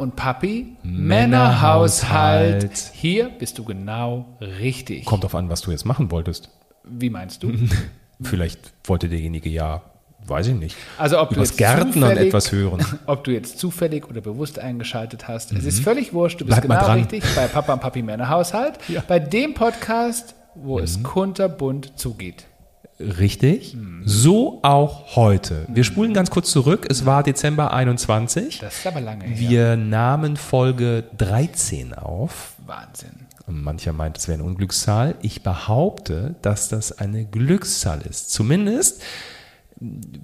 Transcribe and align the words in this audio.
Und 0.00 0.16
Papi 0.16 0.76
Männerhaushalt. 0.82 2.90
Hier 2.94 3.28
bist 3.28 3.58
du 3.58 3.64
genau 3.64 4.26
richtig. 4.40 5.04
Kommt 5.04 5.24
drauf 5.24 5.34
an, 5.34 5.48
was 5.50 5.60
du 5.60 5.70
jetzt 5.70 5.84
machen 5.84 6.10
wolltest. 6.10 6.48
Wie 6.84 7.10
meinst 7.10 7.42
du? 7.42 7.52
Vielleicht 8.22 8.72
wollte 8.84 9.08
derjenige 9.08 9.48
ja, 9.50 9.82
weiß 10.26 10.48
ich 10.48 10.54
nicht, 10.54 10.76
Also 10.98 11.20
ob 11.20 11.30
du 11.30 11.36
übers 11.36 11.50
jetzt 11.50 11.58
Gärtnern 11.58 12.16
etwas 12.16 12.52
hören. 12.52 12.84
Ob 13.06 13.24
du 13.24 13.30
jetzt 13.30 13.58
zufällig 13.58 14.08
oder 14.08 14.20
bewusst 14.20 14.58
eingeschaltet 14.58 15.28
hast. 15.28 15.52
Es 15.52 15.64
ist 15.64 15.80
völlig 15.80 16.12
wurscht, 16.12 16.40
du 16.40 16.46
bist 16.46 16.62
Mhm. 16.62 16.66
Bleib 16.68 16.80
genau 16.80 16.92
richtig 16.94 17.24
bei 17.34 17.46
Papa 17.46 17.72
und 17.74 17.80
Papi 17.80 18.02
Männerhaushalt. 18.02 18.78
Bei 19.08 19.18
dem 19.18 19.54
Podcast, 19.54 20.34
wo 20.54 20.78
Mhm. 20.78 20.84
es 20.84 21.02
kunterbunt 21.02 21.98
zugeht. 21.98 22.44
Richtig. 23.00 23.76
So 24.04 24.60
auch 24.62 25.16
heute. 25.16 25.64
Wir 25.68 25.84
spulen 25.84 26.12
ganz 26.14 26.30
kurz 26.30 26.50
zurück. 26.50 26.86
Es 26.90 27.06
war 27.06 27.22
Dezember 27.22 27.72
21. 27.72 28.58
Das 28.58 28.78
ist 28.78 28.86
aber 28.86 29.00
lange 29.00 29.24
her. 29.24 29.50
Wir 29.50 29.76
nahmen 29.76 30.36
Folge 30.36 31.04
13 31.18 31.94
auf. 31.94 32.52
Wahnsinn. 32.66 33.10
Und 33.46 33.62
mancher 33.62 33.92
meint, 33.92 34.18
es 34.18 34.28
wäre 34.28 34.38
eine 34.38 34.44
Unglückszahl. 34.48 35.14
Ich 35.22 35.42
behaupte, 35.42 36.34
dass 36.42 36.68
das 36.68 36.98
eine 36.98 37.24
Glückszahl 37.24 38.02
ist. 38.02 38.30
Zumindest 38.32 39.02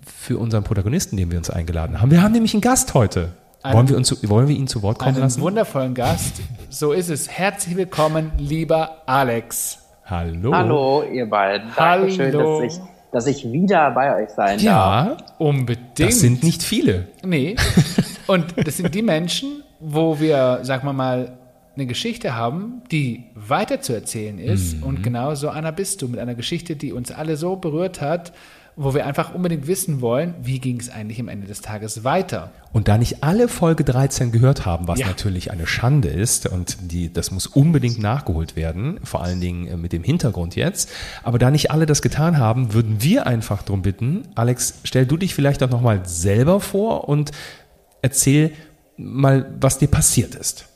für 0.07 0.39
unseren 0.39 0.63
Protagonisten, 0.65 1.17
den 1.17 1.31
wir 1.31 1.39
uns 1.39 1.49
eingeladen 1.51 2.01
haben. 2.01 2.11
Wir 2.11 2.23
haben 2.23 2.33
nämlich 2.33 2.53
einen 2.55 2.61
Gast 2.61 2.95
heute. 2.95 3.33
Wollen 3.65 3.89
wir, 3.89 3.97
uns, 3.97 4.07
zu- 4.09 4.29
wollen 4.29 4.47
wir 4.47 4.55
ihn 4.55 4.69
zu 4.69 4.83
Wort 4.83 4.99
kommen 4.99 5.15
Einen 5.15 5.23
lassen? 5.25 5.41
wundervollen 5.41 5.95
Gast. 5.95 6.35
So 6.71 6.93
ist 6.93 7.09
es. 7.09 7.29
Herzlich 7.29 7.75
willkommen, 7.77 8.31
lieber 8.39 9.03
Alex. 9.07 9.79
Hallo. 10.09 10.53
Hallo, 10.53 11.03
ihr 11.13 11.29
beiden. 11.29 11.69
Dankeschön, 11.75 12.33
Hallo. 12.33 12.63
dass 12.63 12.75
ich, 12.77 12.83
dass 13.11 13.27
ich 13.27 13.53
wieder 13.53 13.91
bei 13.91 14.23
euch 14.23 14.31
sein 14.31 14.59
darf. 14.59 14.63
Ja, 14.63 15.17
Unbedingt. 15.39 15.99
das 15.99 16.21
sind 16.21 16.45
nicht 16.45 16.63
viele. 16.63 17.09
Nee. 17.25 17.57
Und 18.29 18.55
das 18.65 18.77
sind 18.77 18.95
die 18.95 19.03
Menschen, 19.03 19.65
wo 19.81 20.21
wir, 20.21 20.61
sagen 20.63 20.87
wir 20.87 20.93
mal, 20.93 21.37
eine 21.75 21.87
Geschichte 21.87 22.37
haben, 22.37 22.83
die 22.93 23.25
weiter 23.35 23.81
zu 23.81 23.93
erzählen 23.95 24.39
ist. 24.39 24.83
Und 24.83 25.03
genau 25.03 25.35
so 25.35 25.49
einer 25.49 25.73
bist 25.73 26.01
du 26.03 26.09
mit 26.09 26.21
einer 26.21 26.35
Geschichte, 26.35 26.77
die 26.77 26.93
uns 26.93 27.11
alle 27.11 27.37
so 27.37 27.57
berührt 27.57 28.01
hat, 28.01 28.33
wo 28.79 28.93
wir 28.93 29.07
einfach 29.07 29.35
unbedingt 29.35 29.67
wissen 29.67 30.03
wollen, 30.03 30.35
wie 30.43 30.59
ging 30.59 30.79
es 30.79 30.91
eigentlich 30.91 31.19
am 31.19 31.29
Ende 31.29 31.47
des 31.47 31.63
Tages 31.63 32.05
weiter. 32.05 32.51
Und 32.75 32.89
da 32.89 32.99
nicht 32.99 33.25
alle 33.25 33.49
Folge 33.49 33.85
13 33.85 34.33
gehört 34.33 34.67
haben, 34.67 34.87
was 34.87 34.99
Ja. 34.99 35.07
natürlich 35.07 35.51
eine 35.51 35.67
Schande 35.67 36.09
ist 36.09 36.47
und 36.47 36.77
die, 36.93 37.11
das 37.11 37.31
muss 37.31 37.47
unbedingt 37.47 37.99
nachgeholt 37.99 38.55
werden, 38.55 39.01
vor 39.03 39.23
allen 39.23 39.41
Dingen 39.41 39.67
äh, 39.67 39.77
mit 39.79 39.93
dem 39.95 40.05
Hintergrund 40.05 40.57
jetzt. 40.57 40.91
Aber 41.23 41.39
da 41.39 41.51
nicht 41.51 41.71
alle 41.71 41.87
das 41.87 42.03
getan 42.03 42.37
haben, 42.39 42.75
würden 42.75 43.03
wir 43.03 43.27
einfach 43.27 43.63
darum 43.63 43.81
bitten, 43.81 44.29
Alex, 44.35 44.75
stell 44.85 45.07
du 45.07 45.17
dich 45.17 45.35
vielleicht 45.35 45.63
auch 45.63 45.71
nochmal 45.71 46.03
selber 46.07 46.61
vor 46.61 47.09
und 47.09 47.31
erzähl 48.03 48.53
mal, 48.99 49.55
was 49.59 49.79
dir 49.79 49.89
passiert 49.89 50.35
ist. 50.35 50.67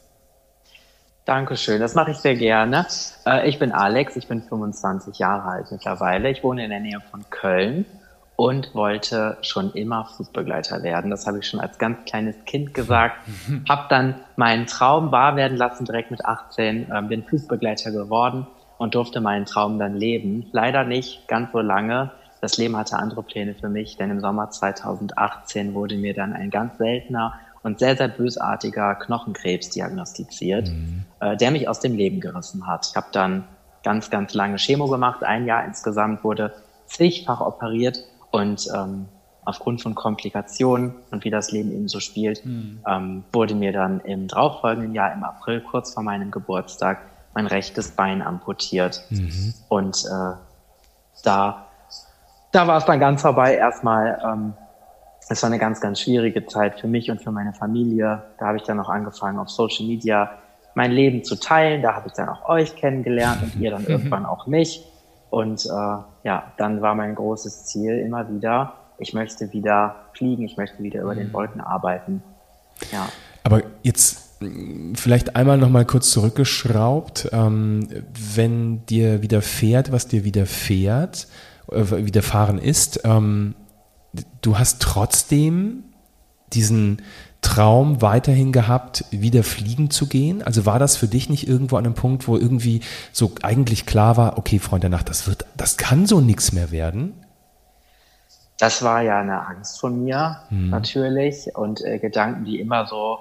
Dankeschön, 1.31 1.79
das 1.81 1.95
mache 1.95 2.11
ich 2.11 2.17
sehr 2.17 2.35
gerne. 2.35 2.89
Äh, 3.25 3.49
ich 3.49 3.61
bin 3.61 3.71
Alex, 3.71 4.17
ich 4.17 4.27
bin 4.27 4.43
25 4.43 5.17
Jahre 5.21 5.49
alt 5.49 5.71
mittlerweile. 5.71 6.29
Ich 6.29 6.43
wohne 6.43 6.65
in 6.65 6.71
der 6.71 6.81
Nähe 6.81 7.01
von 7.09 7.25
Köln 7.31 7.87
und 8.35 8.75
wollte 8.75 9.39
schon 9.43 9.73
immer 9.75 10.07
Flugbegleiter 10.07 10.83
werden. 10.83 11.09
Das 11.09 11.29
habe 11.29 11.39
ich 11.39 11.47
schon 11.47 11.61
als 11.61 11.79
ganz 11.79 12.05
kleines 12.05 12.35
Kind 12.47 12.75
gesagt. 12.75 13.15
Habe 13.69 13.87
dann 13.89 14.17
meinen 14.35 14.67
Traum 14.67 15.13
wahr 15.13 15.37
werden 15.37 15.57
lassen, 15.57 15.85
direkt 15.85 16.11
mit 16.11 16.25
18, 16.25 16.91
äh, 16.91 17.03
bin 17.03 17.23
Flugbegleiter 17.23 17.93
geworden 17.93 18.49
und 18.79 18.97
durfte 18.97 19.21
meinen 19.21 19.45
Traum 19.45 19.79
dann 19.79 19.95
leben. 19.95 20.49
Leider 20.51 20.83
nicht 20.83 21.29
ganz 21.29 21.53
so 21.53 21.61
lange. 21.61 22.11
Das 22.41 22.59
Leben 22.59 22.77
hatte 22.77 22.97
andere 22.97 23.23
Pläne 23.23 23.55
für 23.55 23.69
mich, 23.69 23.97
denn 23.97 24.11
im 24.11 24.19
Sommer 24.19 24.51
2018 24.51 25.75
wurde 25.75 25.97
mir 25.97 26.13
dann 26.13 26.33
ein 26.33 26.51
ganz 26.51 26.77
seltener 26.79 27.39
und 27.63 27.79
sehr, 27.79 27.97
sehr 27.97 28.09
bösartiger 28.09 28.95
Knochenkrebs 28.95 29.71
diagnostiziert, 29.71 30.71
äh, 31.21 31.37
der 31.37 31.51
mich 31.51 31.69
aus 31.69 31.81
dem 31.81 31.95
Leben 31.95 32.21
gerissen 32.21 32.67
hat. 32.67 32.87
Ich 32.91 32.97
habe 32.97 33.09
dann 33.13 33.45
ganz, 33.83 34.11
ganz 34.11 34.35
lange 34.35 34.57
Chemo 34.57 34.89
gemacht, 34.89 35.23
ein 35.23 35.47
Jahr 35.47 35.65
insgesamt, 35.65 36.25
wurde 36.25 36.53
zigfach 36.87 37.41
operiert 37.41 38.05
und 38.31 38.67
ähm, 38.75 39.07
aufgrund 39.45 39.83
von 39.83 39.95
Komplikationen 39.95 40.95
und 41.11 41.25
wie 41.25 41.31
das 41.31 41.51
Leben 41.51 41.73
eben 41.73 41.89
so 41.89 42.01
spielt, 42.01 42.43
ähm, 42.87 43.25
wurde 43.33 43.55
mir 43.55 43.73
dann 43.73 44.01
im 44.01 44.29
darauffolgenden 44.29 44.95
Jahr 44.95 45.13
im 45.13 45.25
April, 45.25 45.61
kurz 45.61 45.95
vor 45.95 46.03
meinem 46.03 46.31
Geburtstag, 46.31 47.01
mein 47.35 47.47
rechtes 47.47 47.93
Bein 47.93 48.23
amputiert. 48.23 49.05
Und 49.69 50.05
äh, 50.05 50.35
da, 51.25 51.67
da 52.53 52.67
war 52.67 52.79
es 52.79 52.85
dann 52.85 53.01
ganz 53.01 53.23
vorbei. 53.23 53.55
Erstmal, 53.55 54.21
ähm, 54.25 54.55
es 55.31 55.43
war 55.43 55.49
eine 55.49 55.61
ganz, 55.61 55.81
ganz 55.81 56.01
schwierige 56.01 56.45
Zeit 56.47 56.81
für 56.81 56.89
mich 56.89 57.09
und 57.09 57.23
für 57.23 57.31
meine 57.31 57.53
Familie. 57.53 58.25
Da 58.39 58.47
habe 58.47 58.57
ich 58.57 58.65
dann 58.65 58.81
auch 58.81 58.89
angefangen, 58.89 59.39
auf 59.39 59.49
Social 59.49 59.87
Media 59.87 60.33
mein 60.75 60.91
Leben 60.91 61.23
zu 61.23 61.37
teilen. 61.37 61.83
Da 61.83 61.95
habe 61.95 62.09
ich 62.09 62.15
dann 62.15 62.29
auch 62.29 62.49
euch 62.49 62.75
kennengelernt 62.75 63.41
und 63.43 63.61
ihr 63.61 63.71
dann 63.71 63.87
irgendwann 63.87 64.27
auch 64.27 64.49
mich. 64.49 64.85
Und 65.31 65.65
äh, 65.67 65.69
ja, 65.69 66.53
dann 66.57 66.83
war 66.83 66.97
mein 66.97 67.15
großes 67.15 67.67
Ziel 67.67 67.99
immer 67.99 68.29
wieder, 68.29 68.75
ich 68.99 69.15
möchte 69.15 69.53
wieder 69.53 69.95
fliegen, 70.15 70.43
ich 70.43 70.57
möchte 70.57 70.83
wieder 70.83 71.01
über 71.03 71.15
den 71.15 71.33
Wolken 71.33 71.61
arbeiten. 71.61 72.23
Ja. 72.91 73.09
Aber 73.45 73.63
jetzt 73.83 74.43
mh, 74.43 74.97
vielleicht 74.97 75.37
einmal 75.37 75.59
noch 75.59 75.71
mal 75.71 75.85
kurz 75.85 76.11
zurückgeschraubt, 76.11 77.29
ähm, 77.33 77.89
wenn 78.35 78.85
dir 78.87 79.23
widerfährt, 79.23 79.93
was 79.93 80.09
dir 80.09 80.25
widerfährt, 80.25 81.29
äh, 81.71 82.05
widerfahren 82.05 82.59
ist, 82.59 83.03
ähm, 83.05 83.55
du 84.43 84.59
hast 84.59 84.81
trotzdem 84.83 85.85
diesen 86.53 87.03
Traum 87.43 88.03
weiterhin 88.03 88.53
gehabt, 88.53 89.05
wieder 89.11 89.43
fliegen 89.43 89.91
zu 89.91 90.07
gehen? 90.07 90.43
Also 90.43 90.67
war 90.67 90.79
das 90.79 90.97
für 90.97 91.09
dich 91.09 91.31
nicht 91.31 91.49
irgendwo 91.49 91.77
an 91.77 91.87
einem 91.87 91.95
Punkt, 91.95 92.29
wo 92.29 92.37
irgendwie 92.37 92.81
so 93.13 93.33
eigentlich 93.43 93.87
klar 93.87 94.17
war, 94.17 94.37
okay, 94.37 94.59
Freund 94.59 94.83
der 94.83 94.91
Nacht, 94.91 95.09
das 95.09 95.27
wird, 95.27 95.47
das 95.57 95.77
kann 95.77 96.07
so 96.07 96.21
nichts 96.21 96.53
mehr 96.53 96.71
werden? 96.71 97.15
Das 98.59 98.83
war 98.83 99.01
ja 99.01 99.21
eine 99.21 99.47
Angst 99.47 99.81
von 99.81 100.05
mir 100.05 100.43
natürlich 100.51 101.57
und 101.57 101.83
äh, 101.83 101.99
Gedanken, 101.99 102.45
die 102.45 102.61
immer 102.61 102.87
so 102.87 103.21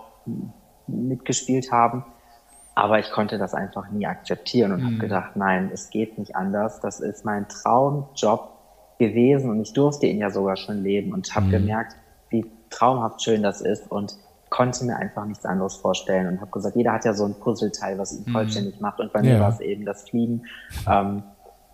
mitgespielt 0.87 1.71
haben. 1.71 2.03
Aber 2.75 2.99
ich 2.99 3.09
konnte 3.11 3.37
das 3.37 3.53
einfach 3.53 3.89
nie 3.89 4.05
akzeptieren 4.05 4.73
und 4.73 4.83
habe 4.83 4.97
gedacht, 4.97 5.35
nein, 5.35 5.69
es 5.73 5.89
geht 5.89 6.17
nicht 6.17 6.35
anders. 6.35 6.81
Das 6.81 6.99
ist 6.99 7.23
mein 7.23 7.47
Traumjob 7.47 8.58
gewesen 8.99 9.49
und 9.49 9.61
ich 9.61 9.73
durfte 9.73 10.05
ihn 10.05 10.19
ja 10.19 10.29
sogar 10.29 10.57
schon 10.57 10.83
leben 10.83 11.13
und 11.13 11.33
habe 11.35 11.49
gemerkt, 11.49 11.95
wie 12.29 12.45
traumhaft 12.69 13.23
schön 13.23 13.41
das 13.41 13.61
ist 13.61 13.89
und 13.89 14.15
konnte 14.49 14.83
mir 14.85 14.97
einfach 14.97 15.25
nichts 15.25 15.45
anderes 15.45 15.75
vorstellen 15.75 16.27
und 16.27 16.41
habe 16.41 16.51
gesagt, 16.51 16.75
jeder 16.75 16.91
hat 16.93 17.05
ja 17.05 17.13
so 17.13 17.25
ein 17.25 17.33
Puzzleteil, 17.39 17.97
was 17.97 18.11
ihn 18.11 18.25
vollständig 18.31 18.79
macht 18.81 18.99
und 18.99 19.13
bei 19.13 19.21
mir 19.21 19.35
Ja. 19.35 19.39
war 19.41 19.49
es 19.49 19.59
eben 19.59 19.85
das 19.85 20.03
Fliegen 20.09 20.43
ähm, 20.87 21.23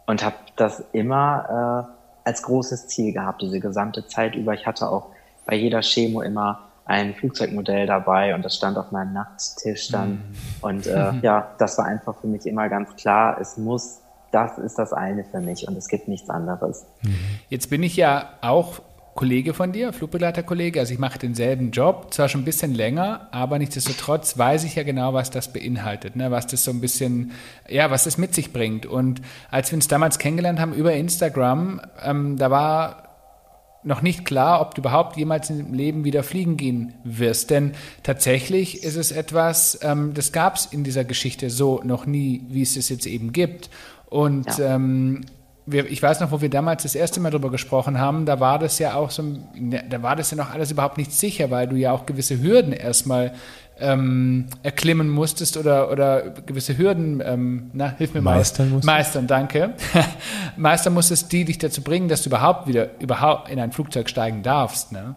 und 0.06 0.24
habe 0.24 0.36
das 0.56 0.84
immer 0.91 1.88
äh, 1.90 2.28
als 2.28 2.44
großes 2.44 2.88
Ziel 2.88 3.13
gehabt, 3.13 3.42
diese 3.42 3.59
gesamte 3.59 4.07
Zeit 4.07 4.36
über. 4.36 4.53
Ich 4.53 4.66
hatte 4.66 4.90
auch 4.90 5.09
bei 5.46 5.56
jeder 5.56 5.81
Chemo 5.81 6.22
immer 6.22 6.59
ein 6.86 7.16
Flugzeugmodell 7.16 7.88
dabei 7.88 8.36
und 8.36 8.44
das 8.44 8.56
stand 8.56 8.78
auf 8.78 8.92
meinem 8.92 9.13
Nachttisch 9.13 9.90
dann. 9.90 10.22
Und 10.62 10.86
äh, 10.88 11.13
ja, 11.22 11.53
das 11.57 11.78
war 11.78 11.86
einfach 11.86 12.16
für 12.19 12.28
mich 12.28 12.46
immer 12.46 12.69
ganz 12.69 12.96
klar, 12.96 13.40
es 13.40 13.57
muss, 13.57 14.02
das 14.35 14.57
ist 14.57 14.78
das 14.78 14.91
eine 14.91 15.23
für 15.23 15.40
mich 15.40 15.66
und 15.66 15.78
es 15.78 15.88
gibt 15.88 16.09
nichts 16.09 16.29
anderes. 16.29 16.85
Jetzt 17.47 17.69
bin 17.69 17.81
ich 17.84 17.96
ja 17.96 18.34
auch 18.41 18.81
Kollege 19.13 19.53
von 19.53 19.72
dir, 19.72 19.94
Flugbegleiterkollege. 19.94 20.78
Also 20.78 20.94
ich 20.94 21.00
mache 21.00 21.18
denselben 21.18 21.72
Job, 21.72 22.13
zwar 22.13 22.28
schon 22.28 22.41
ein 22.41 22.45
bisschen 22.45 22.74
länger, 22.74 23.29
aber 23.31 23.57
nichtsdestotrotz 23.59 24.38
weiß 24.38 24.66
ich 24.66 24.75
ja 24.75 24.83
genau, 24.83 25.13
was 25.13 25.30
das 25.30 25.54
beinhaltet, 25.54 26.18
ne? 26.18 26.31
was 26.31 26.48
das 26.48 26.65
so 26.65 26.71
ein 26.71 26.81
bisschen, 26.81 27.31
ja, 27.69 27.89
was 27.89 28.04
das 28.04 28.18
mit 28.18 28.36
sich 28.36 28.51
bringt. 28.51 28.86
Und 28.86 29.21
als 29.50 29.71
wir 29.71 29.77
uns 29.77 29.88
damals 29.88 30.19
kennengelernt 30.19 30.60
haben 30.60 30.74
über 30.74 30.92
Instagram, 30.92 31.80
ähm, 32.04 32.38
da 32.38 32.51
war 32.51 33.06
noch 33.86 34.01
nicht 34.01 34.25
klar, 34.25 34.62
ob 34.62 34.74
du 34.75 34.81
überhaupt 34.81 35.15
jemals 35.15 35.50
im 35.50 35.74
Leben 35.74 36.04
wieder 36.04 36.24
fliegen 36.24 36.57
gehen 36.57 36.95
wirst. 37.04 37.51
Denn 37.51 37.74
tatsächlich 38.04 38.83
ist 38.83 38.95
es 38.95 39.12
etwas, 39.12 39.80
ähm, 39.83 40.13
das 40.13 40.31
gab 40.31 40.56
es 40.56 40.65
in 40.65 40.83
dieser 40.83 41.06
Geschichte 41.06 41.50
so 41.51 41.81
noch 41.83 42.06
nie, 42.07 42.42
wie 42.50 42.63
es 42.63 42.75
es 42.75 42.89
jetzt 42.89 43.06
eben 43.06 43.31
gibt. 43.31 43.69
Und 44.15 44.45
Ja. 44.57 44.75
ähm, 44.75 45.21
wir, 45.65 45.89
ich 45.91 46.01
weiß 46.01 46.19
noch, 46.21 46.31
wo 46.31 46.39
wir 46.41 46.50
damals 46.50 46.83
das 46.83 46.94
erste 46.95 47.19
Mal 47.19 47.31
darüber 47.31 47.50
gesprochen 47.50 48.00
haben, 48.00 48.25
da 48.25 48.39
war 48.39 48.59
das 48.59 48.77
ja 48.79 48.94
auch 48.94 49.09
so, 49.09 49.23
ne, 49.56 49.83
da 49.89 50.01
war 50.03 50.15
das 50.15 50.29
ja 50.31 50.38
noch 50.38 50.53
alles 50.53 50.71
überhaupt 50.71 50.97
nicht 50.97 51.12
sicher, 51.12 51.50
weil 51.51 51.67
du 51.67 51.75
ja 51.75 51.91
auch 51.91 52.06
gewisse 52.06 52.39
Hürden 52.41 52.71
erstmal 52.71 53.33
ähm, 53.79 54.45
erklimmen 54.63 55.09
musstest 55.09 55.57
oder, 55.57 55.91
oder 55.91 56.29
gewisse 56.45 56.77
Hürden, 56.77 57.21
ähm, 57.25 57.71
na, 57.73 57.89
hilf 57.97 58.13
mir 58.13 58.21
Meistern 58.21 58.67
mal. 58.69 58.75
musstest. 58.75 58.85
Meistern, 58.85 59.27
danke. 59.27 59.73
Meistern 60.56 60.94
musstest, 60.94 61.31
die 61.33 61.44
dich 61.45 61.57
dazu 61.57 61.81
bringen, 61.81 62.07
dass 62.07 62.21
du 62.23 62.29
überhaupt 62.29 62.67
wieder 62.67 62.91
überhaupt 63.01 63.50
in 63.50 63.59
ein 63.59 63.71
Flugzeug 63.73 64.07
steigen 64.09 64.44
darfst. 64.44 64.91
Ne? 64.94 65.15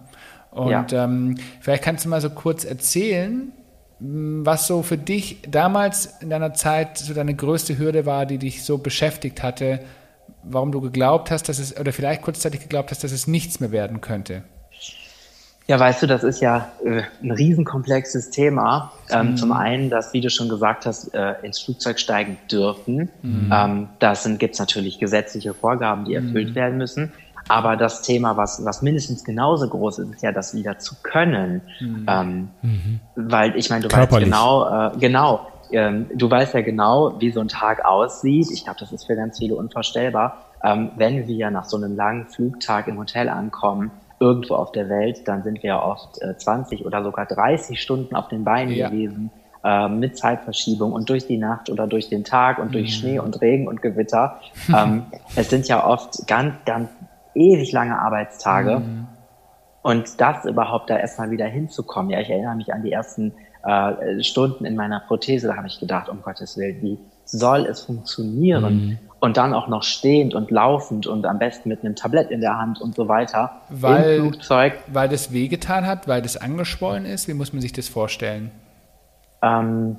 Und 0.50 0.70
Ja. 0.90 1.04
ähm, 1.04 1.36
vielleicht 1.60 1.84
kannst 1.84 2.04
du 2.04 2.08
mal 2.08 2.20
so 2.20 2.30
kurz 2.30 2.64
erzählen, 2.64 3.52
was 4.00 4.66
so 4.66 4.82
für 4.82 4.98
dich 4.98 5.38
damals 5.48 6.06
in 6.20 6.30
deiner 6.30 6.54
Zeit 6.54 6.98
so 6.98 7.14
deine 7.14 7.34
größte 7.34 7.78
Hürde 7.78 8.06
war, 8.06 8.26
die 8.26 8.38
dich 8.38 8.64
so 8.64 8.78
beschäftigt 8.78 9.42
hatte, 9.42 9.80
warum 10.42 10.72
du 10.72 10.80
geglaubt 10.80 11.30
hast, 11.30 11.48
dass 11.48 11.58
es, 11.58 11.78
oder 11.78 11.92
vielleicht 11.92 12.22
kurzzeitig 12.22 12.60
geglaubt 12.60 12.90
hast, 12.90 13.02
dass 13.02 13.12
es 13.12 13.26
nichts 13.26 13.60
mehr 13.60 13.72
werden 13.72 14.00
könnte. 14.00 14.44
Ja, 15.68 15.78
weißt 15.78 16.02
du, 16.02 16.06
das 16.06 16.24
ist 16.24 16.40
ja 16.40 16.70
äh, 16.82 17.02
ein 17.22 17.30
riesenkomplexes 17.30 18.30
Thema. 18.30 18.90
Ähm, 19.10 19.32
mhm. 19.32 19.36
Zum 19.36 19.52
einen, 19.52 19.90
dass, 19.90 20.14
wie 20.14 20.22
du 20.22 20.30
schon 20.30 20.48
gesagt 20.48 20.86
hast, 20.86 21.12
äh, 21.14 21.34
ins 21.42 21.58
Flugzeug 21.58 22.00
steigen 22.00 22.38
dürfen. 22.50 23.10
Mhm. 23.20 23.52
Ähm, 23.52 23.88
da 23.98 24.14
gibt 24.38 24.54
es 24.54 24.60
natürlich 24.60 24.98
gesetzliche 24.98 25.52
Vorgaben, 25.52 26.06
die 26.06 26.14
erfüllt 26.14 26.50
mhm. 26.50 26.54
werden 26.54 26.78
müssen. 26.78 27.12
Aber 27.48 27.76
das 27.76 28.02
Thema, 28.02 28.36
was, 28.36 28.64
was 28.64 28.82
mindestens 28.82 29.24
genauso 29.24 29.68
groß 29.68 30.00
ist, 30.00 30.14
ist 30.14 30.22
ja, 30.22 30.32
das 30.32 30.54
wieder 30.54 30.78
zu 30.78 30.96
können. 31.02 31.62
Mhm. 31.80 32.06
Ähm, 32.08 32.48
mhm. 32.62 33.00
Weil 33.16 33.56
ich 33.56 33.70
meine, 33.70 33.82
du 33.82 33.88
Körperlich. 33.88 34.30
weißt 34.30 34.40
genau, 34.40 34.88
äh, 34.88 34.98
genau, 34.98 35.46
ähm, 35.70 36.06
du 36.14 36.30
weißt 36.30 36.54
ja 36.54 36.60
genau, 36.60 37.20
wie 37.20 37.30
so 37.30 37.40
ein 37.40 37.48
Tag 37.48 37.84
aussieht. 37.84 38.48
Ich 38.52 38.64
glaube, 38.64 38.78
das 38.80 38.92
ist 38.92 39.06
für 39.06 39.16
ganz 39.16 39.38
viele 39.38 39.54
unvorstellbar. 39.56 40.44
Ähm, 40.62 40.90
wenn 40.96 41.26
wir 41.26 41.50
nach 41.50 41.64
so 41.64 41.76
einem 41.76 41.96
langen 41.96 42.26
Flugtag 42.26 42.88
im 42.88 42.98
Hotel 42.98 43.28
ankommen, 43.28 43.90
irgendwo 44.20 44.54
auf 44.54 44.72
der 44.72 44.88
Welt, 44.88 45.28
dann 45.28 45.42
sind 45.42 45.62
wir 45.62 45.80
oft 45.80 46.20
äh, 46.20 46.36
20 46.36 46.84
oder 46.84 47.02
sogar 47.04 47.26
30 47.26 47.80
Stunden 47.80 48.16
auf 48.16 48.28
den 48.28 48.44
Beinen 48.44 48.74
ja. 48.74 48.88
gewesen 48.88 49.30
äh, 49.64 49.88
mit 49.88 50.16
Zeitverschiebung 50.16 50.92
und 50.92 51.08
durch 51.08 51.26
die 51.26 51.36
Nacht 51.36 51.70
oder 51.70 51.86
durch 51.86 52.08
den 52.08 52.24
Tag 52.24 52.58
und 52.58 52.74
durch 52.74 52.86
mhm. 52.86 53.00
Schnee 53.00 53.18
und 53.18 53.40
Regen 53.40 53.68
und 53.68 53.82
Gewitter. 53.82 54.40
ähm, 54.76 55.06
es 55.36 55.50
sind 55.50 55.68
ja 55.68 55.86
oft 55.86 56.26
ganz, 56.26 56.54
ganz 56.64 56.88
ewig 57.38 57.72
lange 57.72 58.00
Arbeitstage. 58.00 58.80
Mhm. 58.80 59.06
Und 59.82 60.20
das 60.20 60.44
überhaupt 60.44 60.90
da 60.90 60.98
erstmal 60.98 61.30
wieder 61.30 61.46
hinzukommen. 61.46 62.10
Ja, 62.10 62.20
ich 62.20 62.28
erinnere 62.28 62.56
mich 62.56 62.72
an 62.72 62.82
die 62.82 62.92
ersten 62.92 63.32
äh, 63.64 64.22
Stunden 64.22 64.64
in 64.64 64.76
meiner 64.76 65.00
Prothese, 65.00 65.48
da 65.48 65.56
habe 65.56 65.66
ich 65.66 65.80
gedacht, 65.80 66.08
um 66.08 66.22
Gottes 66.22 66.56
Willen, 66.56 66.82
wie 66.82 66.98
soll 67.24 67.66
es 67.66 67.82
funktionieren? 67.82 68.74
Mhm. 68.74 68.98
Und 69.20 69.36
dann 69.36 69.52
auch 69.52 69.66
noch 69.66 69.82
stehend 69.82 70.34
und 70.34 70.52
laufend 70.52 71.08
und 71.08 71.26
am 71.26 71.40
besten 71.40 71.68
mit 71.68 71.84
einem 71.84 71.96
Tablett 71.96 72.30
in 72.30 72.40
der 72.40 72.56
Hand 72.56 72.80
und 72.80 72.94
so 72.94 73.08
weiter. 73.08 73.62
Weil, 73.68 74.14
Im 74.14 74.30
Flugzeug. 74.30 74.74
Weil 74.86 75.08
das 75.08 75.32
wehgetan 75.32 75.86
hat, 75.86 76.06
weil 76.06 76.22
das 76.22 76.36
angeschwollen 76.36 77.04
ist? 77.04 77.26
Wie 77.26 77.34
muss 77.34 77.52
man 77.52 77.60
sich 77.60 77.72
das 77.72 77.88
vorstellen? 77.88 78.52
Ähm, 79.42 79.96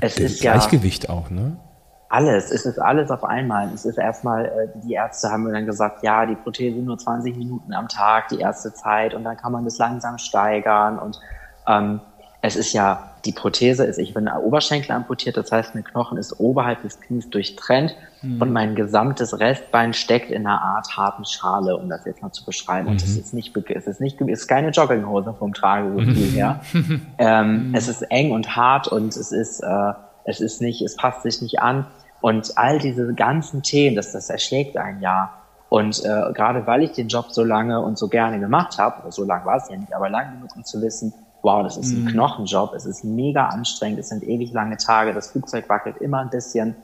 es 0.00 0.18
ist 0.18 0.40
Gleichgewicht 0.40 1.04
ja, 1.04 1.10
auch, 1.10 1.30
ne? 1.30 1.56
Alles, 2.14 2.52
es 2.52 2.64
ist 2.64 2.78
alles 2.78 3.10
auf 3.10 3.24
einmal. 3.24 3.68
Es 3.74 3.84
ist 3.84 3.98
erstmal, 3.98 4.44
äh, 4.44 4.68
die 4.84 4.92
Ärzte 4.92 5.30
haben 5.30 5.42
mir 5.42 5.52
dann 5.52 5.66
gesagt, 5.66 6.04
ja, 6.04 6.26
die 6.26 6.36
Prothese 6.36 6.78
nur 6.78 6.96
20 6.96 7.36
Minuten 7.36 7.74
am 7.74 7.88
Tag, 7.88 8.28
die 8.28 8.38
erste 8.38 8.72
Zeit, 8.72 9.14
und 9.14 9.24
dann 9.24 9.36
kann 9.36 9.50
man 9.50 9.64
das 9.64 9.78
langsam 9.78 10.18
steigern. 10.18 11.00
Und 11.00 11.18
ähm, 11.66 12.00
es 12.40 12.54
ist 12.54 12.72
ja, 12.72 13.10
die 13.24 13.32
Prothese 13.32 13.84
ist, 13.84 13.98
ich 13.98 14.14
bin 14.14 14.28
Oberschenkel 14.28 14.92
amputiert, 14.92 15.36
das 15.36 15.50
heißt, 15.50 15.74
mein 15.74 15.82
Knochen 15.82 16.16
ist 16.16 16.38
oberhalb 16.38 16.82
des 16.82 17.00
Knies 17.00 17.28
durchtrennt 17.30 17.96
mhm. 18.22 18.40
und 18.40 18.52
mein 18.52 18.76
gesamtes 18.76 19.40
Restbein 19.40 19.92
steckt 19.92 20.30
in 20.30 20.46
einer 20.46 20.62
Art 20.62 20.96
harten 20.96 21.24
Schale, 21.24 21.76
um 21.76 21.88
das 21.88 22.04
jetzt 22.04 22.22
mal 22.22 22.30
zu 22.30 22.44
beschreiben. 22.44 22.84
Mhm. 22.84 22.92
Und 22.92 23.02
es 23.02 23.16
ist 23.16 23.34
nicht, 23.34 23.56
es 23.56 23.86
ist 23.88 24.00
nicht, 24.00 24.20
es 24.20 24.42
ist 24.42 24.46
keine 24.46 24.70
Jogginghose 24.70 25.34
vom 25.36 25.52
Tragegefühl 25.52 26.28
mhm. 26.28 26.32
her. 26.32 26.60
ähm, 27.18 27.70
mhm. 27.70 27.74
Es 27.74 27.88
ist 27.88 28.02
eng 28.02 28.30
und 28.30 28.54
hart 28.54 28.86
und 28.86 29.16
es 29.16 29.32
ist, 29.32 29.58
äh, 29.60 29.92
es 30.24 30.40
ist 30.40 30.60
nicht, 30.60 30.80
es 30.80 30.94
passt 30.94 31.22
sich 31.22 31.42
nicht 31.42 31.60
an. 31.60 31.86
Und 32.24 32.56
all 32.56 32.78
diese 32.78 33.12
ganzen 33.12 33.62
Themen, 33.62 33.96
das, 33.96 34.12
das 34.12 34.30
erschlägt 34.30 34.78
ein 34.78 35.02
Jahr. 35.02 35.42
Und 35.68 36.02
äh, 36.06 36.32
gerade 36.32 36.66
weil 36.66 36.82
ich 36.82 36.92
den 36.92 37.08
Job 37.08 37.26
so 37.28 37.44
lange 37.44 37.82
und 37.82 37.98
so 37.98 38.08
gerne 38.08 38.40
gemacht 38.40 38.78
habe, 38.78 39.12
so 39.12 39.24
lange 39.24 39.44
war 39.44 39.58
es 39.58 39.68
ja 39.68 39.76
nicht, 39.76 39.92
aber 39.92 40.08
lang 40.08 40.32
genug, 40.32 40.56
um 40.56 40.64
zu 40.64 40.80
wissen, 40.80 41.12
wow, 41.42 41.62
das 41.62 41.76
ist 41.76 41.92
ein 41.92 42.04
mhm. 42.04 42.08
Knochenjob, 42.12 42.72
es 42.72 42.86
ist 42.86 43.04
mega 43.04 43.48
anstrengend, 43.48 43.98
es 43.98 44.08
sind 44.08 44.22
ewig 44.22 44.54
lange 44.54 44.78
Tage, 44.78 45.12
das 45.12 45.32
Flugzeug 45.32 45.68
wackelt 45.68 45.98
immer 45.98 46.20
ein 46.20 46.30
bisschen. 46.30 46.76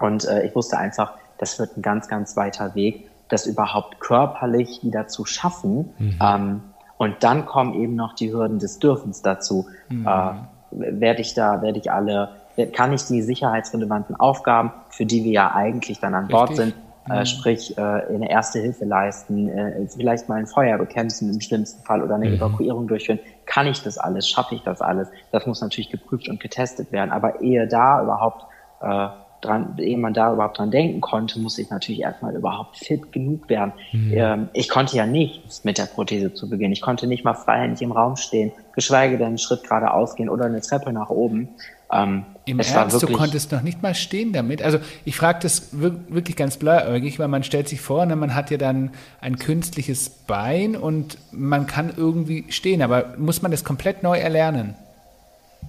Und 0.00 0.24
äh, 0.24 0.46
ich 0.46 0.54
wusste 0.54 0.78
einfach, 0.78 1.12
das 1.36 1.58
wird 1.58 1.76
ein 1.76 1.82
ganz, 1.82 2.08
ganz 2.08 2.34
weiter 2.34 2.74
Weg, 2.74 3.10
das 3.28 3.44
überhaupt 3.44 4.00
körperlich 4.00 4.82
wieder 4.82 5.08
zu 5.08 5.26
schaffen. 5.26 5.92
Mhm. 5.98 6.18
Ähm, 6.22 6.60
und 6.96 7.16
dann 7.22 7.44
kommen 7.44 7.74
eben 7.74 7.96
noch 7.96 8.14
die 8.14 8.32
Hürden 8.32 8.58
des 8.58 8.78
Dürfens 8.78 9.20
dazu. 9.20 9.66
Mhm. 9.90 10.06
Äh, 10.06 11.00
werde 11.00 11.20
ich 11.20 11.34
da, 11.34 11.60
werde 11.60 11.78
ich 11.78 11.92
alle 11.92 12.30
kann 12.66 12.92
ich 12.92 13.04
die 13.04 13.22
sicherheitsrelevanten 13.22 14.16
Aufgaben, 14.16 14.72
für 14.90 15.06
die 15.06 15.24
wir 15.24 15.32
ja 15.32 15.54
eigentlich 15.54 16.00
dann 16.00 16.14
an 16.14 16.28
Bord 16.28 16.50
Richtig. 16.50 16.74
sind, 16.74 16.74
äh, 17.10 17.20
mhm. 17.20 17.26
sprich 17.26 17.78
äh, 17.78 17.80
eine 17.80 18.30
erste 18.30 18.58
Hilfe 18.58 18.84
leisten, 18.84 19.48
äh, 19.48 19.86
vielleicht 19.88 20.28
mal 20.28 20.36
ein 20.36 20.46
Feuer 20.46 20.78
bekämpfen 20.78 21.32
im 21.32 21.40
schlimmsten 21.40 21.82
Fall 21.84 22.02
oder 22.02 22.16
eine 22.16 22.28
mhm. 22.28 22.34
Evakuierung 22.34 22.86
durchführen. 22.88 23.20
Kann 23.46 23.66
ich 23.66 23.82
das 23.82 23.98
alles? 23.98 24.28
Schaffe 24.28 24.54
ich 24.54 24.62
das 24.62 24.80
alles? 24.80 25.08
Das 25.32 25.46
muss 25.46 25.60
natürlich 25.60 25.90
geprüft 25.90 26.28
und 26.28 26.40
getestet 26.40 26.92
werden. 26.92 27.10
Aber 27.10 27.40
ehe 27.40 27.66
da 27.66 28.02
überhaupt 28.02 28.44
äh, 28.80 29.08
dran, 29.40 29.76
ehe 29.78 29.98
man 29.98 30.14
da 30.14 30.32
überhaupt 30.32 30.58
dran 30.58 30.70
denken 30.70 31.00
konnte, 31.00 31.38
muss 31.38 31.58
ich 31.58 31.70
natürlich 31.70 32.00
erstmal 32.00 32.34
überhaupt 32.34 32.76
fit 32.76 33.12
genug 33.12 33.48
werden. 33.48 33.72
Mhm. 33.92 34.12
Ähm, 34.12 34.48
ich 34.52 34.68
konnte 34.68 34.96
ja 34.96 35.06
nichts 35.06 35.64
mit 35.64 35.78
der 35.78 35.86
Prothese 35.86 36.34
zu 36.34 36.48
Beginn. 36.48 36.72
Ich 36.72 36.80
konnte 36.80 37.06
nicht 37.06 37.24
mal 37.24 37.34
freihändig 37.34 37.82
im 37.82 37.92
Raum 37.92 38.16
stehen, 38.16 38.52
geschweige 38.74 39.16
denn 39.16 39.28
einen 39.28 39.38
Schritt 39.38 39.62
geradeaus 39.62 40.16
gehen 40.16 40.28
oder 40.28 40.46
eine 40.46 40.60
Treppe 40.60 40.92
nach 40.92 41.10
oben. 41.10 41.48
Ähm, 41.92 42.24
Im 42.48 42.60
Ernst, 42.60 43.02
du 43.02 43.06
konntest 43.08 43.52
noch 43.52 43.62
nicht 43.62 43.82
mal 43.82 43.94
stehen 43.94 44.32
damit? 44.32 44.62
Also 44.62 44.78
ich 45.04 45.16
frage 45.16 45.40
das 45.42 45.68
wirklich 45.72 46.36
ganz 46.36 46.56
blauäugig, 46.56 47.18
weil 47.18 47.28
man 47.28 47.42
stellt 47.42 47.68
sich 47.68 47.80
vor, 47.80 48.06
ne, 48.06 48.16
man 48.16 48.34
hat 48.34 48.50
ja 48.50 48.56
dann 48.56 48.90
ein 49.20 49.38
künstliches 49.38 50.08
Bein 50.08 50.76
und 50.76 51.18
man 51.30 51.66
kann 51.66 51.92
irgendwie 51.96 52.46
stehen, 52.48 52.82
aber 52.82 53.14
muss 53.18 53.42
man 53.42 53.50
das 53.50 53.64
komplett 53.64 54.02
neu 54.02 54.18
erlernen? 54.18 54.74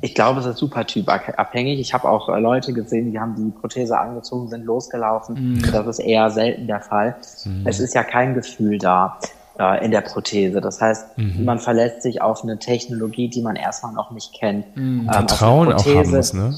Ich 0.02 0.16
glaube, 0.16 0.40
es 0.40 0.46
ist 0.46 0.58
super 0.58 0.86
typabhängig. 0.86 1.80
Ich 1.80 1.94
habe 1.94 2.08
auch 2.08 2.30
äh, 2.30 2.40
Leute 2.40 2.72
gesehen, 2.72 3.12
die 3.12 3.20
haben 3.20 3.36
die 3.36 3.52
Prothese 3.60 4.00
angezogen, 4.00 4.48
sind 4.48 4.64
losgelaufen. 4.64 5.56
Mhm. 5.56 5.72
Das 5.72 5.88
ist 5.88 6.00
eher 6.00 6.30
selten 6.30 6.68
der 6.68 6.80
Fall. 6.80 7.18
Mhm. 7.44 7.68
Es 7.68 7.80
ist 7.82 7.94
ja 7.96 8.04
kein 8.04 8.34
Gefühl 8.34 8.78
da 8.78 9.20
äh, 9.60 9.84
in 9.84 9.92
der 9.92 10.02
Prothese. 10.02 10.62
Das 10.62 10.82
heißt, 10.82 11.18
mhm. 11.18 11.44
man 11.46 11.60
verlässt 11.60 12.02
sich 12.02 12.22
auf 12.22 12.44
eine 12.44 12.58
Technologie, 12.58 13.28
die 13.28 13.42
man 13.42 13.56
erstmal 13.56 13.94
noch 13.94 14.12
nicht 14.12 14.34
kennt. 14.34 14.76
Mhm. 14.76 15.02
Ähm, 15.02 15.10
Vertrauen 15.12 15.74
auch 15.74 15.86
haben 15.86 16.12
muss, 16.12 16.34
ne? 16.34 16.56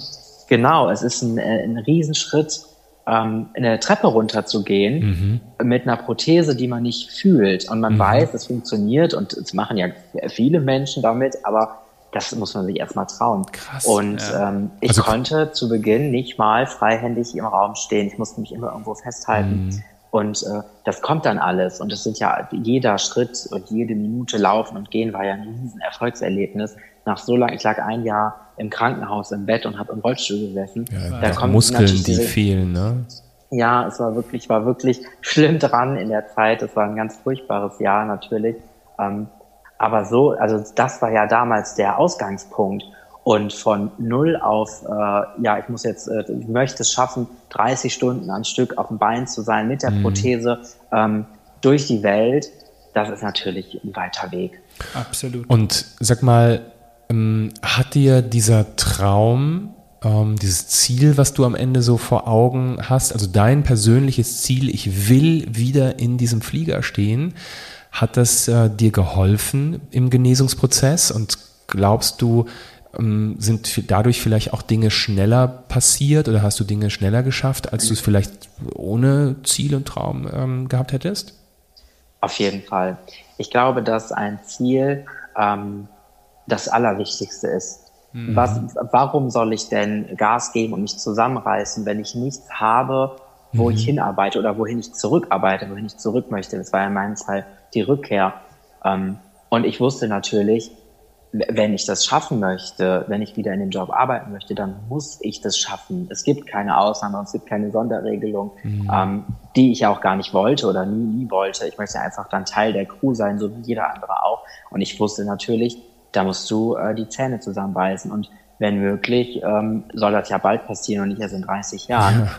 Genau, 0.48 0.90
es 0.90 1.02
ist 1.02 1.22
ein, 1.22 1.38
äh, 1.38 1.64
ein 1.64 1.78
Riesenschritt, 1.78 2.62
ähm, 3.08 3.48
eine 3.56 3.80
Treppe 3.80 4.08
runterzugehen 4.08 5.42
mhm. 5.60 5.68
mit 5.68 5.84
einer 5.84 5.98
Prothese, 5.98 6.56
die 6.56 6.68
man 6.68 6.84
nicht 6.84 7.10
fühlt. 7.12 7.70
Und 7.70 7.80
man 7.80 7.96
mhm. 7.96 8.00
weiß, 8.00 8.34
es 8.34 8.48
funktioniert 8.48 9.14
und 9.14 9.34
es 9.34 9.54
machen 9.54 9.78
ja 9.78 9.88
viele 10.28 10.60
Menschen 10.60 11.02
damit, 11.02 11.44
aber 11.44 11.80
das 12.12 12.36
muss 12.36 12.54
man 12.54 12.66
sich 12.66 12.78
erstmal 12.80 13.08
trauen. 13.08 13.46
Krass. 13.52 13.86
Und 13.86 14.22
ja. 14.22 14.50
ähm, 14.50 14.72
ich 14.82 14.90
also, 14.90 15.04
konnte 15.04 15.54
zu 15.54 15.70
Beginn 15.70 16.12
nicht 16.12 16.38
mal 16.38 16.68
freihändig 16.68 17.34
im 17.36 17.46
Raum 17.46 17.76
stehen. 17.76 18.08
Ich 18.08 18.18
musste 18.18 18.42
mich 18.42 18.52
immer 18.52 18.72
irgendwo 18.72 18.94
festhalten. 18.94 19.82
Und 20.12 20.44
äh, 20.44 20.62
das 20.84 21.02
kommt 21.02 21.26
dann 21.26 21.40
alles. 21.40 21.80
Und 21.80 21.92
es 21.92 22.04
sind 22.04 22.20
ja 22.20 22.48
jeder 22.52 22.98
Schritt 22.98 23.48
und 23.52 23.70
jede 23.70 23.96
Minute 23.96 24.38
laufen 24.38 24.78
und 24.78 24.92
gehen 24.92 25.14
war 25.14 25.26
ja 25.26 25.34
ein 25.34 25.58
riesen 25.62 25.80
Erfolgserlebnis. 25.80 26.76
Nach 27.06 27.18
so 27.18 27.36
lang, 27.36 27.54
ich 27.54 27.64
lag 27.64 27.80
ein 27.80 28.04
Jahr 28.04 28.48
im 28.58 28.70
Krankenhaus 28.70 29.32
im 29.32 29.46
Bett 29.46 29.66
und 29.66 29.80
habe 29.80 29.94
im 29.94 30.00
Rollstuhl 30.00 30.50
gesessen. 30.50 30.86
Ja, 30.92 31.20
da 31.20 31.32
kommen 31.32 31.54
Muskeln, 31.54 31.88
die 32.04 32.16
fehlen, 32.16 32.74
ne? 32.74 33.06
Ja, 33.52 33.88
es 33.88 34.00
war 34.00 34.14
wirklich, 34.16 34.50
war 34.50 34.66
wirklich 34.66 35.02
schlimm 35.22 35.60
dran 35.60 35.98
in 35.98 36.10
der 36.10 36.28
Zeit. 36.28 36.62
Es 36.62 36.76
war 36.76 36.86
ein 36.86 36.96
ganz 36.96 37.18
furchtbares 37.18 37.80
Jahr 37.80 38.06
natürlich. 38.06 38.58
Ähm, 39.00 39.28
aber 39.78 40.06
so, 40.06 40.32
also 40.32 40.64
das 40.76 41.02
war 41.02 41.12
ja 41.12 41.26
damals 41.26 41.76
der 41.76 41.98
Ausgangspunkt. 41.98 42.84
Und 43.24 43.54
von 43.54 43.92
null 44.00 44.36
auf, 44.36 44.84
äh, 44.84 44.90
ja, 45.44 45.60
ich 45.60 45.70
muss 45.70 45.84
jetzt, 45.84 46.08
äh, 46.08 46.24
ich 46.40 46.48
möchte 46.48 46.82
es 46.82 46.92
schaffen, 46.92 47.28
30 47.50 47.94
Stunden 47.94 48.30
am 48.32 48.44
Stück 48.44 48.78
auf 48.78 48.88
dem 48.88 48.98
Bein 48.98 49.28
zu 49.28 49.44
sein 49.44 49.68
mit 49.68 49.84
der 49.84 49.92
mhm. 49.92 50.02
Prothese 50.02 50.60
ähm, 50.92 51.26
durch 51.62 51.86
die 51.86 52.02
Welt, 52.02 52.50
das 52.94 53.10
ist 53.10 53.22
natürlich 53.22 53.80
ein 53.84 53.96
weiter 53.96 54.32
Weg. 54.32 54.60
Absolut. 54.96 55.48
Und 55.50 55.86
sag 56.00 56.24
mal, 56.24 56.72
ähm, 57.10 57.54
hat 57.62 57.94
dir 57.94 58.22
dieser 58.24 58.76
Traum, 58.76 59.76
ähm, 60.04 60.38
dieses 60.38 60.68
Ziel, 60.68 61.18
was 61.18 61.34
du 61.34 61.46
am 61.46 61.54
Ende 61.54 61.84
so 61.84 61.98
vor 61.98 62.28
Augen 62.28 62.78
hast, 62.82 63.14
also 63.14 63.28
dein 63.28 63.64
persönliches 63.64 64.42
Ziel, 64.42 64.70
ich 64.70 65.10
will 65.10 65.46
wieder 65.52 66.00
in 66.00 66.18
diesem 66.18 66.42
Flieger 66.42 66.82
stehen, 66.82 67.36
hat 67.92 68.18
das 68.18 68.48
äh, 68.48 68.70
dir 68.70 68.92
geholfen 68.92 69.82
im 69.92 70.10
Genesungsprozess 70.10 71.12
und 71.12 71.38
glaubst 71.68 72.22
du, 72.22 72.46
sind 72.94 73.90
dadurch 73.90 74.22
vielleicht 74.22 74.54
auch 74.54 74.62
Dinge 74.62 74.92
schneller 74.92 75.48
passiert 75.48 76.28
oder 76.28 76.42
hast 76.42 76.60
du 76.60 76.66
Dinge 76.66 76.90
schneller 76.90 77.24
geschafft, 77.24 77.72
als 77.72 77.88
du 77.88 77.94
es 77.94 78.02
vielleicht 78.02 78.50
ohne 78.76 79.38
Ziel 79.44 79.76
und 79.76 79.88
Traum 79.88 80.30
ähm, 80.32 80.68
gehabt 80.68 80.92
hättest? 80.92 81.36
Auf 82.20 82.38
jeden 82.38 82.62
Fall. 82.62 82.98
Ich 83.38 83.50
glaube, 83.50 83.82
dass 83.82 84.12
ein 84.12 84.40
Ziel 84.44 85.06
ähm, 85.38 85.88
das 86.48 86.68
Allerwichtigste 86.68 87.48
ist. 87.48 87.92
Mhm. 88.14 88.36
Was, 88.36 88.60
warum 88.92 89.30
soll 89.30 89.54
ich 89.54 89.70
denn 89.70 90.16
Gas 90.18 90.52
geben 90.52 90.74
und 90.74 90.82
mich 90.82 90.98
zusammenreißen, 90.98 91.86
wenn 91.86 92.00
ich 92.00 92.14
nichts 92.14 92.50
habe, 92.52 93.16
wo 93.54 93.70
mhm. 93.70 93.76
ich 93.76 93.86
hinarbeite 93.86 94.38
oder 94.38 94.58
wohin 94.58 94.80
ich 94.80 94.94
zurückarbeite, 94.94 95.70
wohin 95.70 95.86
ich 95.86 95.98
zurück 95.98 96.30
möchte? 96.30 96.58
Das 96.58 96.74
war 96.74 96.86
in 96.86 96.94
meinem 96.94 97.16
Fall 97.16 97.46
die 97.74 97.82
Rückkehr. 97.82 98.34
Ähm, 98.84 99.18
und 99.50 99.66
ich 99.66 99.80
wusste 99.80 100.08
natürlich, 100.08 100.72
wenn 101.34 101.74
ich 101.74 101.86
das 101.86 102.06
schaffen 102.06 102.40
möchte, 102.40 103.06
wenn 103.08 103.22
ich 103.22 103.38
wieder 103.38 103.54
in 103.54 103.62
dem 103.62 103.70
Job 103.70 103.90
arbeiten 103.90 104.34
möchte, 104.34 104.54
dann 104.54 104.76
muss 104.90 105.18
ich 105.22 105.40
das 105.40 105.58
schaffen. 105.58 106.08
Es 106.12 106.24
gibt 106.24 106.46
keine 106.46 106.78
Ausnahme, 106.78 107.22
es 107.24 107.32
gibt 107.32 107.48
keine 107.48 107.72
Sonderregelung, 107.72 108.52
mhm. 108.64 108.92
ähm, 108.94 109.24
die 109.56 109.72
ich 109.72 109.86
auch 109.86 110.02
gar 110.02 110.18
nicht 110.18 110.34
wollte 110.34 110.68
oder 110.68 110.86
nie, 110.86 111.24
nie 111.24 111.32
wollte. 111.32 111.66
Ich 111.68 111.78
möchte 111.78 112.00
einfach 112.00 112.28
dann 112.28 112.44
Teil 112.44 112.74
der 112.74 112.86
Crew 112.86 113.14
sein, 113.14 113.40
so 113.40 113.56
wie 113.56 113.62
jeder 113.62 113.94
andere 113.94 114.26
auch. 114.26 114.44
Und 114.72 114.82
ich 114.82 115.00
wusste 115.00 115.24
natürlich, 115.24 115.78
da 116.12 116.26
musst 116.26 116.52
du 116.52 116.76
äh, 116.76 116.94
die 116.94 117.08
Zähne 117.08 117.40
zusammenbeißen. 117.40 118.12
Und 118.12 118.30
wenn 118.60 118.80
möglich, 118.80 119.42
ähm, 119.42 119.86
soll 119.94 120.12
das 120.12 120.28
ja 120.28 120.38
bald 120.38 120.68
passieren 120.68 121.04
und 121.04 121.10
nicht 121.10 121.22
erst 121.22 121.34
in 121.34 121.44
30 121.44 121.88
Jahren. 121.88 122.26
Ja. 122.26 122.32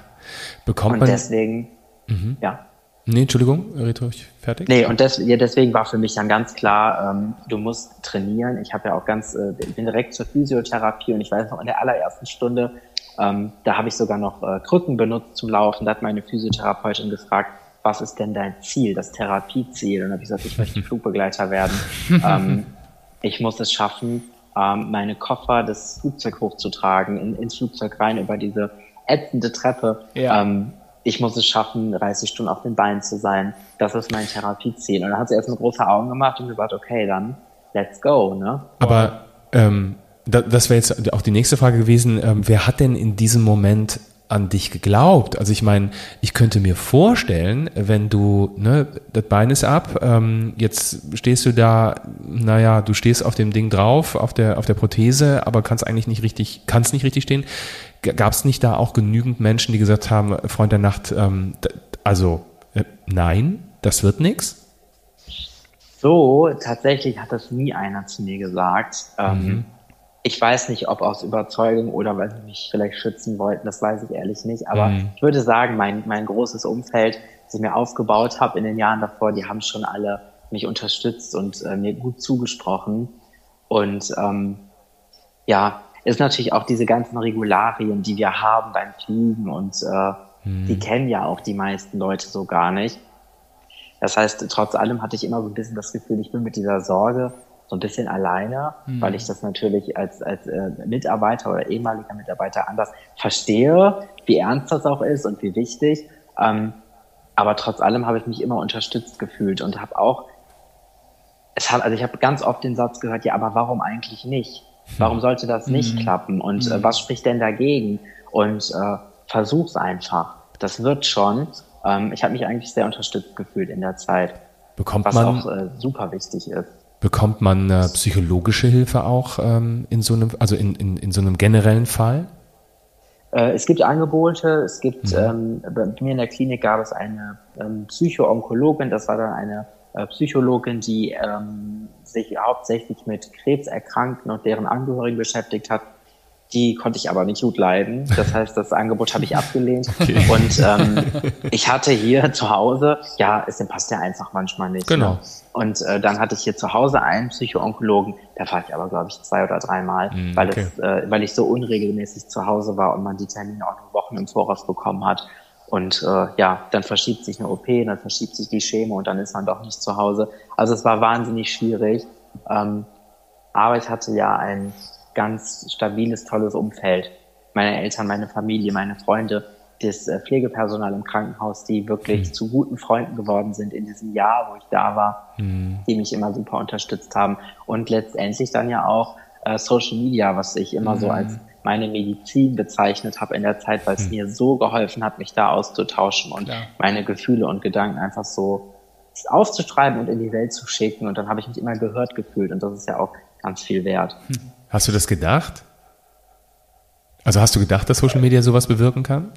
Bekommt 0.66 0.94
und 0.94 0.98
man 1.00 1.08
deswegen, 1.08 1.68
mhm. 2.08 2.36
ja. 2.40 2.66
Nee, 3.04 3.22
Entschuldigung, 3.22 3.72
red 3.76 4.00
ruhig 4.00 4.26
fertig. 4.40 4.68
Nee, 4.68 4.86
und 4.86 5.00
des, 5.00 5.18
ja, 5.18 5.36
deswegen 5.36 5.74
war 5.74 5.84
für 5.84 5.98
mich 5.98 6.14
dann 6.14 6.28
ganz 6.28 6.54
klar, 6.54 7.10
ähm, 7.10 7.34
du 7.48 7.58
musst 7.58 8.02
trainieren. 8.02 8.60
Ich 8.62 8.72
habe 8.72 8.88
ja 8.88 8.94
auch 8.94 9.04
ganz, 9.04 9.34
äh, 9.34 9.52
bin 9.74 9.86
direkt 9.86 10.14
zur 10.14 10.26
Physiotherapie 10.26 11.12
und 11.12 11.20
ich 11.20 11.30
weiß 11.30 11.50
noch 11.50 11.60
in 11.60 11.66
der 11.66 11.80
allerersten 11.80 12.26
Stunde, 12.26 12.70
ähm, 13.18 13.52
da 13.64 13.76
habe 13.76 13.88
ich 13.88 13.94
sogar 13.94 14.18
noch 14.18 14.42
äh, 14.42 14.60
Krücken 14.60 14.96
benutzt 14.96 15.36
zum 15.36 15.50
Laufen. 15.50 15.84
Da 15.84 15.92
hat 15.92 16.02
meine 16.02 16.22
Physiotherapeutin 16.22 17.10
gefragt, 17.10 17.50
was 17.82 18.00
ist 18.00 18.14
denn 18.18 18.32
dein 18.32 18.54
Ziel, 18.62 18.94
das 18.94 19.12
Therapieziel? 19.12 20.02
Und 20.02 20.10
dann 20.10 20.12
habe 20.12 20.22
ich 20.22 20.28
gesagt, 20.28 20.46
ich 20.46 20.56
möchte 20.56 20.82
Flugbegleiter 20.82 21.50
werden. 21.50 21.72
ähm, 22.24 22.66
ich 23.20 23.40
muss 23.40 23.60
es 23.60 23.72
schaffen, 23.72 24.22
ähm, 24.56 24.90
meine 24.90 25.14
Koffer 25.14 25.62
das 25.62 25.98
Flugzeug 26.00 26.40
hochzutragen, 26.40 27.18
in, 27.18 27.36
ins 27.36 27.58
Flugzeug 27.58 27.98
rein 28.00 28.18
über 28.18 28.36
diese 28.36 28.70
ätzende 29.06 29.52
Treppe. 29.52 30.04
Ja. 30.14 30.42
Ähm, 30.42 30.72
ich 31.04 31.20
muss 31.20 31.36
es 31.36 31.46
schaffen, 31.46 31.92
30 31.92 32.30
Stunden 32.30 32.48
auf 32.48 32.62
den 32.62 32.74
Beinen 32.74 33.02
zu 33.02 33.18
sein. 33.18 33.54
Das 33.78 33.94
ist 33.94 34.12
mein 34.12 34.26
Therapieziel. 34.26 35.04
Und 35.04 35.10
dann 35.10 35.18
hat 35.18 35.28
sie 35.28 35.34
erstmal 35.34 35.56
große 35.56 35.86
Augen 35.86 36.08
gemacht 36.08 36.40
und 36.40 36.48
gesagt, 36.48 36.72
okay, 36.72 37.06
dann 37.06 37.36
let's 37.74 38.00
go. 38.00 38.34
Ne? 38.34 38.62
Aber 38.78 39.24
ähm, 39.52 39.96
das 40.24 40.70
wäre 40.70 40.76
jetzt 40.76 41.12
auch 41.12 41.22
die 41.22 41.30
nächste 41.30 41.56
Frage 41.56 41.78
gewesen. 41.78 42.20
Ähm, 42.22 42.46
wer 42.46 42.66
hat 42.66 42.80
denn 42.80 42.94
in 42.94 43.16
diesem 43.16 43.42
Moment 43.42 43.98
an 44.28 44.48
dich 44.48 44.70
geglaubt? 44.70 45.38
Also 45.38 45.52
ich 45.52 45.62
meine, 45.62 45.90
ich 46.20 46.32
könnte 46.32 46.60
mir 46.60 46.76
vorstellen, 46.76 47.68
wenn 47.74 48.08
du, 48.08 48.52
ne, 48.56 48.86
das 49.12 49.24
Bein 49.24 49.50
ist 49.50 49.64
ab, 49.64 49.98
ähm, 50.02 50.54
jetzt 50.56 51.02
stehst 51.14 51.44
du 51.44 51.52
da, 51.52 51.96
naja, 52.24 52.80
du 52.80 52.94
stehst 52.94 53.24
auf 53.24 53.34
dem 53.34 53.52
Ding 53.52 53.68
drauf, 53.68 54.14
auf 54.14 54.32
der, 54.32 54.58
auf 54.58 54.66
der 54.66 54.74
Prothese, 54.74 55.46
aber 55.46 55.62
kannst 55.62 55.86
eigentlich 55.86 56.06
nicht 56.06 56.22
richtig, 56.22 56.62
kannst 56.66 56.92
nicht 56.92 57.04
richtig 57.04 57.24
stehen. 57.24 57.44
Gab 58.02 58.32
es 58.32 58.44
nicht 58.44 58.64
da 58.64 58.76
auch 58.76 58.92
genügend 58.94 59.38
Menschen, 59.38 59.72
die 59.72 59.78
gesagt 59.78 60.10
haben, 60.10 60.36
Freund 60.48 60.72
der 60.72 60.80
Nacht, 60.80 61.12
ähm, 61.16 61.54
also 62.02 62.44
äh, 62.74 62.84
nein, 63.06 63.62
das 63.80 64.02
wird 64.02 64.18
nichts? 64.18 64.66
So, 65.98 66.50
tatsächlich 66.60 67.18
hat 67.18 67.30
das 67.30 67.52
nie 67.52 67.72
einer 67.74 68.06
zu 68.06 68.22
mir 68.22 68.38
gesagt. 68.38 68.96
Ähm, 69.18 69.44
mhm. 69.44 69.64
Ich 70.24 70.40
weiß 70.40 70.68
nicht, 70.68 70.88
ob 70.88 71.00
aus 71.00 71.22
Überzeugung 71.22 71.92
oder 71.92 72.16
weil 72.16 72.30
sie 72.32 72.42
mich 72.44 72.68
vielleicht 72.72 72.96
schützen 72.96 73.38
wollten, 73.38 73.64
das 73.64 73.80
weiß 73.80 74.02
ich 74.02 74.10
ehrlich 74.10 74.44
nicht. 74.44 74.66
Aber 74.66 74.88
mhm. 74.88 75.10
ich 75.14 75.22
würde 75.22 75.40
sagen, 75.40 75.76
mein, 75.76 76.02
mein 76.06 76.26
großes 76.26 76.64
Umfeld, 76.64 77.20
das 77.44 77.54
ich 77.54 77.60
mir 77.60 77.76
aufgebaut 77.76 78.40
habe 78.40 78.58
in 78.58 78.64
den 78.64 78.78
Jahren 78.78 79.00
davor, 79.00 79.30
die 79.32 79.44
haben 79.44 79.60
schon 79.60 79.84
alle 79.84 80.20
mich 80.50 80.66
unterstützt 80.66 81.36
und 81.36 81.62
äh, 81.62 81.76
mir 81.76 81.94
gut 81.94 82.20
zugesprochen. 82.20 83.08
Und 83.68 84.12
ähm, 84.18 84.58
ja, 85.46 85.82
ist 86.04 86.20
natürlich 86.20 86.52
auch 86.52 86.64
diese 86.64 86.86
ganzen 86.86 87.16
Regularien, 87.18 88.02
die 88.02 88.16
wir 88.16 88.42
haben 88.42 88.72
beim 88.72 88.92
Fliegen 89.04 89.48
und 89.48 89.82
äh, 89.82 90.12
hm. 90.42 90.66
die 90.66 90.78
kennen 90.78 91.08
ja 91.08 91.24
auch 91.24 91.40
die 91.40 91.54
meisten 91.54 91.98
Leute 91.98 92.26
so 92.26 92.44
gar 92.44 92.72
nicht. 92.72 92.98
Das 94.00 94.16
heißt, 94.16 94.44
trotz 94.50 94.74
allem 94.74 95.00
hatte 95.00 95.14
ich 95.14 95.24
immer 95.24 95.40
so 95.42 95.48
ein 95.48 95.54
bisschen 95.54 95.76
das 95.76 95.92
Gefühl, 95.92 96.20
ich 96.20 96.32
bin 96.32 96.42
mit 96.42 96.56
dieser 96.56 96.80
Sorge 96.80 97.32
so 97.68 97.76
ein 97.76 97.80
bisschen 97.80 98.08
alleine, 98.08 98.74
hm. 98.86 99.00
weil 99.00 99.14
ich 99.14 99.26
das 99.26 99.42
natürlich 99.42 99.96
als, 99.96 100.22
als 100.22 100.46
äh, 100.46 100.72
Mitarbeiter 100.86 101.50
oder 101.50 101.70
ehemaliger 101.70 102.14
Mitarbeiter 102.14 102.68
anders 102.68 102.90
verstehe, 103.16 104.08
wie 104.26 104.38
ernst 104.38 104.72
das 104.72 104.84
auch 104.84 105.02
ist 105.02 105.24
und 105.24 105.40
wie 105.42 105.54
wichtig. 105.54 106.08
Ähm, 106.38 106.72
aber 107.36 107.56
trotz 107.56 107.80
allem 107.80 108.06
habe 108.06 108.18
ich 108.18 108.26
mich 108.26 108.42
immer 108.42 108.56
unterstützt 108.56 109.18
gefühlt 109.18 109.62
und 109.62 109.80
habe 109.80 109.96
auch, 109.98 110.28
es 111.54 111.70
hat, 111.70 111.82
also 111.82 111.94
ich 111.94 112.02
habe 112.02 112.18
ganz 112.18 112.42
oft 112.42 112.64
den 112.64 112.74
Satz 112.74 113.00
gehört, 113.00 113.24
ja, 113.24 113.34
aber 113.34 113.54
warum 113.54 113.80
eigentlich 113.80 114.24
nicht? 114.24 114.64
Warum 114.98 115.20
sollte 115.20 115.46
das 115.46 115.66
nicht 115.66 115.94
mhm. 115.94 115.98
klappen? 116.00 116.40
Und 116.40 116.70
äh, 116.70 116.78
mhm. 116.78 116.82
was 116.82 116.98
spricht 116.98 117.26
denn 117.26 117.40
dagegen? 117.40 117.98
Und 118.30 118.70
äh, 118.70 118.96
versuch's 119.26 119.76
einfach. 119.76 120.36
Das 120.58 120.82
wird 120.82 121.06
schon. 121.06 121.48
Ähm, 121.84 122.12
ich 122.12 122.22
habe 122.22 122.32
mich 122.32 122.46
eigentlich 122.46 122.72
sehr 122.72 122.84
unterstützt 122.84 123.36
gefühlt 123.36 123.70
in 123.70 123.80
der 123.80 123.96
Zeit. 123.96 124.34
Bekommt 124.76 125.04
was 125.04 125.14
man, 125.14 125.26
auch 125.26 125.46
äh, 125.50 125.68
super 125.78 126.12
wichtig 126.12 126.50
ist. 126.50 126.68
Bekommt 127.00 127.40
man 127.40 127.68
äh, 127.68 127.82
psychologische 127.88 128.68
Hilfe 128.68 129.04
auch 129.04 129.38
ähm, 129.38 129.86
in 129.90 130.02
so 130.02 130.14
einem, 130.14 130.30
also 130.38 130.54
in, 130.54 130.74
in, 130.76 130.96
in 130.96 131.12
so 131.12 131.20
einem 131.20 131.36
generellen 131.36 131.86
Fall? 131.86 132.26
Äh, 133.32 133.52
es 133.52 133.66
gibt 133.66 133.82
Angebote, 133.82 134.62
es 134.64 134.80
gibt, 134.80 135.12
mhm. 135.12 135.62
ähm, 135.64 135.74
bei 135.74 135.86
mir 136.00 136.12
in 136.12 136.18
der 136.18 136.28
Klinik 136.28 136.62
gab 136.62 136.80
es 136.80 136.92
eine 136.92 137.38
ähm, 137.58 137.86
Psychoonkologin, 137.88 138.90
das 138.90 139.08
war 139.08 139.16
dann 139.16 139.32
eine 139.32 139.66
Psychologin, 140.06 140.80
die 140.80 141.10
ähm, 141.12 141.88
sich 142.04 142.36
hauptsächlich 142.36 143.06
mit 143.06 143.32
Krebserkrankten 143.32 144.30
und 144.30 144.44
deren 144.44 144.66
Angehörigen 144.66 145.18
beschäftigt 145.18 145.70
hat. 145.70 145.82
Die 146.52 146.74
konnte 146.74 146.98
ich 146.98 147.08
aber 147.08 147.24
nicht 147.24 147.40
gut 147.40 147.56
leiden. 147.56 148.06
Das 148.14 148.34
heißt, 148.34 148.56
das 148.56 148.72
Angebot 148.72 149.14
habe 149.14 149.24
ich 149.24 149.36
abgelehnt. 149.36 149.88
Okay. 150.00 150.24
Und 150.30 150.58
ähm, 150.58 151.04
ich 151.50 151.70
hatte 151.70 151.92
hier 151.92 152.32
zu 152.32 152.50
Hause, 152.50 152.98
ja, 153.18 153.44
es 153.46 153.66
passt 153.68 153.90
ja 153.90 153.98
einfach 153.98 154.32
manchmal 154.32 154.70
nicht. 154.70 154.88
Ne? 154.88 154.96
Genau. 154.96 155.12
Ne? 155.12 155.20
Und 155.52 155.82
äh, 155.82 156.00
dann 156.00 156.18
hatte 156.18 156.34
ich 156.34 156.42
hier 156.42 156.56
zu 156.56 156.72
Hause 156.72 157.02
einen 157.02 157.28
Psychoonkologen, 157.28 158.14
da 158.36 158.50
war 158.50 158.64
ich 158.66 158.74
aber, 158.74 158.88
glaube 158.88 159.08
ich, 159.10 159.22
zwei 159.22 159.44
oder 159.44 159.58
dreimal, 159.58 160.10
mm, 160.10 160.34
weil, 160.34 160.48
es, 160.48 160.78
äh, 160.78 161.10
weil 161.10 161.22
ich 161.22 161.34
so 161.34 161.44
unregelmäßig 161.44 162.28
zu 162.28 162.46
Hause 162.46 162.76
war 162.76 162.94
und 162.94 163.02
man 163.02 163.18
die 163.18 163.26
Termine 163.26 163.66
auch 163.66 163.78
nur 163.78 163.92
Wochen 163.92 164.16
im 164.16 164.26
Voraus 164.26 164.66
bekommen 164.66 165.04
hat. 165.04 165.26
Und 165.72 166.02
äh, 166.02 166.26
ja, 166.36 166.66
dann 166.70 166.82
verschiebt 166.82 167.24
sich 167.24 167.40
eine 167.40 167.48
OP, 167.48 167.64
dann 167.66 167.96
verschiebt 167.96 168.36
sich 168.36 168.50
die 168.50 168.58
Chemo 168.58 168.98
und 168.98 169.06
dann 169.06 169.18
ist 169.18 169.32
man 169.32 169.46
doch 169.46 169.64
nicht 169.64 169.80
zu 169.80 169.96
Hause. 169.96 170.28
Also 170.54 170.74
es 170.74 170.84
war 170.84 171.00
wahnsinnig 171.00 171.50
schwierig. 171.50 172.04
Ähm, 172.46 172.84
aber 173.54 173.78
ich 173.78 173.88
hatte 173.88 174.12
ja 174.12 174.36
ein 174.36 174.74
ganz 175.14 175.72
stabiles, 175.72 176.26
tolles 176.26 176.54
Umfeld. 176.54 177.10
Meine 177.54 177.80
Eltern, 177.80 178.06
meine 178.06 178.28
Familie, 178.28 178.70
meine 178.70 178.96
Freunde, 178.96 179.46
das 179.80 180.08
äh, 180.08 180.20
Pflegepersonal 180.20 180.92
im 180.92 181.04
Krankenhaus, 181.04 181.64
die 181.64 181.88
wirklich 181.88 182.28
mhm. 182.28 182.34
zu 182.34 182.50
guten 182.50 182.76
Freunden 182.76 183.16
geworden 183.16 183.54
sind 183.54 183.72
in 183.72 183.86
diesem 183.86 184.12
Jahr, 184.12 184.50
wo 184.50 184.56
ich 184.56 184.64
da 184.70 184.94
war, 184.94 185.32
mhm. 185.38 185.78
die 185.86 185.96
mich 185.96 186.12
immer 186.12 186.34
super 186.34 186.58
unterstützt 186.58 187.14
haben. 187.14 187.38
Und 187.64 187.88
letztendlich 187.88 188.50
dann 188.50 188.68
ja 188.68 188.84
auch 188.84 189.16
äh, 189.46 189.56
Social 189.56 189.96
Media, 189.96 190.36
was 190.36 190.54
ich 190.54 190.74
immer 190.74 190.96
mhm. 190.96 191.00
so 191.00 191.08
als 191.08 191.38
meine 191.64 191.88
Medizin 191.88 192.56
bezeichnet 192.56 193.20
habe 193.20 193.36
in 193.36 193.42
der 193.42 193.60
Zeit, 193.60 193.86
weil 193.86 193.94
es 193.94 194.04
hm. 194.04 194.10
mir 194.10 194.28
so 194.28 194.56
geholfen 194.56 195.04
hat, 195.04 195.18
mich 195.18 195.32
da 195.32 195.50
auszutauschen 195.50 196.32
und 196.32 196.48
ja. 196.48 196.62
meine 196.78 197.04
Gefühle 197.04 197.46
und 197.46 197.62
Gedanken 197.62 197.98
einfach 197.98 198.24
so 198.24 198.74
aufzuschreiben 199.28 200.00
und 200.00 200.08
in 200.08 200.18
die 200.18 200.32
Welt 200.32 200.52
zu 200.52 200.66
schicken. 200.66 201.06
Und 201.06 201.18
dann 201.18 201.28
habe 201.28 201.40
ich 201.40 201.48
mich 201.48 201.58
immer 201.58 201.74
gehört 201.74 202.14
gefühlt 202.14 202.50
und 202.50 202.62
das 202.62 202.72
ist 202.72 202.88
ja 202.88 202.98
auch 202.98 203.12
ganz 203.42 203.62
viel 203.62 203.84
wert. 203.84 204.16
Hm. 204.28 204.52
Hast 204.68 204.88
du 204.88 204.92
das 204.92 205.06
gedacht? 205.06 205.64
Also 207.24 207.40
hast 207.40 207.54
du 207.54 207.60
gedacht, 207.60 207.88
dass 207.88 207.98
Social 207.98 208.20
Media 208.20 208.42
sowas 208.42 208.66
bewirken 208.66 209.02
kann? 209.02 209.30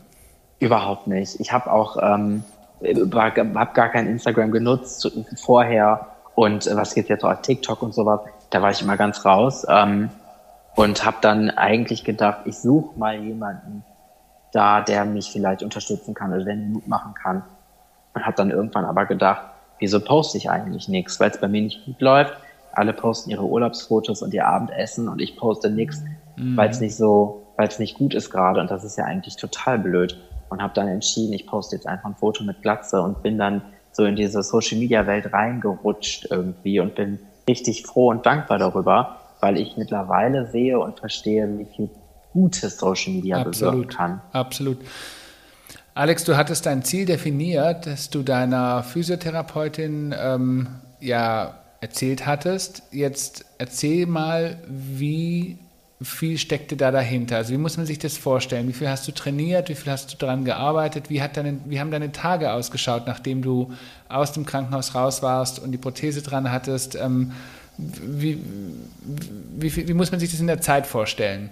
Überhaupt 0.60 1.08
nicht. 1.08 1.40
Ich 1.40 1.52
habe 1.52 1.72
auch 1.72 1.98
ähm, 2.02 2.44
hab 2.82 3.74
gar 3.74 3.90
kein 3.90 4.08
Instagram 4.08 4.52
genutzt 4.52 5.12
vorher 5.44 6.08
und 6.34 6.68
äh, 6.68 6.76
was 6.76 6.94
geht 6.94 7.10
jetzt 7.10 7.24
auch 7.24 7.42
TikTok 7.42 7.82
und 7.82 7.94
sowas. 7.94 8.22
Da 8.50 8.62
war 8.62 8.72
ich 8.72 8.82
immer 8.82 8.98
ganz 8.98 9.26
raus. 9.26 9.66
Ähm, 9.70 10.10
und 10.76 11.06
habe 11.06 11.18
dann 11.22 11.50
eigentlich 11.50 12.04
gedacht, 12.04 12.42
ich 12.46 12.58
suche 12.58 12.98
mal 13.00 13.16
jemanden 13.16 13.84
da, 14.52 14.82
der 14.82 15.06
mich 15.06 15.32
vielleicht 15.32 15.64
unterstützen 15.64 16.14
kann 16.14 16.34
oder 16.34 16.44
der 16.44 16.56
mir 16.56 16.66
Mut 16.66 16.88
machen 16.88 17.14
kann. 17.14 17.44
Und 18.14 18.26
habe 18.26 18.36
dann 18.38 18.52
irgendwann 18.52 18.86
aber 18.86 19.06
gedacht, 19.06 19.42
wieso 19.80 20.00
poste 20.00 20.38
ich 20.38 20.50
eigentlich 20.50 20.88
nichts, 20.88 21.20
weil 21.20 21.32
es 21.32 21.40
bei 21.40 21.48
mir 21.48 21.62
nicht 21.62 21.86
gut 21.86 22.00
läuft. 22.00 22.34
Alle 22.72 22.94
posten 22.94 23.32
ihre 23.32 23.44
Urlaubsfotos 23.44 24.22
und 24.22 24.34
ihr 24.34 24.48
Abendessen 24.48 25.10
und 25.10 25.22
ich 25.22 25.36
poste 25.36 25.70
nichts, 25.70 26.02
mhm. 26.38 26.56
weil 26.56 26.70
es 26.70 26.80
nicht 26.80 26.96
so, 26.96 27.44
weil 27.58 27.68
es 27.68 27.80
nicht 27.80 27.98
gut 27.98 28.14
ist 28.14 28.30
gerade 28.30 28.62
und 28.62 28.72
das 28.72 28.84
ist 28.84 28.98
ja 28.98 29.06
eigentlich 29.06 29.36
total 29.36 29.80
blöd. 29.80 30.18
Und 30.50 30.62
habe 30.62 30.74
dann 30.74 30.88
entschieden, 30.88 31.34
ich 31.34 31.48
poste 31.48 31.76
jetzt 31.76 31.88
einfach 31.88 32.06
ein 32.06 32.16
Foto 32.16 32.44
mit 32.44 32.62
Glatze 32.62 33.02
und 33.02 33.24
bin 33.24 33.38
dann 33.38 33.62
so 33.92 34.06
in 34.06 34.16
diese 34.16 34.44
Social 34.44 34.78
Media 34.78 35.08
Welt 35.08 35.34
reingerutscht 35.34 36.28
irgendwie 36.30 36.80
und 36.80 36.96
bin 36.96 37.20
richtig 37.48 37.86
froh 37.86 38.10
und 38.10 38.26
dankbar 38.26 38.60
darüber, 38.60 39.18
weil 39.40 39.58
ich 39.58 39.78
mittlerweile 39.78 40.48
sehe 40.48 40.80
und 40.80 41.00
verstehe, 41.00 41.48
wie 41.58 41.66
viel 41.66 41.90
Gutes 42.34 42.78
Social 42.78 43.14
Media 43.14 43.38
Absolut. 43.42 43.74
bewirken 43.74 43.96
kann. 43.96 44.22
Absolut. 44.34 44.78
Alex, 45.94 46.26
du 46.26 46.36
hattest 46.36 46.66
dein 46.66 46.84
Ziel 46.84 47.06
definiert, 47.06 47.86
dass 47.86 48.10
du 48.10 48.22
deiner 48.22 48.84
Physiotherapeutin 48.84 50.14
ähm, 50.18 50.68
ja 51.00 51.60
erzählt 51.80 52.26
hattest. 52.26 52.84
Jetzt 52.92 53.46
erzähl 53.58 54.06
mal, 54.06 54.58
wie 54.68 55.58
viel 56.02 56.38
steckte 56.38 56.76
da 56.76 56.92
dahinter? 56.92 57.38
Also 57.38 57.54
wie 57.54 57.58
muss 57.58 57.78
man 57.78 57.86
sich 57.86 58.00
das 58.00 58.18
vorstellen? 58.18 58.68
Wie 58.68 58.74
viel 58.74 58.90
hast 58.90 59.08
du 59.08 59.14
trainiert? 59.14 59.70
Wie 59.70 59.76
viel 59.76 59.92
hast 59.92 60.12
du 60.12 60.18
daran 60.18 60.44
gearbeitet? 60.44 61.10
Wie, 61.10 61.22
hat 61.22 61.38
deine, 61.38 61.60
wie 61.66 61.80
haben 61.80 61.92
deine 61.92 62.12
Tage 62.12 62.52
ausgeschaut, 62.52 63.04
nachdem 63.08 63.42
du 63.42 63.72
aus 64.10 64.34
dem 64.34 64.46
Krankenhaus 64.46 64.94
raus 64.94 65.24
warst 65.24 65.60
und 65.60 65.72
die 65.72 65.78
Prothese 65.78 66.22
dran 66.22 66.52
hattest? 66.52 66.96
Ähm, 66.96 67.32
Wie, 67.78 68.42
wie, 69.58 69.88
wie, 69.88 69.94
muss 69.94 70.12
man 70.12 70.20
sich 70.20 70.32
das 70.32 70.40
in 70.40 70.48
der 70.48 70.62
Zeit 70.62 70.88
vorstellen? 70.88 71.50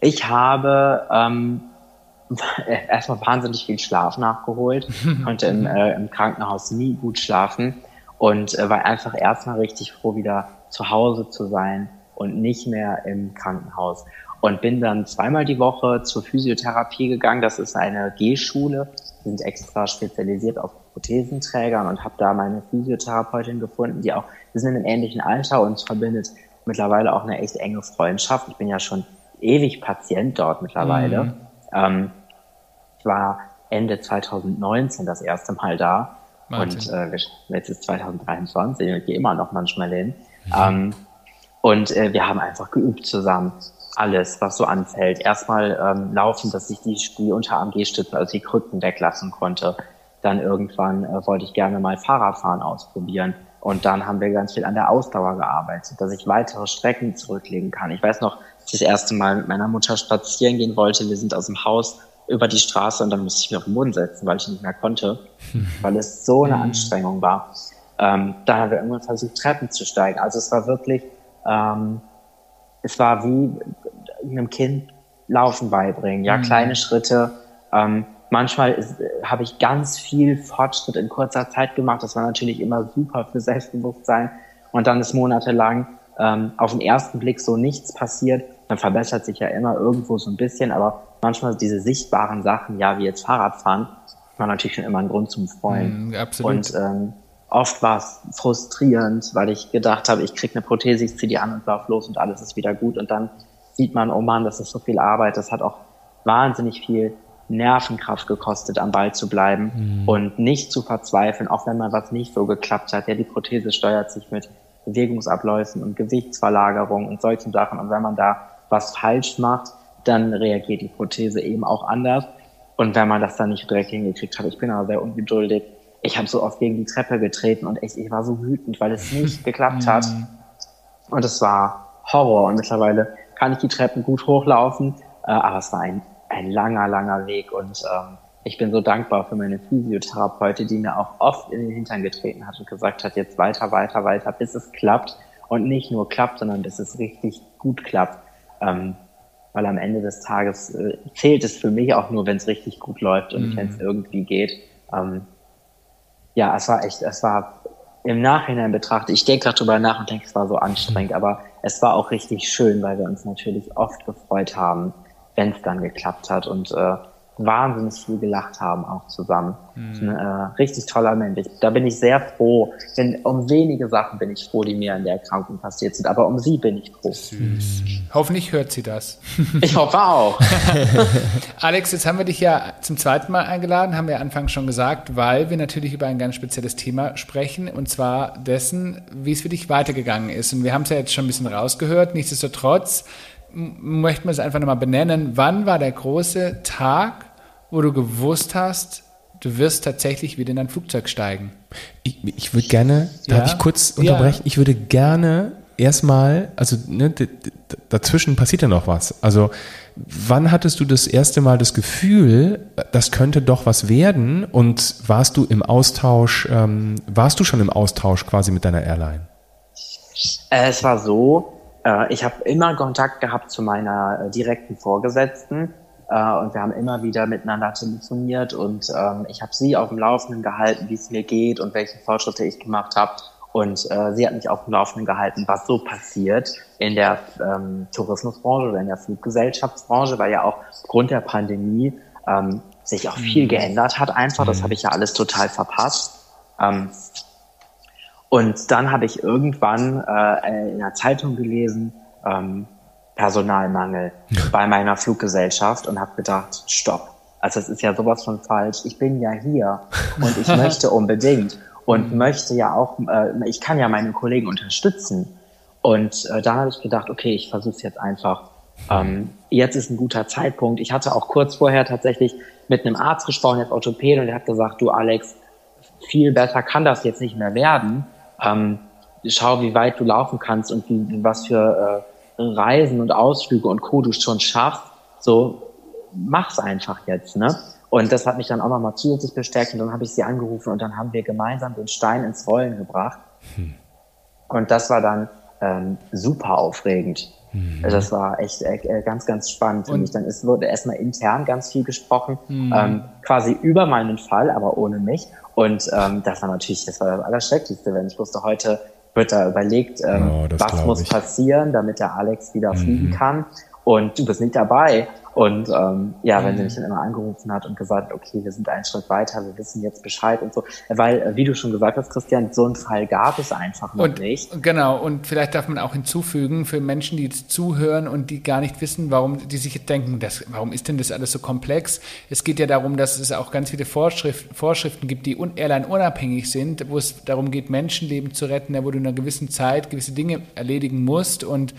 Ich 0.00 0.28
habe 0.28 1.06
ähm, 1.10 1.60
erstmal 2.88 3.20
wahnsinnig 3.20 3.66
viel 3.66 3.78
Schlaf 3.78 4.18
nachgeholt, 4.18 4.88
konnte 5.24 5.46
im, 5.46 5.66
äh, 5.66 5.94
im 5.94 6.10
Krankenhaus 6.10 6.70
nie 6.70 6.94
gut 6.94 7.18
schlafen 7.18 7.74
und 8.18 8.58
äh, 8.58 8.68
war 8.68 8.84
einfach 8.84 9.14
erstmal 9.18 9.58
richtig 9.58 9.92
froh, 9.92 10.16
wieder 10.16 10.48
zu 10.70 10.90
Hause 10.90 11.28
zu 11.30 11.46
sein 11.46 11.88
und 12.14 12.40
nicht 12.40 12.66
mehr 12.66 13.04
im 13.04 13.34
Krankenhaus. 13.34 14.04
Und 14.40 14.60
bin 14.60 14.80
dann 14.80 15.06
zweimal 15.06 15.44
die 15.44 15.58
Woche 15.58 16.02
zur 16.02 16.22
Physiotherapie 16.22 17.08
gegangen. 17.08 17.40
Das 17.40 17.58
ist 17.58 17.74
eine 17.74 18.14
G-Schule. 18.16 18.88
Die 19.24 19.30
sind 19.30 19.40
extra 19.40 19.86
spezialisiert 19.86 20.58
auf 20.58 20.72
Prothesenträgern 20.96 21.86
und 21.86 22.02
habe 22.04 22.14
da 22.16 22.32
meine 22.32 22.62
Physiotherapeutin 22.70 23.60
gefunden, 23.60 24.00
die 24.00 24.14
auch, 24.14 24.24
wir 24.52 24.62
sind 24.62 24.70
in 24.70 24.76
einem 24.76 24.86
ähnlichen 24.86 25.20
Alter 25.20 25.60
und 25.60 25.82
verbindet 25.82 26.30
mittlerweile 26.64 27.12
auch 27.12 27.24
eine 27.24 27.38
echt 27.38 27.56
enge 27.56 27.82
Freundschaft. 27.82 28.48
Ich 28.48 28.56
bin 28.56 28.66
ja 28.66 28.80
schon 28.80 29.04
ewig 29.42 29.82
Patient 29.82 30.38
dort 30.38 30.62
mittlerweile. 30.62 31.24
Mhm. 31.24 31.34
Ähm, 31.74 32.10
ich 32.98 33.04
war 33.04 33.40
Ende 33.68 34.00
2019 34.00 35.04
das 35.04 35.20
erste 35.20 35.52
Mal 35.52 35.76
da 35.76 36.16
Martin. 36.48 36.78
und 36.78 36.90
äh, 36.90 37.16
jetzt 37.48 37.68
ist 37.68 37.82
2023 37.84 38.88
und 38.88 38.94
ich 38.96 39.04
gehe 39.04 39.16
immer 39.16 39.34
noch 39.34 39.52
manchmal 39.52 39.90
hin. 39.90 40.14
Mhm. 40.46 40.52
Ähm, 40.56 40.94
und 41.60 41.94
äh, 41.94 42.14
wir 42.14 42.26
haben 42.26 42.40
einfach 42.40 42.70
geübt 42.70 43.04
zusammen. 43.04 43.52
Alles, 43.96 44.40
was 44.40 44.56
so 44.56 44.64
anfällt. 44.64 45.20
Erstmal 45.20 45.78
ähm, 45.78 46.14
laufen, 46.14 46.50
dass 46.50 46.70
ich 46.70 46.80
die, 46.80 46.96
die 47.18 47.32
Unterarm-G-Stütze, 47.32 48.16
also 48.16 48.32
die 48.32 48.40
Krücken 48.40 48.80
weglassen 48.80 49.30
konnte. 49.30 49.76
Dann 50.26 50.40
irgendwann 50.40 51.04
äh, 51.04 51.24
wollte 51.24 51.44
ich 51.44 51.52
gerne 51.52 51.78
mal 51.78 51.96
Fahrradfahren 51.96 52.60
ausprobieren. 52.60 53.34
Und 53.60 53.84
dann 53.84 54.06
haben 54.06 54.20
wir 54.20 54.30
ganz 54.30 54.54
viel 54.54 54.64
an 54.64 54.74
der 54.74 54.90
Ausdauer 54.90 55.36
gearbeitet, 55.36 56.00
dass 56.00 56.10
ich 56.10 56.26
weitere 56.26 56.66
Strecken 56.66 57.14
zurücklegen 57.14 57.70
kann. 57.70 57.92
Ich 57.92 58.02
weiß 58.02 58.20
noch, 58.20 58.38
dass 58.38 58.72
ich 58.74 58.80
das 58.80 58.80
erste 58.80 59.14
Mal 59.14 59.36
mit 59.36 59.46
meiner 59.46 59.68
Mutter 59.68 59.96
spazieren 59.96 60.56
gehen 60.56 60.74
wollte. 60.74 61.08
Wir 61.08 61.16
sind 61.16 61.32
aus 61.32 61.46
dem 61.46 61.64
Haus 61.64 62.00
über 62.26 62.48
die 62.48 62.58
Straße 62.58 63.04
und 63.04 63.10
dann 63.10 63.22
musste 63.22 63.44
ich 63.44 63.52
mich 63.52 63.58
auf 63.58 63.64
den 63.66 63.74
Boden 63.74 63.92
setzen, 63.92 64.26
weil 64.26 64.38
ich 64.38 64.48
nicht 64.48 64.62
mehr 64.62 64.74
konnte, 64.74 65.20
weil 65.80 65.96
es 65.96 66.26
so 66.26 66.42
eine 66.42 66.56
mhm. 66.56 66.62
Anstrengung 66.62 67.22
war. 67.22 67.54
Ähm, 68.00 68.34
dann 68.46 68.58
haben 68.58 68.70
wir 68.72 68.78
irgendwann 68.78 69.02
versucht, 69.02 69.36
Treppen 69.36 69.70
zu 69.70 69.84
steigen. 69.84 70.18
Also 70.18 70.38
es 70.38 70.50
war 70.50 70.66
wirklich, 70.66 71.04
ähm, 71.48 72.00
es 72.82 72.98
war 72.98 73.22
wie 73.22 73.60
einem 74.28 74.50
Kind 74.50 74.92
Laufen 75.28 75.70
beibringen, 75.70 76.24
ja, 76.24 76.36
mhm. 76.36 76.42
kleine 76.42 76.74
Schritte. 76.74 77.30
Ähm, 77.72 78.06
manchmal 78.36 78.76
habe 79.22 79.44
ich 79.44 79.58
ganz 79.58 79.98
viel 79.98 80.36
Fortschritt 80.36 80.96
in 80.96 81.08
kurzer 81.08 81.48
Zeit 81.48 81.74
gemacht. 81.74 82.02
Das 82.02 82.16
war 82.16 82.26
natürlich 82.26 82.60
immer 82.60 82.90
super 82.94 83.26
für 83.32 83.40
Selbstbewusstsein. 83.40 84.30
Und 84.72 84.86
dann 84.86 85.00
ist 85.00 85.14
monatelang 85.14 85.86
ähm, 86.18 86.52
auf 86.58 86.72
den 86.72 86.82
ersten 86.82 87.18
Blick 87.18 87.40
so 87.40 87.56
nichts 87.56 87.94
passiert. 87.94 88.44
Man 88.68 88.76
verbessert 88.76 89.24
sich 89.24 89.38
ja 89.38 89.48
immer 89.48 89.76
irgendwo 89.76 90.18
so 90.18 90.30
ein 90.30 90.36
bisschen, 90.36 90.70
aber 90.70 91.02
manchmal 91.22 91.56
diese 91.56 91.80
sichtbaren 91.80 92.42
Sachen, 92.42 92.78
ja, 92.78 92.98
wie 92.98 93.04
jetzt 93.04 93.24
Fahrradfahren, 93.24 93.88
war 94.36 94.46
natürlich 94.46 94.74
schon 94.74 94.84
immer 94.84 94.98
ein 94.98 95.08
Grund 95.08 95.30
zum 95.30 95.48
Freuen. 95.48 96.10
Mm, 96.10 96.14
absolut. 96.14 96.52
Und 96.52 96.74
ähm, 96.74 97.12
oft 97.48 97.82
war 97.82 97.96
es 97.96 98.20
frustrierend, 98.32 99.30
weil 99.32 99.48
ich 99.48 99.72
gedacht 99.72 100.10
habe, 100.10 100.22
ich 100.22 100.34
krieg 100.34 100.54
eine 100.54 100.60
Prothese, 100.60 101.06
ich 101.06 101.16
ziehe 101.16 101.28
die 101.28 101.38
an 101.38 101.54
und 101.54 101.66
lauf 101.66 101.88
los 101.88 102.06
und 102.06 102.18
alles 102.18 102.42
ist 102.42 102.54
wieder 102.54 102.74
gut. 102.74 102.98
Und 102.98 103.10
dann 103.10 103.30
sieht 103.72 103.94
man, 103.94 104.10
oh 104.10 104.20
Mann, 104.20 104.44
das 104.44 104.60
ist 104.60 104.72
so 104.72 104.78
viel 104.78 104.98
Arbeit, 104.98 105.38
das 105.38 105.50
hat 105.50 105.62
auch 105.62 105.78
wahnsinnig 106.24 106.84
viel 106.84 107.14
Nervenkraft 107.48 108.26
gekostet, 108.26 108.78
am 108.78 108.90
Ball 108.90 109.14
zu 109.14 109.28
bleiben 109.28 109.72
mhm. 110.02 110.08
und 110.08 110.38
nicht 110.38 110.72
zu 110.72 110.82
verzweifeln, 110.82 111.48
auch 111.48 111.66
wenn 111.66 111.78
mal 111.78 111.92
was 111.92 112.12
nicht 112.12 112.34
so 112.34 112.46
geklappt 112.46 112.92
hat. 112.92 113.08
Ja, 113.08 113.14
die 113.14 113.24
Prothese 113.24 113.72
steuert 113.72 114.10
sich 114.10 114.30
mit 114.30 114.48
Bewegungsabläufen 114.84 115.82
und 115.82 115.96
Gewichtsverlagerung 115.96 117.06
und 117.08 117.20
solchen 117.20 117.52
Sachen. 117.52 117.78
Und 117.78 117.90
wenn 117.90 118.02
man 118.02 118.16
da 118.16 118.48
was 118.68 118.96
falsch 118.96 119.38
macht, 119.38 119.72
dann 120.04 120.32
reagiert 120.32 120.80
die 120.82 120.88
Prothese 120.88 121.40
eben 121.40 121.64
auch 121.64 121.86
anders. 121.88 122.24
Und 122.76 122.94
wenn 122.94 123.08
man 123.08 123.20
das 123.20 123.36
dann 123.36 123.50
nicht 123.50 123.68
direkt 123.70 123.90
hingekriegt 123.90 124.38
hat, 124.38 124.46
ich 124.46 124.58
bin 124.58 124.70
aber 124.70 124.86
sehr 124.86 125.02
ungeduldig. 125.02 125.62
Ich 126.02 126.18
habe 126.18 126.28
so 126.28 126.42
oft 126.42 126.60
gegen 126.60 126.76
die 126.76 126.84
Treppe 126.84 127.18
getreten 127.18 127.66
und 127.66 127.82
echt, 127.82 127.96
ich 127.96 128.10
war 128.10 128.22
so 128.22 128.40
wütend, 128.42 128.80
weil 128.80 128.92
es 128.92 129.12
nicht 129.12 129.44
geklappt 129.44 129.86
hat. 129.86 130.06
Mhm. 130.06 130.26
Und 131.10 131.24
es 131.24 131.40
war 131.40 132.02
Horror. 132.12 132.48
Und 132.48 132.56
mittlerweile 132.56 133.14
kann 133.34 133.52
ich 133.52 133.58
die 133.58 133.68
Treppen 133.68 134.02
gut 134.02 134.26
hochlaufen, 134.26 134.94
äh, 135.26 135.30
aber 135.30 135.58
es 135.58 135.72
war 135.72 135.80
ein, 135.80 136.02
ein 136.28 136.50
langer, 136.50 136.88
langer 136.88 137.26
Weg. 137.26 137.52
Und 137.52 137.82
ähm, 137.92 138.18
ich 138.44 138.58
bin 138.58 138.70
so 138.70 138.80
dankbar 138.80 139.24
für 139.28 139.36
meine 139.36 139.58
Physiotherapeutin, 139.58 140.68
die 140.68 140.78
mir 140.78 140.98
auch 140.98 141.20
oft 141.20 141.52
in 141.52 141.60
den 141.60 141.70
Hintern 141.70 142.02
getreten 142.02 142.46
hat 142.46 142.58
und 142.58 142.66
gesagt 142.66 143.04
hat, 143.04 143.16
jetzt 143.16 143.38
weiter, 143.38 143.70
weiter, 143.72 144.04
weiter, 144.04 144.32
bis 144.32 144.54
es 144.54 144.70
klappt. 144.72 145.16
Und 145.48 145.68
nicht 145.68 145.92
nur 145.92 146.08
klappt, 146.08 146.40
sondern 146.40 146.62
bis 146.62 146.78
es 146.78 146.98
richtig 146.98 147.40
gut 147.58 147.84
klappt. 147.84 148.18
Ähm, 148.60 148.96
weil 149.56 149.64
am 149.64 149.78
Ende 149.78 150.02
des 150.02 150.20
Tages 150.20 150.74
äh, 150.74 150.98
zählt 151.14 151.42
es 151.42 151.56
für 151.56 151.70
mich 151.70 151.94
auch 151.94 152.10
nur, 152.10 152.26
wenn 152.26 152.36
es 152.36 152.46
richtig 152.46 152.78
gut 152.78 153.00
läuft 153.00 153.32
und 153.32 153.52
mhm. 153.52 153.56
wenn 153.56 153.68
es 153.68 153.80
irgendwie 153.80 154.24
geht. 154.24 154.52
Ähm, 154.92 155.22
ja, 156.34 156.54
es 156.54 156.68
war 156.68 156.84
echt, 156.84 157.00
es 157.00 157.22
war 157.22 157.62
im 158.04 158.20
Nachhinein 158.20 158.70
betrachtet, 158.70 159.14
ich 159.14 159.24
denke 159.24 159.44
gerade 159.44 159.56
drüber 159.56 159.78
nach 159.78 160.00
und 160.00 160.10
denke, 160.10 160.26
es 160.26 160.34
war 160.34 160.46
so 160.46 160.56
anstrengend, 160.56 161.12
mhm. 161.12 161.16
aber 161.16 161.40
es 161.62 161.80
war 161.80 161.94
auch 161.94 162.10
richtig 162.10 162.48
schön, 162.48 162.82
weil 162.82 162.98
wir 162.98 163.06
uns 163.06 163.24
natürlich 163.24 163.74
oft 163.76 164.04
gefreut 164.04 164.54
haben, 164.56 164.92
wenn 165.36 165.52
es 165.52 165.62
dann 165.62 165.82
geklappt 165.82 166.30
hat 166.30 166.46
und 166.46 166.72
äh, 166.72 166.96
wahnsinnig 167.38 167.94
viel 167.94 168.18
gelacht 168.18 168.60
haben, 168.60 168.84
auch 168.84 169.08
zusammen. 169.08 169.54
Mhm. 169.74 170.08
Ein 170.08 170.16
äh, 170.16 170.44
richtig 170.58 170.86
toller 170.86 171.14
Mensch. 171.14 171.38
Ich, 171.38 171.46
da 171.60 171.70
bin 171.70 171.86
ich 171.86 171.98
sehr 171.98 172.20
froh. 172.20 172.72
Denn 172.96 173.16
um 173.24 173.48
wenige 173.50 173.88
Sachen 173.88 174.18
bin 174.18 174.30
ich 174.30 174.48
froh, 174.48 174.62
die 174.62 174.74
mir 174.74 174.96
in 174.96 175.04
der 175.04 175.14
Erkrankung 175.14 175.58
passiert 175.58 175.94
sind. 175.94 176.06
Aber 176.06 176.26
um 176.26 176.38
sie 176.38 176.56
bin 176.56 176.78
ich 176.78 176.90
froh. 176.92 177.12
Süß. 177.12 177.82
Hoffentlich 178.14 178.52
hört 178.52 178.72
sie 178.72 178.82
das. 178.82 179.20
Ich 179.62 179.74
hoffe 179.74 179.98
auch. 179.98 180.38
Alex, 181.60 181.92
jetzt 181.92 182.06
haben 182.06 182.18
wir 182.18 182.24
dich 182.24 182.40
ja 182.40 182.74
zum 182.82 182.96
zweiten 182.96 183.32
Mal 183.32 183.44
eingeladen, 183.46 183.96
haben 183.96 184.06
wir 184.06 184.20
anfangs 184.20 184.52
schon 184.52 184.66
gesagt, 184.66 185.16
weil 185.16 185.50
wir 185.50 185.56
natürlich 185.56 185.92
über 185.92 186.06
ein 186.06 186.18
ganz 186.18 186.34
spezielles 186.34 186.76
Thema 186.76 187.16
sprechen. 187.16 187.68
Und 187.68 187.88
zwar 187.88 188.38
dessen, 188.38 189.02
wie 189.12 189.32
es 189.32 189.40
für 189.40 189.48
dich 189.48 189.68
weitergegangen 189.68 190.30
ist. 190.30 190.52
Und 190.52 190.62
wir 190.62 190.72
haben 190.72 190.82
es 190.82 190.90
ja 190.90 190.96
jetzt 190.96 191.12
schon 191.12 191.24
ein 191.24 191.28
bisschen 191.28 191.46
rausgehört. 191.46 192.14
Nichtsdestotrotz 192.14 193.04
möchten 193.56 194.24
wir 194.24 194.32
es 194.32 194.38
einfach 194.38 194.58
nochmal 194.58 194.76
benennen. 194.76 195.32
Wann 195.34 195.64
war 195.64 195.78
der 195.78 195.92
große 195.92 196.60
Tag, 196.62 197.24
wo 197.70 197.80
du 197.80 197.92
gewusst 197.92 198.54
hast, 198.54 199.04
du 199.40 199.56
wirst 199.56 199.84
tatsächlich 199.84 200.36
wieder 200.36 200.50
in 200.50 200.58
ein 200.58 200.68
Flugzeug 200.68 201.08
steigen? 201.08 201.52
Ich, 202.02 202.22
ich 202.24 202.54
würde 202.54 202.68
gerne, 202.68 203.10
ja? 203.26 203.38
darf 203.38 203.52
ich 203.52 203.58
kurz 203.58 203.92
unterbrechen? 203.92 204.40
Ja. 204.40 204.46
Ich 204.46 204.58
würde 204.58 204.74
gerne 204.74 205.52
erstmal, 205.78 206.52
also 206.56 206.76
ne, 206.86 207.14
dazwischen 207.88 208.36
passiert 208.36 208.60
ja 208.60 208.68
noch 208.68 208.86
was. 208.86 209.22
Also 209.22 209.50
wann 209.96 210.52
hattest 210.52 210.78
du 210.80 210.84
das 210.84 211.06
erste 211.06 211.40
Mal 211.40 211.56
das 211.56 211.72
Gefühl, 211.72 212.66
das 212.92 213.10
könnte 213.10 213.40
doch 213.40 213.64
was 213.64 213.88
werden? 213.88 214.44
Und 214.44 214.96
warst 215.06 215.38
du 215.38 215.44
im 215.44 215.62
Austausch, 215.62 216.46
ähm, 216.50 216.96
warst 217.06 217.40
du 217.40 217.44
schon 217.44 217.60
im 217.60 217.70
Austausch 217.70 218.26
quasi 218.26 218.50
mit 218.50 218.66
deiner 218.66 218.82
Airline? 218.82 219.28
Äh, 220.50 220.68
es 220.68 220.84
war 220.84 220.98
so, 220.98 221.55
äh, 221.86 222.12
ich 222.12 222.24
habe 222.24 222.42
immer 222.44 222.74
Kontakt 222.74 223.20
gehabt 223.20 223.50
zu 223.50 223.62
meiner 223.62 224.26
äh, 224.26 224.30
direkten 224.30 224.76
Vorgesetzten 224.76 225.72
äh, 226.08 226.32
und 226.32 226.52
wir 226.52 226.60
haben 226.60 226.72
immer 226.72 227.02
wieder 227.02 227.26
miteinander 227.26 227.72
telefoniert 227.72 228.52
und 228.52 228.88
ähm, 228.96 229.26
ich 229.28 229.40
habe 229.40 229.54
sie 229.54 229.76
auf 229.76 229.90
dem 229.90 229.98
Laufenden 229.98 230.42
gehalten, 230.42 230.88
wie 230.88 230.94
es 230.94 231.10
mir 231.10 231.22
geht 231.22 231.60
und 231.60 231.74
welche 231.74 231.98
Fortschritte 231.98 232.44
ich 232.44 232.58
gemacht 232.58 232.96
habe. 232.96 233.12
Und 233.52 233.90
äh, 233.90 234.14
sie 234.14 234.26
hat 234.26 234.34
mich 234.34 234.50
auf 234.50 234.64
dem 234.64 234.74
Laufenden 234.74 235.06
gehalten, 235.06 235.44
was 235.46 235.66
so 235.66 235.78
passiert 235.82 236.52
in 236.78 236.94
der 236.94 237.18
ähm, 237.40 237.86
Tourismusbranche 237.90 238.68
oder 238.68 238.80
in 238.80 238.88
der 238.88 238.98
Fluggesellschaftsbranche, 238.98 240.18
weil 240.18 240.30
ja 240.30 240.42
auch 240.42 240.56
aufgrund 240.70 241.10
der 241.10 241.22
Pandemie 241.22 241.98
ähm, 242.28 242.60
sich 242.84 243.08
auch 243.08 243.16
viel 243.16 243.44
mhm. 243.44 243.48
geändert 243.48 243.98
hat 243.98 244.14
einfach. 244.14 244.44
Das 244.44 244.58
mhm. 244.58 244.64
habe 244.64 244.74
ich 244.74 244.82
ja 244.82 244.90
alles 244.90 245.14
total 245.14 245.48
verpasst. 245.48 246.20
Ähm, 246.60 246.90
und 248.28 248.70
dann 248.70 248.90
habe 248.90 249.04
ich 249.04 249.22
irgendwann 249.22 250.02
äh, 250.06 250.70
in 250.70 250.78
der 250.78 250.94
Zeitung 250.94 251.36
gelesen, 251.36 251.92
ähm, 252.24 252.66
Personalmangel 253.14 254.12
bei 254.52 254.66
meiner 254.66 254.96
Fluggesellschaft 254.96 255.86
und 255.86 255.98
habe 255.98 256.12
gedacht, 256.16 256.64
stopp. 256.66 257.10
Also 257.40 257.60
es 257.60 257.68
ist 257.68 257.82
ja 257.82 257.94
sowas 257.94 258.24
von 258.24 258.40
falsch. 258.40 258.78
Ich 258.84 258.98
bin 258.98 259.20
ja 259.20 259.30
hier 259.30 259.80
und 260.20 260.36
ich 260.36 260.48
möchte 260.56 260.90
unbedingt 260.90 261.58
und 261.84 262.12
mhm. 262.12 262.18
möchte 262.18 262.54
ja 262.54 262.74
auch, 262.74 262.98
äh, 262.98 263.48
ich 263.48 263.60
kann 263.60 263.78
ja 263.78 263.88
meine 263.88 264.12
Kollegen 264.12 264.48
unterstützen. 264.48 265.38
Und 265.80 266.28
äh, 266.34 266.42
da 266.42 266.56
habe 266.56 266.68
ich 266.70 266.80
gedacht, 266.80 267.08
okay, 267.10 267.34
ich 267.34 267.50
versuche 267.50 267.76
es 267.76 267.82
jetzt 267.82 268.00
einfach. 268.00 268.50
Ähm, 268.90 269.30
jetzt 269.50 269.76
ist 269.76 269.90
ein 269.90 269.96
guter 269.96 270.26
Zeitpunkt. 270.26 270.80
Ich 270.80 270.92
hatte 270.92 271.14
auch 271.14 271.28
kurz 271.28 271.54
vorher 271.54 271.84
tatsächlich 271.84 272.34
mit 272.68 272.84
einem 272.84 272.96
Arzt 272.96 273.24
gesprochen, 273.24 273.60
jetzt 273.60 273.70
Orthopäde, 273.70 274.20
und 274.20 274.26
der 274.26 274.34
hat 274.34 274.46
gesagt, 274.46 274.80
du 274.80 274.90
Alex, 274.90 275.36
viel 276.10 276.32
besser 276.32 276.62
kann 276.62 276.84
das 276.84 277.04
jetzt 277.04 277.20
nicht 277.20 277.36
mehr 277.36 277.54
werden. 277.54 278.04
Ähm, 278.42 278.78
schau, 279.26 279.60
wie 279.60 279.74
weit 279.74 279.98
du 280.00 280.04
laufen 280.04 280.38
kannst 280.38 280.70
und 280.72 280.88
wie, 280.88 281.22
was 281.22 281.46
für 281.46 282.04
äh, 282.38 282.42
Reisen 282.42 283.00
und 283.00 283.12
Ausflüge 283.12 283.68
und 283.68 283.80
Co. 283.80 284.02
du 284.02 284.12
schon 284.12 284.40
schaffst. 284.40 284.82
So, 285.20 285.62
mach's 286.12 286.58
einfach 286.58 287.06
jetzt, 287.06 287.36
ne? 287.36 287.56
Und 287.88 288.10
das 288.12 288.26
hat 288.26 288.36
mich 288.36 288.48
dann 288.48 288.60
auch 288.60 288.68
nochmal 288.68 288.94
zusätzlich 288.96 289.34
bestärkt 289.34 289.72
und 289.72 289.78
dann 289.78 289.92
habe 289.92 290.04
ich 290.04 290.10
sie 290.10 290.22
angerufen 290.22 290.70
und 290.70 290.82
dann 290.82 290.96
haben 290.96 291.12
wir 291.12 291.22
gemeinsam 291.22 291.74
den 291.74 291.88
Stein 291.88 292.24
ins 292.24 292.46
Rollen 292.46 292.76
gebracht. 292.76 293.18
Hm. 293.54 293.74
Und 294.48 294.70
das 294.70 294.90
war 294.90 295.00
dann 295.00 295.28
ähm, 295.60 295.98
super 296.12 296.58
aufregend. 296.58 297.32
Mhm. 297.56 297.84
Also 297.84 297.96
das 297.96 298.12
war 298.12 298.38
echt 298.40 298.62
äh, 298.62 299.02
ganz, 299.04 299.26
ganz 299.26 299.50
spannend 299.50 299.86
für 299.86 299.96
mich. 299.96 300.10
Dann 300.10 300.24
ist, 300.24 300.46
wurde 300.46 300.66
erstmal 300.66 300.96
intern 300.96 301.44
ganz 301.44 301.72
viel 301.72 301.84
gesprochen, 301.84 302.38
mhm. 302.48 302.72
ähm, 302.74 303.04
quasi 303.22 303.52
über 303.62 303.86
meinen 303.86 304.18
Fall, 304.18 304.50
aber 304.50 304.76
ohne 304.76 304.98
mich. 304.98 305.26
Und 305.54 305.88
ähm, 305.92 306.22
das 306.24 306.42
war 306.42 306.50
natürlich, 306.50 306.84
das 306.84 307.00
war 307.00 307.16
das 307.16 307.24
Allerschrecklichste, 307.24 307.94
wenn 307.94 308.06
ich 308.06 308.18
wusste, 308.18 308.42
heute 308.42 308.80
wird 309.14 309.32
da 309.32 309.48
überlegt, 309.48 310.02
ähm, 310.04 310.30
oh, 310.30 310.46
was 310.58 310.84
muss 310.84 311.00
ich. 311.00 311.08
passieren, 311.08 311.72
damit 311.72 311.98
der 312.00 312.14
Alex 312.14 312.54
wieder 312.54 312.74
mhm. 312.74 312.78
fliegen 312.78 313.10
kann. 313.10 313.46
Und 313.84 314.18
du 314.18 314.26
bist 314.26 314.40
nicht 314.40 314.54
dabei. 314.54 315.08
Und 315.36 315.68
ähm, 315.68 316.14
ja, 316.22 316.42
wenn 316.42 316.56
sie 316.56 316.62
mich 316.62 316.76
dann 316.76 316.84
immer 316.84 317.02
angerufen 317.02 317.52
hat 317.52 317.66
und 317.66 317.76
gesagt, 317.76 318.10
okay, 318.10 318.42
wir 318.42 318.52
sind 318.52 318.70
einen 318.70 318.86
Schritt 318.86 319.10
weiter, 319.10 319.44
wir 319.44 319.58
wissen 319.58 319.82
jetzt 319.82 320.02
Bescheid 320.02 320.40
und 320.40 320.54
so. 320.54 320.64
Weil, 320.88 321.20
äh, 321.20 321.36
wie 321.36 321.44
du 321.44 321.54
schon 321.54 321.72
gesagt 321.72 321.98
hast, 321.98 322.08
Christian, 322.08 322.54
so 322.54 322.64
einen 322.64 322.74
Fall 322.74 323.06
gab 323.06 323.38
es 323.38 323.52
einfach 323.52 323.92
noch 323.92 324.04
und, 324.04 324.18
nicht. 324.18 324.62
Genau, 324.62 324.96
und 324.96 325.26
vielleicht 325.26 325.54
darf 325.54 325.68
man 325.68 325.76
auch 325.76 325.92
hinzufügen, 325.92 326.64
für 326.64 326.80
Menschen, 326.80 327.18
die 327.18 327.24
jetzt 327.24 327.50
zuhören 327.50 328.08
und 328.08 328.30
die 328.30 328.42
gar 328.42 328.62
nicht 328.62 328.80
wissen, 328.80 329.10
warum, 329.10 329.46
die 329.46 329.58
sich 329.58 329.74
jetzt 329.74 329.90
denken, 329.90 330.20
das, 330.20 330.42
warum 330.48 330.72
ist 330.72 330.88
denn 330.88 330.96
das 330.96 331.12
alles 331.12 331.32
so 331.32 331.38
komplex? 331.38 332.00
Es 332.30 332.42
geht 332.42 332.58
ja 332.58 332.66
darum, 332.66 332.96
dass 332.96 333.18
es 333.18 333.30
auch 333.30 333.50
ganz 333.50 333.68
viele 333.68 333.84
Vorschrift, 333.84 334.56
Vorschriften 334.56 335.06
gibt, 335.06 335.26
die 335.26 335.38
Airline 335.56 335.86
unabhängig 335.86 336.50
sind, 336.50 336.88
wo 336.88 336.96
es 336.96 337.24
darum 337.26 337.50
geht, 337.50 337.68
Menschenleben 337.68 338.32
zu 338.32 338.46
retten, 338.46 338.72
wo 338.82 338.90
du 338.90 338.96
in 338.96 339.06
einer 339.06 339.14
gewissen 339.14 339.50
Zeit 339.50 339.90
gewisse 339.90 340.12
Dinge 340.12 340.40
erledigen 340.54 341.04
musst 341.04 341.44
und 341.44 341.74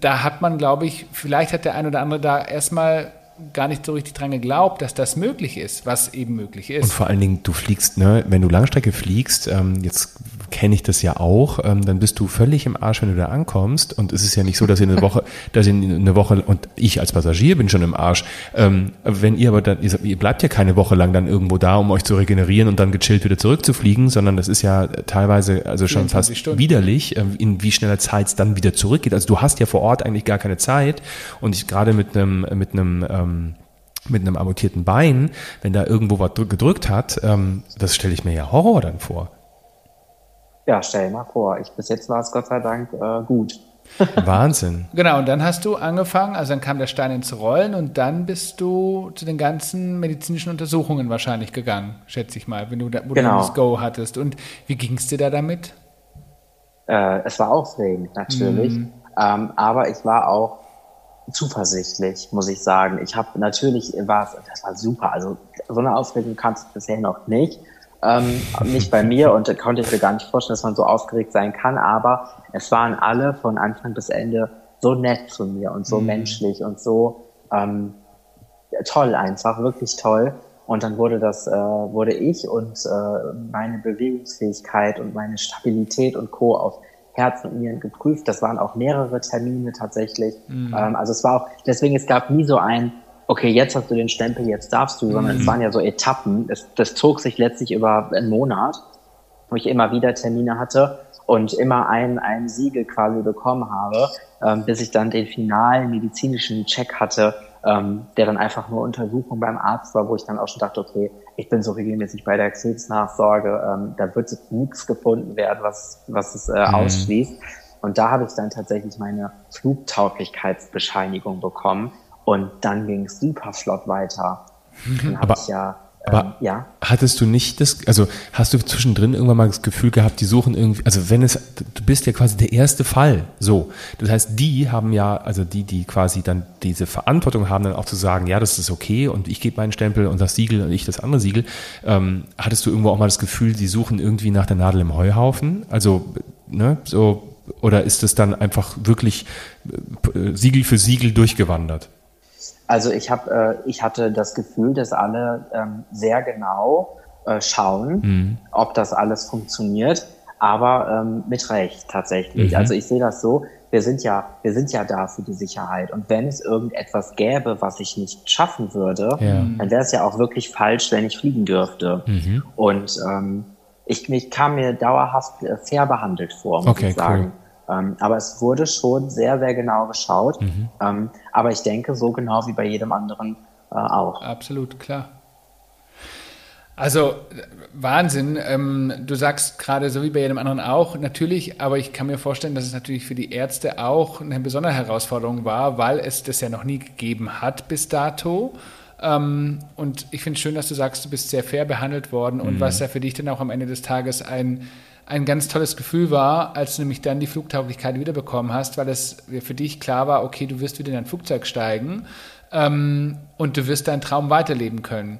da 0.00 0.22
hat 0.22 0.40
man, 0.40 0.58
glaube 0.58 0.86
ich, 0.86 1.06
vielleicht 1.12 1.52
hat 1.52 1.64
der 1.64 1.74
ein 1.74 1.86
oder 1.86 2.00
andere 2.00 2.20
da 2.20 2.42
erstmal 2.44 3.12
gar 3.52 3.68
nicht 3.68 3.84
so 3.86 3.92
richtig 3.92 4.14
dran 4.14 4.30
geglaubt, 4.30 4.82
dass 4.82 4.94
das 4.94 5.16
möglich 5.16 5.56
ist, 5.56 5.86
was 5.86 6.14
eben 6.14 6.34
möglich 6.36 6.70
ist. 6.70 6.84
Und 6.84 6.92
vor 6.92 7.06
allen 7.06 7.20
Dingen, 7.20 7.40
du 7.42 7.52
fliegst, 7.52 7.98
ne, 7.98 8.24
wenn 8.28 8.42
du 8.42 8.48
Langstrecke 8.48 8.92
fliegst, 8.92 9.48
ähm, 9.48 9.82
jetzt 9.82 10.16
kenne 10.50 10.74
ich 10.74 10.82
das 10.82 11.02
ja 11.02 11.16
auch, 11.16 11.58
ähm, 11.64 11.84
dann 11.84 11.98
bist 11.98 12.20
du 12.20 12.28
völlig 12.28 12.66
im 12.66 12.80
Arsch, 12.80 13.02
wenn 13.02 13.08
du 13.08 13.16
da 13.16 13.26
ankommst. 13.26 13.98
Und 13.98 14.12
es 14.12 14.22
ist 14.22 14.36
ja 14.36 14.44
nicht 14.44 14.58
so, 14.58 14.66
dass 14.66 14.80
ihr 14.80 14.88
eine 14.88 15.00
Woche, 15.00 15.24
dass 15.52 15.66
ihr 15.66 15.72
eine 15.72 16.14
Woche, 16.14 16.42
und 16.42 16.68
ich 16.76 17.00
als 17.00 17.12
Passagier 17.12 17.56
bin 17.56 17.68
schon 17.68 17.82
im 17.82 17.94
Arsch. 17.94 18.24
Ähm, 18.54 18.92
wenn 19.02 19.36
ihr 19.36 19.48
aber 19.48 19.62
dann, 19.62 19.78
ihr 19.80 20.18
bleibt 20.18 20.42
ja 20.42 20.48
keine 20.48 20.76
Woche 20.76 20.94
lang 20.94 21.12
dann 21.12 21.26
irgendwo 21.26 21.58
da, 21.58 21.76
um 21.76 21.90
euch 21.90 22.04
zu 22.04 22.14
regenerieren 22.14 22.68
und 22.68 22.78
dann 22.78 22.92
gechillt 22.92 23.24
wieder 23.24 23.38
zurückzufliegen, 23.38 24.10
sondern 24.10 24.36
das 24.36 24.48
ist 24.48 24.62
ja 24.62 24.86
teilweise 24.86 25.66
also 25.66 25.88
schon 25.88 26.08
fast 26.08 26.36
Stunden. 26.36 26.58
widerlich, 26.58 27.16
ähm, 27.16 27.34
in 27.38 27.62
wie 27.62 27.72
schneller 27.72 27.98
Zeit 27.98 28.28
es 28.28 28.36
dann 28.36 28.56
wieder 28.56 28.74
zurückgeht. 28.74 29.14
Also 29.14 29.26
du 29.26 29.40
hast 29.40 29.58
ja 29.58 29.66
vor 29.66 29.80
Ort 29.80 30.04
eigentlich 30.04 30.24
gar 30.24 30.38
keine 30.38 30.58
Zeit. 30.58 31.02
Und 31.40 31.56
ich 31.56 31.66
gerade 31.66 31.94
mit 31.94 32.16
einem, 32.16 32.46
mit 32.54 32.74
einem, 32.74 33.02
ähm, 33.22 33.54
mit 34.08 34.22
einem 34.22 34.36
amputierten 34.36 34.84
Bein, 34.84 35.30
wenn 35.62 35.72
da 35.72 35.84
irgendwo 35.84 36.18
was 36.18 36.34
gedrückt 36.34 36.88
hat, 36.88 37.20
ähm, 37.22 37.62
das 37.78 37.94
stelle 37.94 38.14
ich 38.14 38.24
mir 38.24 38.34
ja 38.34 38.50
Horror 38.50 38.80
dann 38.80 38.98
vor. 38.98 39.30
Ja, 40.66 40.82
stell 40.82 41.08
dir 41.08 41.14
mal 41.14 41.24
vor. 41.24 41.58
Ich, 41.58 41.70
bis 41.72 41.88
jetzt 41.88 42.08
war 42.08 42.20
es 42.20 42.30
Gott 42.30 42.46
sei 42.46 42.60
Dank 42.60 42.92
äh, 42.92 43.22
gut. 43.26 43.58
Wahnsinn. 44.24 44.86
Genau, 44.94 45.18
und 45.18 45.26
dann 45.26 45.42
hast 45.42 45.64
du 45.64 45.76
angefangen, 45.76 46.36
also 46.36 46.52
dann 46.52 46.60
kam 46.60 46.78
der 46.78 46.86
Stein 46.86 47.10
ins 47.10 47.36
Rollen 47.36 47.74
und 47.74 47.98
dann 47.98 48.26
bist 48.26 48.60
du 48.60 49.10
zu 49.14 49.24
den 49.24 49.38
ganzen 49.38 50.00
medizinischen 50.00 50.50
Untersuchungen 50.50 51.10
wahrscheinlich 51.10 51.52
gegangen, 51.52 51.96
schätze 52.06 52.38
ich 52.38 52.48
mal, 52.48 52.70
wenn 52.70 52.78
du 52.78 52.88
da, 52.88 53.00
wo 53.06 53.14
genau. 53.14 53.32
du 53.32 53.36
das 53.38 53.54
Go 53.54 53.80
hattest. 53.80 54.16
Und 54.16 54.36
wie 54.66 54.76
ging 54.76 54.96
es 54.96 55.08
dir 55.08 55.18
da 55.18 55.30
damit? 55.30 55.74
Äh, 56.86 57.20
es 57.24 57.38
war 57.38 57.50
aufregend, 57.50 58.14
natürlich. 58.16 58.72
Mm. 58.72 58.92
Ähm, 59.18 59.52
aber 59.56 59.90
ich 59.90 60.04
war 60.04 60.28
auch 60.28 60.61
zuversichtlich, 61.30 62.28
muss 62.32 62.48
ich 62.48 62.62
sagen. 62.62 63.00
Ich 63.02 63.14
habe 63.14 63.38
natürlich 63.38 63.94
war 64.06 64.24
es, 64.24 64.36
das 64.48 64.64
war 64.64 64.74
super. 64.74 65.12
Also 65.12 65.36
so 65.68 65.80
eine 65.80 65.96
Aufregung 65.96 66.36
kannst 66.36 66.66
du 66.66 66.72
bisher 66.74 66.98
noch 66.98 67.26
nicht. 67.26 67.60
Ähm, 68.02 68.42
nicht 68.64 68.90
bei 68.90 69.04
mir 69.04 69.32
und 69.32 69.56
konnte 69.58 69.82
ich 69.82 69.92
mir 69.92 69.98
gar 69.98 70.12
nicht 70.12 70.28
vorstellen, 70.28 70.54
dass 70.54 70.64
man 70.64 70.74
so 70.74 70.84
aufgeregt 70.84 71.30
sein 71.30 71.52
kann, 71.52 71.78
aber 71.78 72.30
es 72.52 72.72
waren 72.72 72.94
alle 72.94 73.34
von 73.34 73.58
Anfang 73.58 73.94
bis 73.94 74.08
Ende 74.08 74.50
so 74.80 74.96
nett 74.96 75.30
zu 75.30 75.46
mir 75.46 75.70
und 75.70 75.86
so 75.86 76.00
mhm. 76.00 76.06
menschlich 76.06 76.64
und 76.64 76.80
so 76.80 77.28
ähm, 77.52 77.94
toll 78.84 79.14
einfach, 79.14 79.60
wirklich 79.60 79.96
toll. 79.96 80.34
Und 80.66 80.82
dann 80.82 80.96
wurde 80.96 81.18
das, 81.18 81.46
äh, 81.46 81.52
wurde 81.52 82.14
ich 82.14 82.48
und 82.48 82.84
äh, 82.86 83.34
meine 83.50 83.78
Bewegungsfähigkeit 83.78 84.98
und 84.98 85.14
meine 85.14 85.36
Stabilität 85.38 86.16
und 86.16 86.30
Co. 86.30 86.56
auf 86.56 86.78
Herz 87.14 87.44
und 87.44 87.60
Nieren 87.60 87.80
geprüft. 87.80 88.26
Das 88.28 88.42
waren 88.42 88.58
auch 88.58 88.74
mehrere 88.74 89.20
Termine 89.20 89.72
tatsächlich. 89.72 90.34
Mhm. 90.48 90.74
Ähm, 90.76 90.96
also 90.96 91.12
es 91.12 91.22
war 91.24 91.42
auch, 91.42 91.48
deswegen 91.66 91.94
es 91.94 92.06
gab 92.06 92.30
nie 92.30 92.44
so 92.44 92.56
ein, 92.56 92.92
okay, 93.26 93.48
jetzt 93.48 93.76
hast 93.76 93.90
du 93.90 93.94
den 93.94 94.08
Stempel, 94.08 94.48
jetzt 94.48 94.72
darfst 94.72 95.00
du, 95.02 95.12
sondern 95.12 95.36
mhm. 95.36 95.40
es 95.40 95.46
waren 95.46 95.60
ja 95.60 95.70
so 95.70 95.80
Etappen. 95.80 96.46
Es, 96.48 96.68
das 96.74 96.94
zog 96.94 97.20
sich 97.20 97.38
letztlich 97.38 97.72
über 97.72 98.10
einen 98.12 98.28
Monat, 98.28 98.76
wo 99.50 99.56
ich 99.56 99.66
immer 99.66 99.92
wieder 99.92 100.14
Termine 100.14 100.58
hatte 100.58 101.00
und 101.26 101.52
immer 101.54 101.88
ein, 101.88 102.18
ein 102.18 102.48
Siegel 102.48 102.84
quasi 102.84 103.22
bekommen 103.22 103.70
habe, 103.70 104.08
ähm, 104.42 104.64
bis 104.64 104.80
ich 104.80 104.90
dann 104.90 105.10
den 105.10 105.26
finalen 105.26 105.90
medizinischen 105.90 106.64
Check 106.66 106.94
hatte, 106.94 107.34
ähm, 107.64 108.06
der 108.16 108.26
dann 108.26 108.38
einfach 108.38 108.68
nur 108.70 108.82
Untersuchung 108.82 109.38
beim 109.38 109.58
Arzt 109.58 109.94
war, 109.94 110.08
wo 110.08 110.16
ich 110.16 110.24
dann 110.24 110.38
auch 110.38 110.48
schon 110.48 110.60
dachte, 110.60 110.80
okay, 110.80 111.10
ich 111.36 111.48
bin 111.48 111.62
so 111.62 111.72
regelmäßig 111.72 112.24
bei 112.24 112.36
der 112.36 112.50
Krebsnachsorge, 112.50 113.62
ähm, 113.66 113.94
da 113.96 114.14
wird 114.14 114.30
nichts 114.50 114.86
gefunden 114.86 115.36
werden, 115.36 115.58
was, 115.62 116.02
was 116.08 116.34
es 116.34 116.48
äh, 116.48 116.68
mhm. 116.68 116.74
ausschließt. 116.74 117.34
Und 117.80 117.98
da 117.98 118.10
habe 118.10 118.24
ich 118.24 118.32
dann 118.34 118.50
tatsächlich 118.50 118.98
meine 118.98 119.32
Flugtauglichkeitsbescheinigung 119.50 121.40
bekommen 121.40 121.92
und 122.24 122.50
dann 122.60 122.86
ging 122.86 123.06
es 123.06 123.18
super 123.18 123.52
flott 123.52 123.88
weiter. 123.88 124.46
Dann 125.02 125.20
habe 125.20 125.34
ich 125.36 125.48
ja 125.48 125.76
aber 126.04 126.36
ähm, 126.40 126.46
ja. 126.46 126.66
hattest 126.80 127.20
du 127.20 127.26
nicht 127.26 127.60
das, 127.60 127.86
also 127.86 128.08
hast 128.32 128.52
du 128.52 128.58
zwischendrin 128.58 129.14
irgendwann 129.14 129.36
mal 129.36 129.46
das 129.46 129.62
Gefühl 129.62 129.90
gehabt, 129.90 130.20
die 130.20 130.24
suchen 130.24 130.54
irgendwie, 130.54 130.84
also 130.84 131.10
wenn 131.10 131.22
es, 131.22 131.38
du 131.74 131.82
bist 131.84 132.06
ja 132.06 132.12
quasi 132.12 132.36
der 132.36 132.52
erste 132.52 132.84
Fall, 132.84 133.24
so. 133.38 133.70
Das 133.98 134.10
heißt, 134.10 134.30
die 134.38 134.70
haben 134.70 134.92
ja, 134.92 135.16
also 135.16 135.44
die, 135.44 135.62
die 135.64 135.84
quasi 135.84 136.22
dann 136.22 136.44
diese 136.62 136.86
Verantwortung 136.86 137.48
haben, 137.48 137.64
dann 137.64 137.74
auch 137.74 137.84
zu 137.84 137.96
sagen, 137.96 138.26
ja, 138.26 138.40
das 138.40 138.58
ist 138.58 138.70
okay 138.70 139.08
und 139.08 139.28
ich 139.28 139.40
gebe 139.40 139.56
meinen 139.56 139.72
Stempel 139.72 140.06
und 140.06 140.20
das 140.20 140.34
Siegel 140.34 140.62
und 140.62 140.72
ich 140.72 140.84
das 140.84 140.98
andere 140.98 141.20
Siegel. 141.20 141.44
Ähm, 141.84 142.24
hattest 142.36 142.66
du 142.66 142.70
irgendwo 142.70 142.90
auch 142.90 142.98
mal 142.98 143.06
das 143.06 143.18
Gefühl, 143.18 143.52
die 143.52 143.68
suchen 143.68 143.98
irgendwie 143.98 144.30
nach 144.30 144.46
der 144.46 144.56
Nadel 144.56 144.80
im 144.80 144.94
Heuhaufen? 144.94 145.66
Also, 145.70 146.14
ne, 146.48 146.78
so, 146.84 147.36
oder 147.60 147.84
ist 147.84 148.02
es 148.02 148.14
dann 148.14 148.34
einfach 148.34 148.76
wirklich 148.82 149.26
äh, 150.14 150.34
Siegel 150.34 150.64
für 150.64 150.78
Siegel 150.78 151.12
durchgewandert? 151.12 151.88
Also 152.66 152.90
ich 152.90 153.10
habe, 153.10 153.58
äh, 153.64 153.68
ich 153.68 153.82
hatte 153.82 154.12
das 154.12 154.34
Gefühl, 154.34 154.74
dass 154.74 154.92
alle 154.92 155.46
ähm, 155.52 155.84
sehr 155.92 156.22
genau 156.22 156.98
äh, 157.26 157.40
schauen, 157.40 158.00
mhm. 158.00 158.38
ob 158.50 158.74
das 158.74 158.92
alles 158.92 159.28
funktioniert, 159.28 160.06
aber 160.38 161.02
ähm, 161.02 161.24
mit 161.28 161.48
Recht 161.50 161.88
tatsächlich. 161.88 162.52
Mhm. 162.52 162.56
Also 162.56 162.74
ich 162.74 162.86
sehe 162.86 163.00
das 163.00 163.20
so. 163.20 163.44
Wir 163.70 163.80
sind 163.80 164.02
ja, 164.02 164.26
wir 164.42 164.52
sind 164.52 164.70
ja 164.72 164.84
da 164.84 165.06
für 165.06 165.22
die 165.22 165.32
Sicherheit. 165.32 165.92
Und 165.92 166.10
wenn 166.10 166.28
es 166.28 166.44
irgendetwas 166.44 167.16
gäbe, 167.16 167.60
was 167.60 167.80
ich 167.80 167.96
nicht 167.96 168.28
schaffen 168.28 168.74
würde, 168.74 169.16
ja. 169.20 169.46
dann 169.58 169.70
wäre 169.70 169.80
es 169.80 169.92
ja 169.92 170.04
auch 170.04 170.18
wirklich 170.18 170.50
falsch, 170.50 170.92
wenn 170.92 171.06
ich 171.06 171.16
fliegen 171.16 171.46
dürfte. 171.46 172.02
Mhm. 172.06 172.42
Und 172.56 172.98
ähm, 173.08 173.44
ich, 173.86 174.08
ich 174.08 174.30
kam 174.30 174.56
mir 174.56 174.72
dauerhaft 174.74 175.42
äh, 175.42 175.56
fair 175.56 175.86
behandelt 175.86 176.32
vor, 176.34 176.58
muss 176.58 176.68
okay, 176.68 176.90
ich 176.90 176.96
sagen. 176.96 177.24
Cool. 177.24 177.41
Ähm, 177.68 177.96
aber 178.00 178.16
es 178.16 178.40
wurde 178.40 178.66
schon 178.66 179.10
sehr, 179.10 179.38
sehr 179.38 179.54
genau 179.54 179.86
geschaut. 179.86 180.40
Mhm. 180.40 180.68
Ähm, 180.80 181.10
aber 181.32 181.50
ich 181.50 181.62
denke, 181.62 181.94
so 181.94 182.12
genau 182.12 182.46
wie 182.46 182.52
bei 182.52 182.64
jedem 182.64 182.92
anderen 182.92 183.36
äh, 183.70 183.74
auch. 183.76 184.22
Absolut, 184.22 184.78
klar. 184.80 185.08
Also 186.74 187.14
Wahnsinn. 187.74 188.38
Ähm, 188.44 188.92
du 189.06 189.14
sagst 189.14 189.58
gerade 189.58 189.90
so 189.90 190.02
wie 190.02 190.10
bei 190.10 190.20
jedem 190.20 190.38
anderen 190.38 190.60
auch, 190.60 190.98
natürlich, 190.98 191.60
aber 191.60 191.78
ich 191.78 191.92
kann 191.92 192.06
mir 192.06 192.18
vorstellen, 192.18 192.54
dass 192.54 192.64
es 192.64 192.72
natürlich 192.72 193.06
für 193.06 193.14
die 193.14 193.32
Ärzte 193.32 193.78
auch 193.78 194.20
eine 194.20 194.40
besondere 194.40 194.72
Herausforderung 194.72 195.44
war, 195.44 195.78
weil 195.78 195.98
es 195.98 196.22
das 196.22 196.40
ja 196.40 196.48
noch 196.48 196.64
nie 196.64 196.78
gegeben 196.78 197.40
hat 197.42 197.68
bis 197.68 197.88
dato. 197.88 198.54
Ähm, 199.00 199.58
und 199.76 200.06
ich 200.12 200.22
finde 200.22 200.36
es 200.36 200.40
schön, 200.40 200.54
dass 200.54 200.68
du 200.68 200.74
sagst, 200.74 201.04
du 201.04 201.10
bist 201.10 201.30
sehr 201.30 201.44
fair 201.44 201.64
behandelt 201.64 202.10
worden 202.10 202.40
und 202.40 202.54
mhm. 202.54 202.60
was 202.60 202.80
ja 202.80 202.88
für 202.88 203.00
dich 203.00 203.14
dann 203.14 203.28
auch 203.28 203.40
am 203.40 203.50
Ende 203.50 203.66
des 203.66 203.82
Tages 203.82 204.22
ein 204.22 204.68
ein 205.06 205.24
ganz 205.24 205.48
tolles 205.48 205.76
Gefühl 205.76 206.10
war, 206.10 206.56
als 206.56 206.76
du 206.76 206.82
nämlich 206.82 207.00
dann 207.00 207.20
die 207.20 207.26
Flugtauglichkeit 207.26 207.98
wiederbekommen 207.98 208.52
hast, 208.52 208.78
weil 208.78 208.88
es 208.88 209.18
für 209.40 209.54
dich 209.54 209.80
klar 209.80 210.06
war, 210.06 210.24
okay, 210.24 210.46
du 210.46 210.60
wirst 210.60 210.78
wieder 210.78 210.92
in 210.92 210.98
ein 210.98 211.06
Flugzeug 211.06 211.46
steigen 211.46 212.06
ähm, 212.52 213.18
und 213.36 213.56
du 213.56 213.66
wirst 213.66 213.88
deinen 213.88 214.00
Traum 214.00 214.30
weiterleben 214.30 214.82
können. 214.82 215.18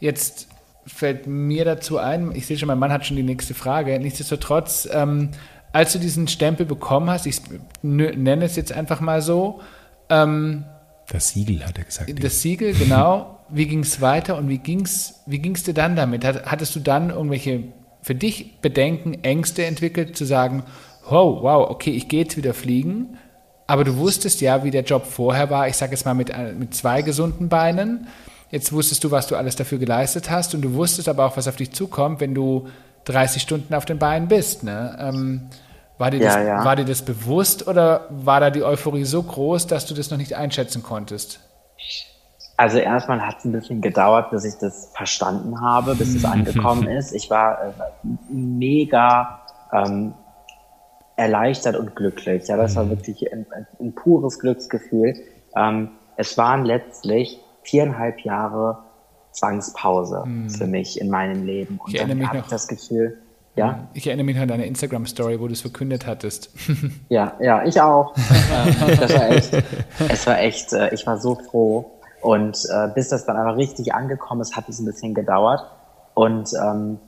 Jetzt 0.00 0.48
fällt 0.86 1.26
mir 1.26 1.64
dazu 1.64 1.98
ein, 1.98 2.34
ich 2.34 2.46
sehe 2.46 2.58
schon, 2.58 2.68
mein 2.68 2.78
Mann 2.78 2.92
hat 2.92 3.06
schon 3.06 3.16
die 3.16 3.22
nächste 3.22 3.54
Frage. 3.54 3.98
Nichtsdestotrotz, 3.98 4.88
ähm, 4.92 5.30
als 5.72 5.92
du 5.92 5.98
diesen 5.98 6.28
Stempel 6.28 6.66
bekommen 6.66 7.10
hast, 7.10 7.26
ich 7.26 7.40
nenne 7.82 8.44
es 8.44 8.56
jetzt 8.56 8.72
einfach 8.72 9.00
mal 9.00 9.22
so. 9.22 9.60
Ähm, 10.08 10.64
das 11.08 11.30
Siegel, 11.30 11.64
hat 11.66 11.78
er 11.78 11.84
gesagt. 11.84 12.24
Das 12.24 12.42
Siegel, 12.42 12.74
genau. 12.78 13.40
Wie 13.50 13.66
ging 13.66 13.80
es 13.80 14.00
weiter 14.00 14.38
und 14.38 14.48
wie 14.48 14.58
ging 14.58 14.82
es 14.82 15.22
wie 15.26 15.38
ging's 15.38 15.64
dir 15.64 15.74
dann 15.74 15.96
damit? 15.96 16.24
Hattest 16.24 16.74
du 16.76 16.80
dann 16.80 17.10
irgendwelche 17.10 17.64
für 18.04 18.14
dich 18.14 18.60
Bedenken, 18.60 19.24
Ängste 19.24 19.64
entwickelt, 19.64 20.14
zu 20.14 20.26
sagen, 20.26 20.62
wow, 21.08 21.42
wow, 21.42 21.70
okay, 21.70 21.90
ich 21.90 22.06
gehe 22.08 22.24
jetzt 22.24 22.36
wieder 22.36 22.52
fliegen, 22.52 23.18
aber 23.66 23.84
du 23.84 23.96
wusstest 23.96 24.42
ja, 24.42 24.62
wie 24.62 24.70
der 24.70 24.82
Job 24.82 25.06
vorher 25.06 25.48
war, 25.48 25.68
ich 25.68 25.76
sage 25.76 25.92
jetzt 25.92 26.04
mal 26.04 26.12
mit, 26.12 26.28
äh, 26.28 26.52
mit 26.52 26.74
zwei 26.74 27.00
gesunden 27.00 27.48
Beinen. 27.48 28.08
Jetzt 28.50 28.74
wusstest 28.74 29.04
du, 29.04 29.10
was 29.10 29.26
du 29.26 29.36
alles 29.36 29.56
dafür 29.56 29.78
geleistet 29.78 30.30
hast 30.30 30.54
und 30.54 30.60
du 30.60 30.74
wusstest 30.74 31.08
aber 31.08 31.24
auch, 31.24 31.38
was 31.38 31.48
auf 31.48 31.56
dich 31.56 31.72
zukommt, 31.72 32.20
wenn 32.20 32.34
du 32.34 32.68
30 33.06 33.40
Stunden 33.40 33.72
auf 33.72 33.86
den 33.86 33.98
Beinen 33.98 34.28
bist. 34.28 34.64
Ne? 34.64 34.98
Ähm, 35.00 35.48
War 35.96 36.10
dir, 36.10 36.20
Ja, 36.20 36.36
das, 36.36 36.46
ja. 36.46 36.64
war 36.64 36.76
dir 36.76 36.84
das 36.84 37.02
bewusst 37.02 37.66
oder 37.66 38.06
war 38.10 38.40
da 38.40 38.50
die 38.50 38.64
Euphorie 38.64 39.04
so 39.04 39.22
groß, 39.22 39.66
dass 39.66 39.86
du 39.86 39.94
das 39.94 40.10
noch 40.10 40.18
nicht 40.18 40.36
einschätzen 40.36 40.82
konntest? 40.82 41.40
Also 42.56 42.78
erstmal 42.78 43.20
hat 43.20 43.38
es 43.38 43.44
ein 43.44 43.52
bisschen 43.52 43.80
gedauert, 43.80 44.30
bis 44.30 44.44
ich 44.44 44.54
das 44.54 44.90
verstanden 44.94 45.60
habe, 45.60 45.94
bis 45.96 46.14
es 46.14 46.24
angekommen 46.24 46.86
ist. 46.98 47.12
Ich 47.12 47.28
war 47.30 47.58
äh, 47.64 47.72
mega 48.30 49.40
ähm, 49.72 50.14
erleichtert 51.16 51.76
und 51.76 51.96
glücklich. 51.96 52.46
Ja, 52.46 52.56
das 52.56 52.76
war 52.76 52.88
wirklich 52.88 53.32
ein, 53.32 53.46
ein, 53.80 53.92
pures 53.94 54.38
Glücksgefühl. 54.38 55.14
Ähm, 55.56 55.90
es 56.16 56.38
waren 56.38 56.64
letztlich 56.64 57.40
viereinhalb 57.62 58.20
Jahre 58.20 58.78
Zwangspause 59.32 60.24
für 60.48 60.66
mich 60.66 61.00
in 61.00 61.10
meinem 61.10 61.44
Leben. 61.44 61.80
Und 61.82 61.92
Ich 61.92 61.96
erinnere 61.96 62.10
dann 62.10 62.18
mich 62.18 62.28
habe 62.28 62.38
ich 62.38 62.44
noch. 62.44 62.50
das 62.50 62.68
Gefühl, 62.68 63.18
ja, 63.56 63.88
Ich 63.94 64.06
erinnere 64.06 64.24
mich 64.24 64.38
an 64.38 64.48
deine 64.48 64.66
Instagram-Story, 64.66 65.40
wo 65.40 65.46
du 65.46 65.52
es 65.52 65.60
verkündet 65.60 66.06
hattest. 66.06 66.50
Ja, 67.08 67.34
ja, 67.40 67.64
ich 67.64 67.80
auch. 67.80 68.14
Das 69.00 69.14
war 69.14 69.30
echt, 69.30 69.52
es 70.08 70.26
war 70.26 70.38
echt, 70.40 70.72
äh, 70.72 70.92
ich 70.94 71.06
war 71.06 71.18
so 71.18 71.36
froh. 71.36 71.90
Und 72.24 72.66
äh, 72.72 72.88
bis 72.94 73.08
das 73.10 73.26
dann 73.26 73.36
aber 73.36 73.56
richtig 73.56 73.94
angekommen 73.94 74.40
ist, 74.40 74.56
hat 74.56 74.68
es 74.68 74.80
ein 74.80 74.86
bisschen 74.86 75.14
gedauert. 75.14 75.70
Und 76.14 76.50
ähm, 76.54 76.98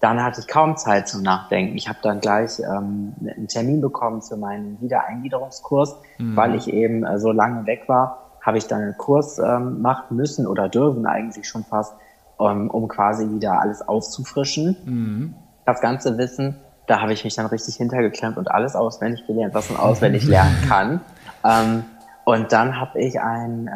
dann 0.00 0.22
hatte 0.22 0.40
ich 0.40 0.48
kaum 0.48 0.76
Zeit 0.76 1.08
zum 1.08 1.22
Nachdenken. 1.22 1.76
Ich 1.76 1.88
habe 1.88 1.98
dann 2.02 2.20
gleich 2.20 2.58
ähm, 2.60 3.14
einen 3.20 3.48
Termin 3.48 3.80
bekommen 3.80 4.20
für 4.20 4.36
meinen 4.36 4.80
Wiedereingliederungskurs, 4.80 5.96
weil 6.18 6.54
ich 6.56 6.68
eben 6.68 7.04
äh, 7.04 7.18
so 7.18 7.32
lange 7.32 7.66
weg 7.66 7.84
war, 7.86 8.32
habe 8.42 8.58
ich 8.58 8.66
dann 8.66 8.82
einen 8.82 8.98
Kurs 8.98 9.38
ähm, 9.38 9.80
machen 9.80 10.16
müssen 10.16 10.46
oder 10.46 10.68
dürfen 10.68 11.06
eigentlich 11.06 11.48
schon 11.48 11.64
fast, 11.64 11.94
ähm, 12.38 12.68
um 12.68 12.88
quasi 12.88 13.30
wieder 13.30 13.60
alles 13.60 13.80
aufzufrischen 13.86 15.34
das 15.64 15.80
ganze 15.80 16.18
Wissen, 16.18 16.56
da 16.86 17.00
habe 17.00 17.12
ich 17.12 17.24
mich 17.24 17.34
dann 17.34 17.46
richtig 17.46 17.76
hintergeklemmt 17.76 18.36
und 18.36 18.50
alles 18.50 18.76
auswendig 18.76 19.26
gelernt, 19.26 19.54
was 19.54 19.70
man 19.70 19.80
auswendig 19.80 20.24
lernen 20.26 20.56
kann. 20.68 21.00
Ähm, 21.44 21.84
und 22.24 22.52
dann 22.52 22.80
habe 22.80 23.00
ich 23.00 23.20
ein, 23.20 23.68
äh, 23.68 23.70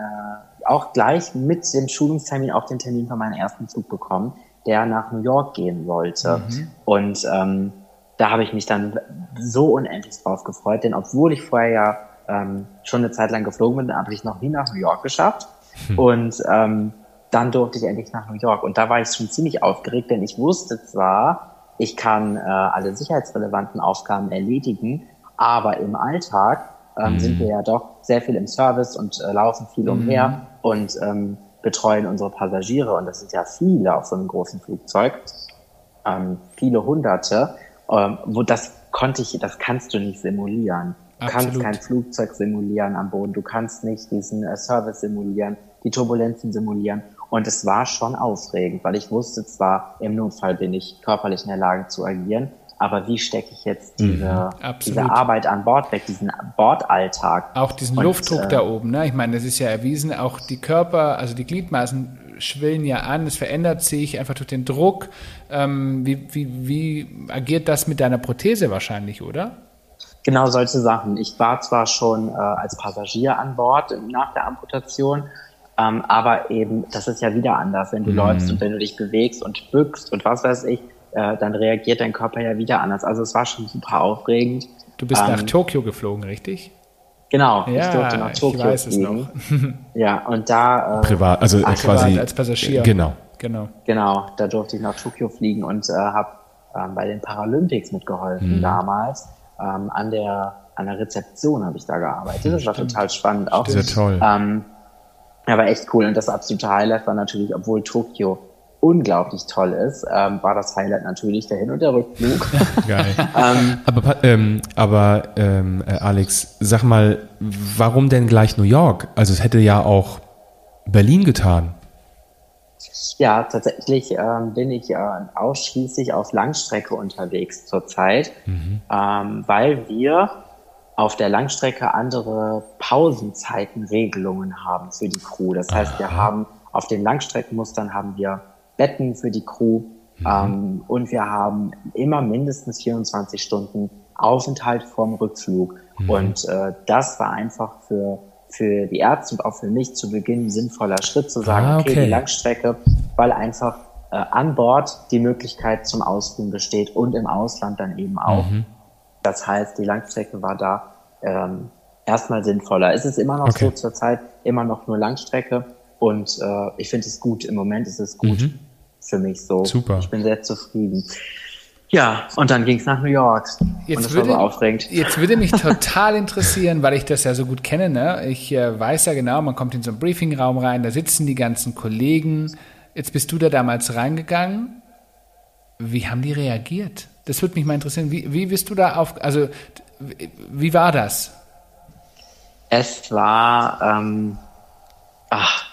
auch 0.69 0.93
gleich 0.93 1.35
mit 1.35 1.73
dem 1.75 1.89
Schulungstermin 1.89 2.51
auch 2.51 2.67
den 2.67 2.79
Termin 2.79 3.09
für 3.09 3.17
meinen 3.17 3.35
ersten 3.35 3.69
Zug 3.69 3.89
bekommen, 3.89 4.33
der 4.67 4.87
nach 4.87 5.13
New 5.13 5.23
York 5.23 5.55
gehen 5.55 5.87
sollte. 5.87 6.43
Und 6.85 7.27
ähm, 7.33 7.73
da 8.17 8.31
habe 8.31 8.43
ich 8.43 8.53
mich 8.53 8.67
dann 8.67 8.99
so 9.39 9.73
unendlich 9.73 10.23
drauf 10.23 10.45
gefreut, 10.45 10.85
denn 10.85 10.95
obwohl 10.95 11.33
ich 11.33 11.43
vorher 11.43 11.71
ja 11.71 11.97
ähm, 12.29 12.67
schon 12.83 13.01
eine 13.01 13.11
Zeit 13.11 13.31
lang 13.31 13.45
geflogen 13.45 13.87
bin, 13.87 13.97
habe 13.97 14.13
ich 14.13 14.25
noch 14.25 14.41
nie 14.41 14.49
nach 14.49 14.73
New 14.73 14.81
York 14.81 15.03
geschafft. 15.03 15.49
Und 15.97 16.43
ähm, 16.51 16.93
dann 17.31 17.53
durfte 17.53 17.79
ich 17.79 17.85
endlich 17.85 18.13
nach 18.13 18.29
New 18.29 18.37
York. 18.37 18.63
Und 18.63 18.79
da 18.79 18.89
war 18.89 19.01
ich 19.01 19.09
schon 19.09 19.31
ziemlich 19.31 19.63
aufgeregt, 19.63 20.11
denn 20.11 20.23
ich 20.23 20.39
wusste 20.39 20.83
zwar, 20.85 21.55
ich 21.79 21.97
kann 21.97 22.37
äh, 22.37 22.41
alle 22.41 22.97
sicherheitsrelevanten 22.97 23.81
Aufgaben 23.81 24.33
erledigen, 24.33 25.07
aber 25.37 25.77
im 25.77 25.95
Alltag 25.95 26.71
ähm, 26.99 27.21
sind 27.21 27.39
wir 27.39 27.47
ja 27.47 27.63
doch 27.63 27.98
sehr 28.09 28.23
viel 28.23 28.37
im 28.37 28.47
Service 28.47 28.97
und 28.97 29.21
äh, 29.21 29.33
laufen 29.33 29.67
viel 29.75 29.89
umher 29.89 30.47
und 30.63 30.99
ähm, 31.03 31.37
betreuen 31.63 32.07
unsere 32.07 32.31
Passagiere. 32.31 32.95
Und 32.95 33.07
das 33.07 33.21
sind 33.21 33.33
ja 33.33 33.45
viele 33.45 33.95
auf 33.95 34.07
so 34.07 34.17
einem 34.17 34.27
großen 34.27 34.61
Flugzeug, 34.61 35.13
ähm, 36.07 36.39
viele 36.57 36.85
Hunderte. 36.85 37.55
Ähm, 37.91 38.19
wo 38.25 38.43
das 38.43 38.73
konnte 38.91 39.23
ich, 39.23 39.39
das 39.39 39.59
kannst 39.59 39.93
du 39.93 39.99
nicht 39.99 40.21
simulieren. 40.21 40.95
Du 41.21 41.27
kannst 41.27 41.49
Absolut. 41.49 41.65
kein 41.65 41.75
Flugzeug 41.75 42.35
simulieren 42.35 42.97
am 42.97 43.11
Boden, 43.11 43.33
du 43.33 43.43
kannst 43.43 43.85
nicht 43.85 44.11
diesen 44.11 44.43
äh, 44.43 44.57
Service 44.57 45.01
simulieren, 45.01 45.57
die 45.85 45.91
Turbulenzen 45.91 46.53
simulieren. 46.53 47.03
Und 47.29 47.47
es 47.47 47.67
war 47.67 47.85
schon 47.85 48.15
aufregend, 48.15 48.85
weil 48.85 48.97
ich 48.97 49.11
wusste 49.11 49.45
zwar, 49.45 49.97
im 50.01 50.15
Notfall 50.15 50.55
bin 50.55 50.73
ich 50.73 51.03
körperlich 51.03 51.43
in 51.43 51.49
der 51.49 51.59
Lage 51.59 51.89
zu 51.89 52.07
agieren, 52.07 52.53
aber 52.79 53.09
wie 53.09 53.19
stecke 53.19 53.49
ich 53.53 53.65
jetzt 53.65 53.99
diese, 53.99 54.51
Absolut. 54.63 54.85
diese 54.87 55.03
Arbeit 55.11 55.47
an 55.47 55.65
Bord 55.65 55.91
weg, 55.91 56.07
diesen 56.07 56.31
Bordalltag? 56.57 57.57
Auch 57.57 57.73
diesen 57.73 57.99
Und, 57.99 58.05
Luftdruck 58.05 58.45
äh, 58.45 58.49
da 58.49 58.63
oben, 58.63 58.91
ne? 58.91 59.07
Ich 59.07 59.13
meine, 59.13 59.35
das 59.35 59.45
ist 59.45 59.59
ja 59.59 59.69
erwiesen, 59.69 60.13
auch 60.15 60.41
die 60.41 60.61
Körper, 60.61 61.19
also 61.19 61.35
die 61.35 61.45
Gliedmaßen 61.45 62.19
schwillen 62.39 62.85
ja 62.85 62.99
an, 62.99 63.27
es 63.27 63.37
verändert 63.37 63.83
sich 63.83 64.19
einfach 64.21 64.35
durch 64.35 64.47
den 64.47 64.65
Druck. 64.65 65.09
Ähm, 65.51 66.07
wie, 66.07 66.29
wie, 66.33 66.69
wie 66.69 67.31
agiert 67.33 67.69
das 67.69 67.89
mit 67.89 67.99
deiner 67.99 68.19
Prothese 68.19 68.71
wahrscheinlich, 68.71 69.23
oder? 69.23 69.57
Genau 70.23 70.47
solche 70.47 70.79
Sachen. 70.79 71.17
Ich 71.17 71.39
war 71.41 71.61
zwar 71.61 71.87
schon 71.87 72.29
äh, 72.29 72.33
als 72.33 72.77
Passagier 72.77 73.39
an 73.39 73.57
Bord 73.57 73.93
nach 74.09 74.35
der 74.35 74.47
Amputation, 74.47 75.25
ähm, 75.77 76.05
aber 76.07 76.51
eben, 76.51 76.85
das 76.91 77.09
ist 77.09 77.23
ja 77.23 77.35
wieder 77.35 77.57
anders, 77.57 77.93
wenn 77.93 78.05
du 78.05 78.13
läufst 78.13 78.51
und 78.51 78.61
wenn 78.61 78.73
du 78.73 78.79
dich 78.79 78.97
bewegst 78.97 79.43
und 79.43 79.71
bückst 79.73 80.13
und 80.13 80.25
was 80.25 80.45
weiß 80.45 80.65
ich, 80.65 80.81
äh, 81.19 81.37
dann 81.39 81.55
reagiert 81.55 82.01
dein 82.01 82.13
Körper 82.13 82.41
ja 82.41 82.57
wieder 82.57 82.81
anders. 82.81 83.03
Also 83.05 83.23
es 83.23 83.35
war 83.35 83.45
schon 83.47 83.67
super 83.67 84.01
aufregend. 84.01 84.67
Du 84.99 85.07
bist 85.07 85.21
Ähm, 85.23 85.33
nach 85.33 85.43
Tokio 85.43 85.83
geflogen, 85.83 86.25
richtig? 86.25 86.71
Genau, 87.31 87.65
ich 87.67 87.75
Ja, 87.75 87.93
durfte 87.93 88.19
nach 88.19 88.31
ich 88.33 88.41
Tokio 88.41 88.61
weiß 88.61 88.87
es 88.87 88.95
fliegen. 88.95 89.29
Ja, 89.95 90.27
und 90.27 90.49
da 90.49 91.01
äh, 91.01 91.03
Privat, 91.03 91.43
also 91.43 91.59
äh, 91.59 91.63
Ach, 91.67 91.75
quasi. 91.75 92.05
Privat 92.07 92.21
als 92.21 92.35
Passagier. 92.35 92.83
Genau. 92.83 93.13
Genau. 93.39 93.69
Genau, 93.85 94.27
da 94.37 94.49
durfte 94.49 94.77
ich 94.77 94.83
nach 94.83 94.97
Tokio 94.97 95.29
fliegen 95.29 95.63
und 95.63 95.89
äh, 95.89 95.93
habe 95.93 96.29
ähm, 96.75 96.95
bei 96.95 97.07
den 97.07 97.21
Paralympics 97.21 97.93
mitgeholfen 97.93 98.59
Mhm. 98.59 98.63
damals. 98.63 99.29
Ähm, 99.61 99.91
an 99.91 100.11
der 100.11 100.55
an 100.75 100.87
der 100.87 100.99
Rezeption 101.01 101.65
habe 101.65 101.77
ich 101.77 101.87
da 101.87 101.99
gearbeitet. 101.99 102.53
Das 102.53 102.65
war 102.65 102.73
total 102.75 103.11
spannend 103.11 103.53
auch. 103.53 103.67
Sehr 103.67 103.83
toll. 103.85 104.21
Ähm, 104.23 104.65
aber 105.47 105.67
echt 105.67 105.93
cool. 105.93 106.07
Und 106.07 106.17
das 106.17 106.29
absolute 106.29 106.69
Highlight 106.69 107.05
war 107.07 107.15
natürlich, 107.15 107.53
obwohl 107.55 107.83
Tokio 107.83 108.39
unglaublich 108.81 109.47
toll 109.47 109.73
ist, 109.73 110.07
ähm, 110.13 110.39
war 110.43 110.55
das 110.55 110.77
Highlight 110.77 111.05
natürlich 111.05 111.49
der 111.49 111.59
Hin- 111.59 111.71
und 111.71 111.81
der 111.83 111.93
Rückflug. 111.93 112.47
Geil. 112.87 113.15
aber 113.87 114.01
pa- 114.01 114.17
ähm, 114.23 114.63
aber 114.77 115.23
ähm, 115.37 115.83
äh, 115.87 115.93
Alex, 115.95 116.57
sag 116.61 116.83
mal, 116.85 117.19
warum 117.41 118.09
denn 118.09 118.27
gleich 118.27 118.57
New 118.57 118.65
York? 118.65 119.09
Also 119.17 119.33
es 119.33 119.43
hätte 119.43 119.59
ja 119.59 119.83
auch 119.83 120.21
Berlin 120.87 121.25
getan. 121.25 121.75
Ja, 123.19 123.43
tatsächlich 123.43 124.13
ähm, 124.13 124.55
bin 124.55 124.71
ich 124.71 124.91
äh, 124.91 124.97
ausschließlich 125.35 126.13
auf 126.13 126.33
Langstrecke 126.33 126.95
unterwegs 126.95 127.67
zurzeit, 127.67 128.31
ähm, 128.47 129.45
weil 129.47 129.89
wir 129.89 130.31
auf 130.95 131.17
der 131.17 131.29
Langstrecke 131.29 131.95
andere 131.95 132.63
Pausenzeitenregelungen 132.79 134.65
haben 134.65 134.93
für 134.93 135.09
die 135.09 135.19
Crew. 135.19 135.55
Das 135.55 135.69
heißt, 135.73 135.99
wir 135.99 136.13
haben 136.13 136.47
auf 136.73 136.87
den 136.87 137.03
Langstreckenmustern 137.03 137.93
haben 137.93 138.17
wir 138.17 138.41
Betten 138.79 139.15
für 139.15 139.31
die 139.31 139.45
Crew 139.45 139.83
ähm, 140.27 140.83
und 140.89 141.13
wir 141.13 141.25
haben 141.25 141.73
immer 141.95 142.23
mindestens 142.23 142.83
24 142.83 143.43
Stunden 143.43 143.91
Aufenthalt 144.15 144.83
vorm 144.83 145.15
Rückflug. 145.15 145.77
Und 146.09 146.45
äh, 146.49 146.73
das 146.87 147.21
war 147.21 147.31
einfach 147.33 147.83
für 147.83 148.19
für 148.51 148.87
die 148.87 148.97
Ärzte 148.97 149.35
und 149.35 149.45
auch 149.45 149.57
für 149.57 149.67
mich 149.67 149.95
zu 149.95 150.11
Beginn 150.11 150.47
ein 150.47 150.51
sinnvoller 150.51 151.03
Schritt 151.03 151.31
zu 151.31 151.43
sagen, 151.43 151.67
Ah, 151.67 151.79
okay, 151.81 151.91
okay. 151.91 152.05
die 152.05 152.11
Langstrecke, 152.11 152.77
weil 153.15 153.31
einfach 153.31 153.77
äh, 154.11 154.17
an 154.17 154.55
Bord 154.55 154.91
die 155.11 155.19
Möglichkeit 155.19 155.87
zum 155.87 156.01
Ausruhen 156.01 156.51
besteht 156.51 156.97
und 156.97 157.15
im 157.15 157.27
Ausland 157.27 157.79
dann 157.79 157.99
eben 157.99 158.19
auch. 158.19 158.51
Mhm. 158.51 158.65
Das 159.23 159.47
heißt, 159.47 159.77
die 159.77 159.85
Langstrecke 159.85 160.41
war 160.41 160.57
da 160.57 160.95
ähm, 161.23 161.71
erstmal 162.07 162.43
sinnvoller. 162.43 162.95
Es 162.95 163.05
ist 163.05 163.19
immer 163.19 163.37
noch 163.37 163.49
Okay. 163.49 163.67
so 163.67 163.71
zurzeit, 163.71 164.21
immer 164.45 164.65
noch 164.65 164.87
nur 164.87 164.97
Langstrecke 164.97 165.67
und 165.99 166.39
äh, 166.41 166.71
ich 166.79 166.89
finde 166.89 167.07
es 167.07 167.21
gut. 167.21 167.45
Im 167.45 167.55
Moment 167.55 167.87
ist 167.87 168.01
es 168.01 168.17
gut 168.17 168.49
für 169.09 169.19
mich 169.19 169.41
so. 169.45 169.65
Super. 169.65 169.99
Ich 170.01 170.09
bin 170.09 170.23
sehr 170.23 170.43
zufrieden. 170.43 171.05
Ja, 171.91 172.29
und 172.37 172.51
dann 172.51 172.67
ging 172.67 172.79
es 172.79 172.85
nach 172.85 173.01
New 173.01 173.09
York. 173.09 173.49
und 173.61 173.83
Jetzt 173.87 174.05
das 174.05 174.11
war 174.11 174.17
würde, 174.17 174.29
so 174.33 174.37
aufregend. 174.37 174.91
jetzt 174.91 175.17
würde 175.17 175.37
mich 175.39 175.51
total 175.53 176.17
interessieren, 176.17 176.83
weil 176.83 176.93
ich 176.93 177.07
das 177.07 177.25
ja 177.25 177.35
so 177.35 177.47
gut 177.47 177.65
kenne. 177.65 177.89
Ne? 177.89 178.27
Ich 178.27 178.53
äh, 178.53 178.79
weiß 178.79 179.07
ja 179.07 179.15
genau, 179.15 179.41
man 179.41 179.57
kommt 179.57 179.75
in 179.75 179.83
so 179.83 179.91
einen 179.91 179.99
Briefingraum 179.99 180.59
rein, 180.59 180.83
da 180.83 180.91
sitzen 180.91 181.27
die 181.27 181.35
ganzen 181.35 181.75
Kollegen. 181.75 182.55
Jetzt 182.95 183.15
bist 183.15 183.33
du 183.33 183.39
da 183.39 183.49
damals 183.49 183.95
reingegangen. 183.95 184.83
Wie 185.79 186.07
haben 186.09 186.21
die 186.21 186.33
reagiert? 186.33 187.09
Das 187.25 187.41
würde 187.41 187.55
mich 187.55 187.65
mal 187.65 187.75
interessieren. 187.75 188.11
Wie, 188.11 188.33
wie 188.33 188.47
bist 188.47 188.69
du 188.69 188.75
da 188.75 188.97
auf, 188.97 189.23
also 189.23 189.49
wie, 189.99 190.31
wie 190.51 190.75
war 190.75 190.93
das? 190.93 191.33
Es 192.69 193.11
war, 193.11 193.81
ähm, 193.81 194.37
ach, 195.31 195.65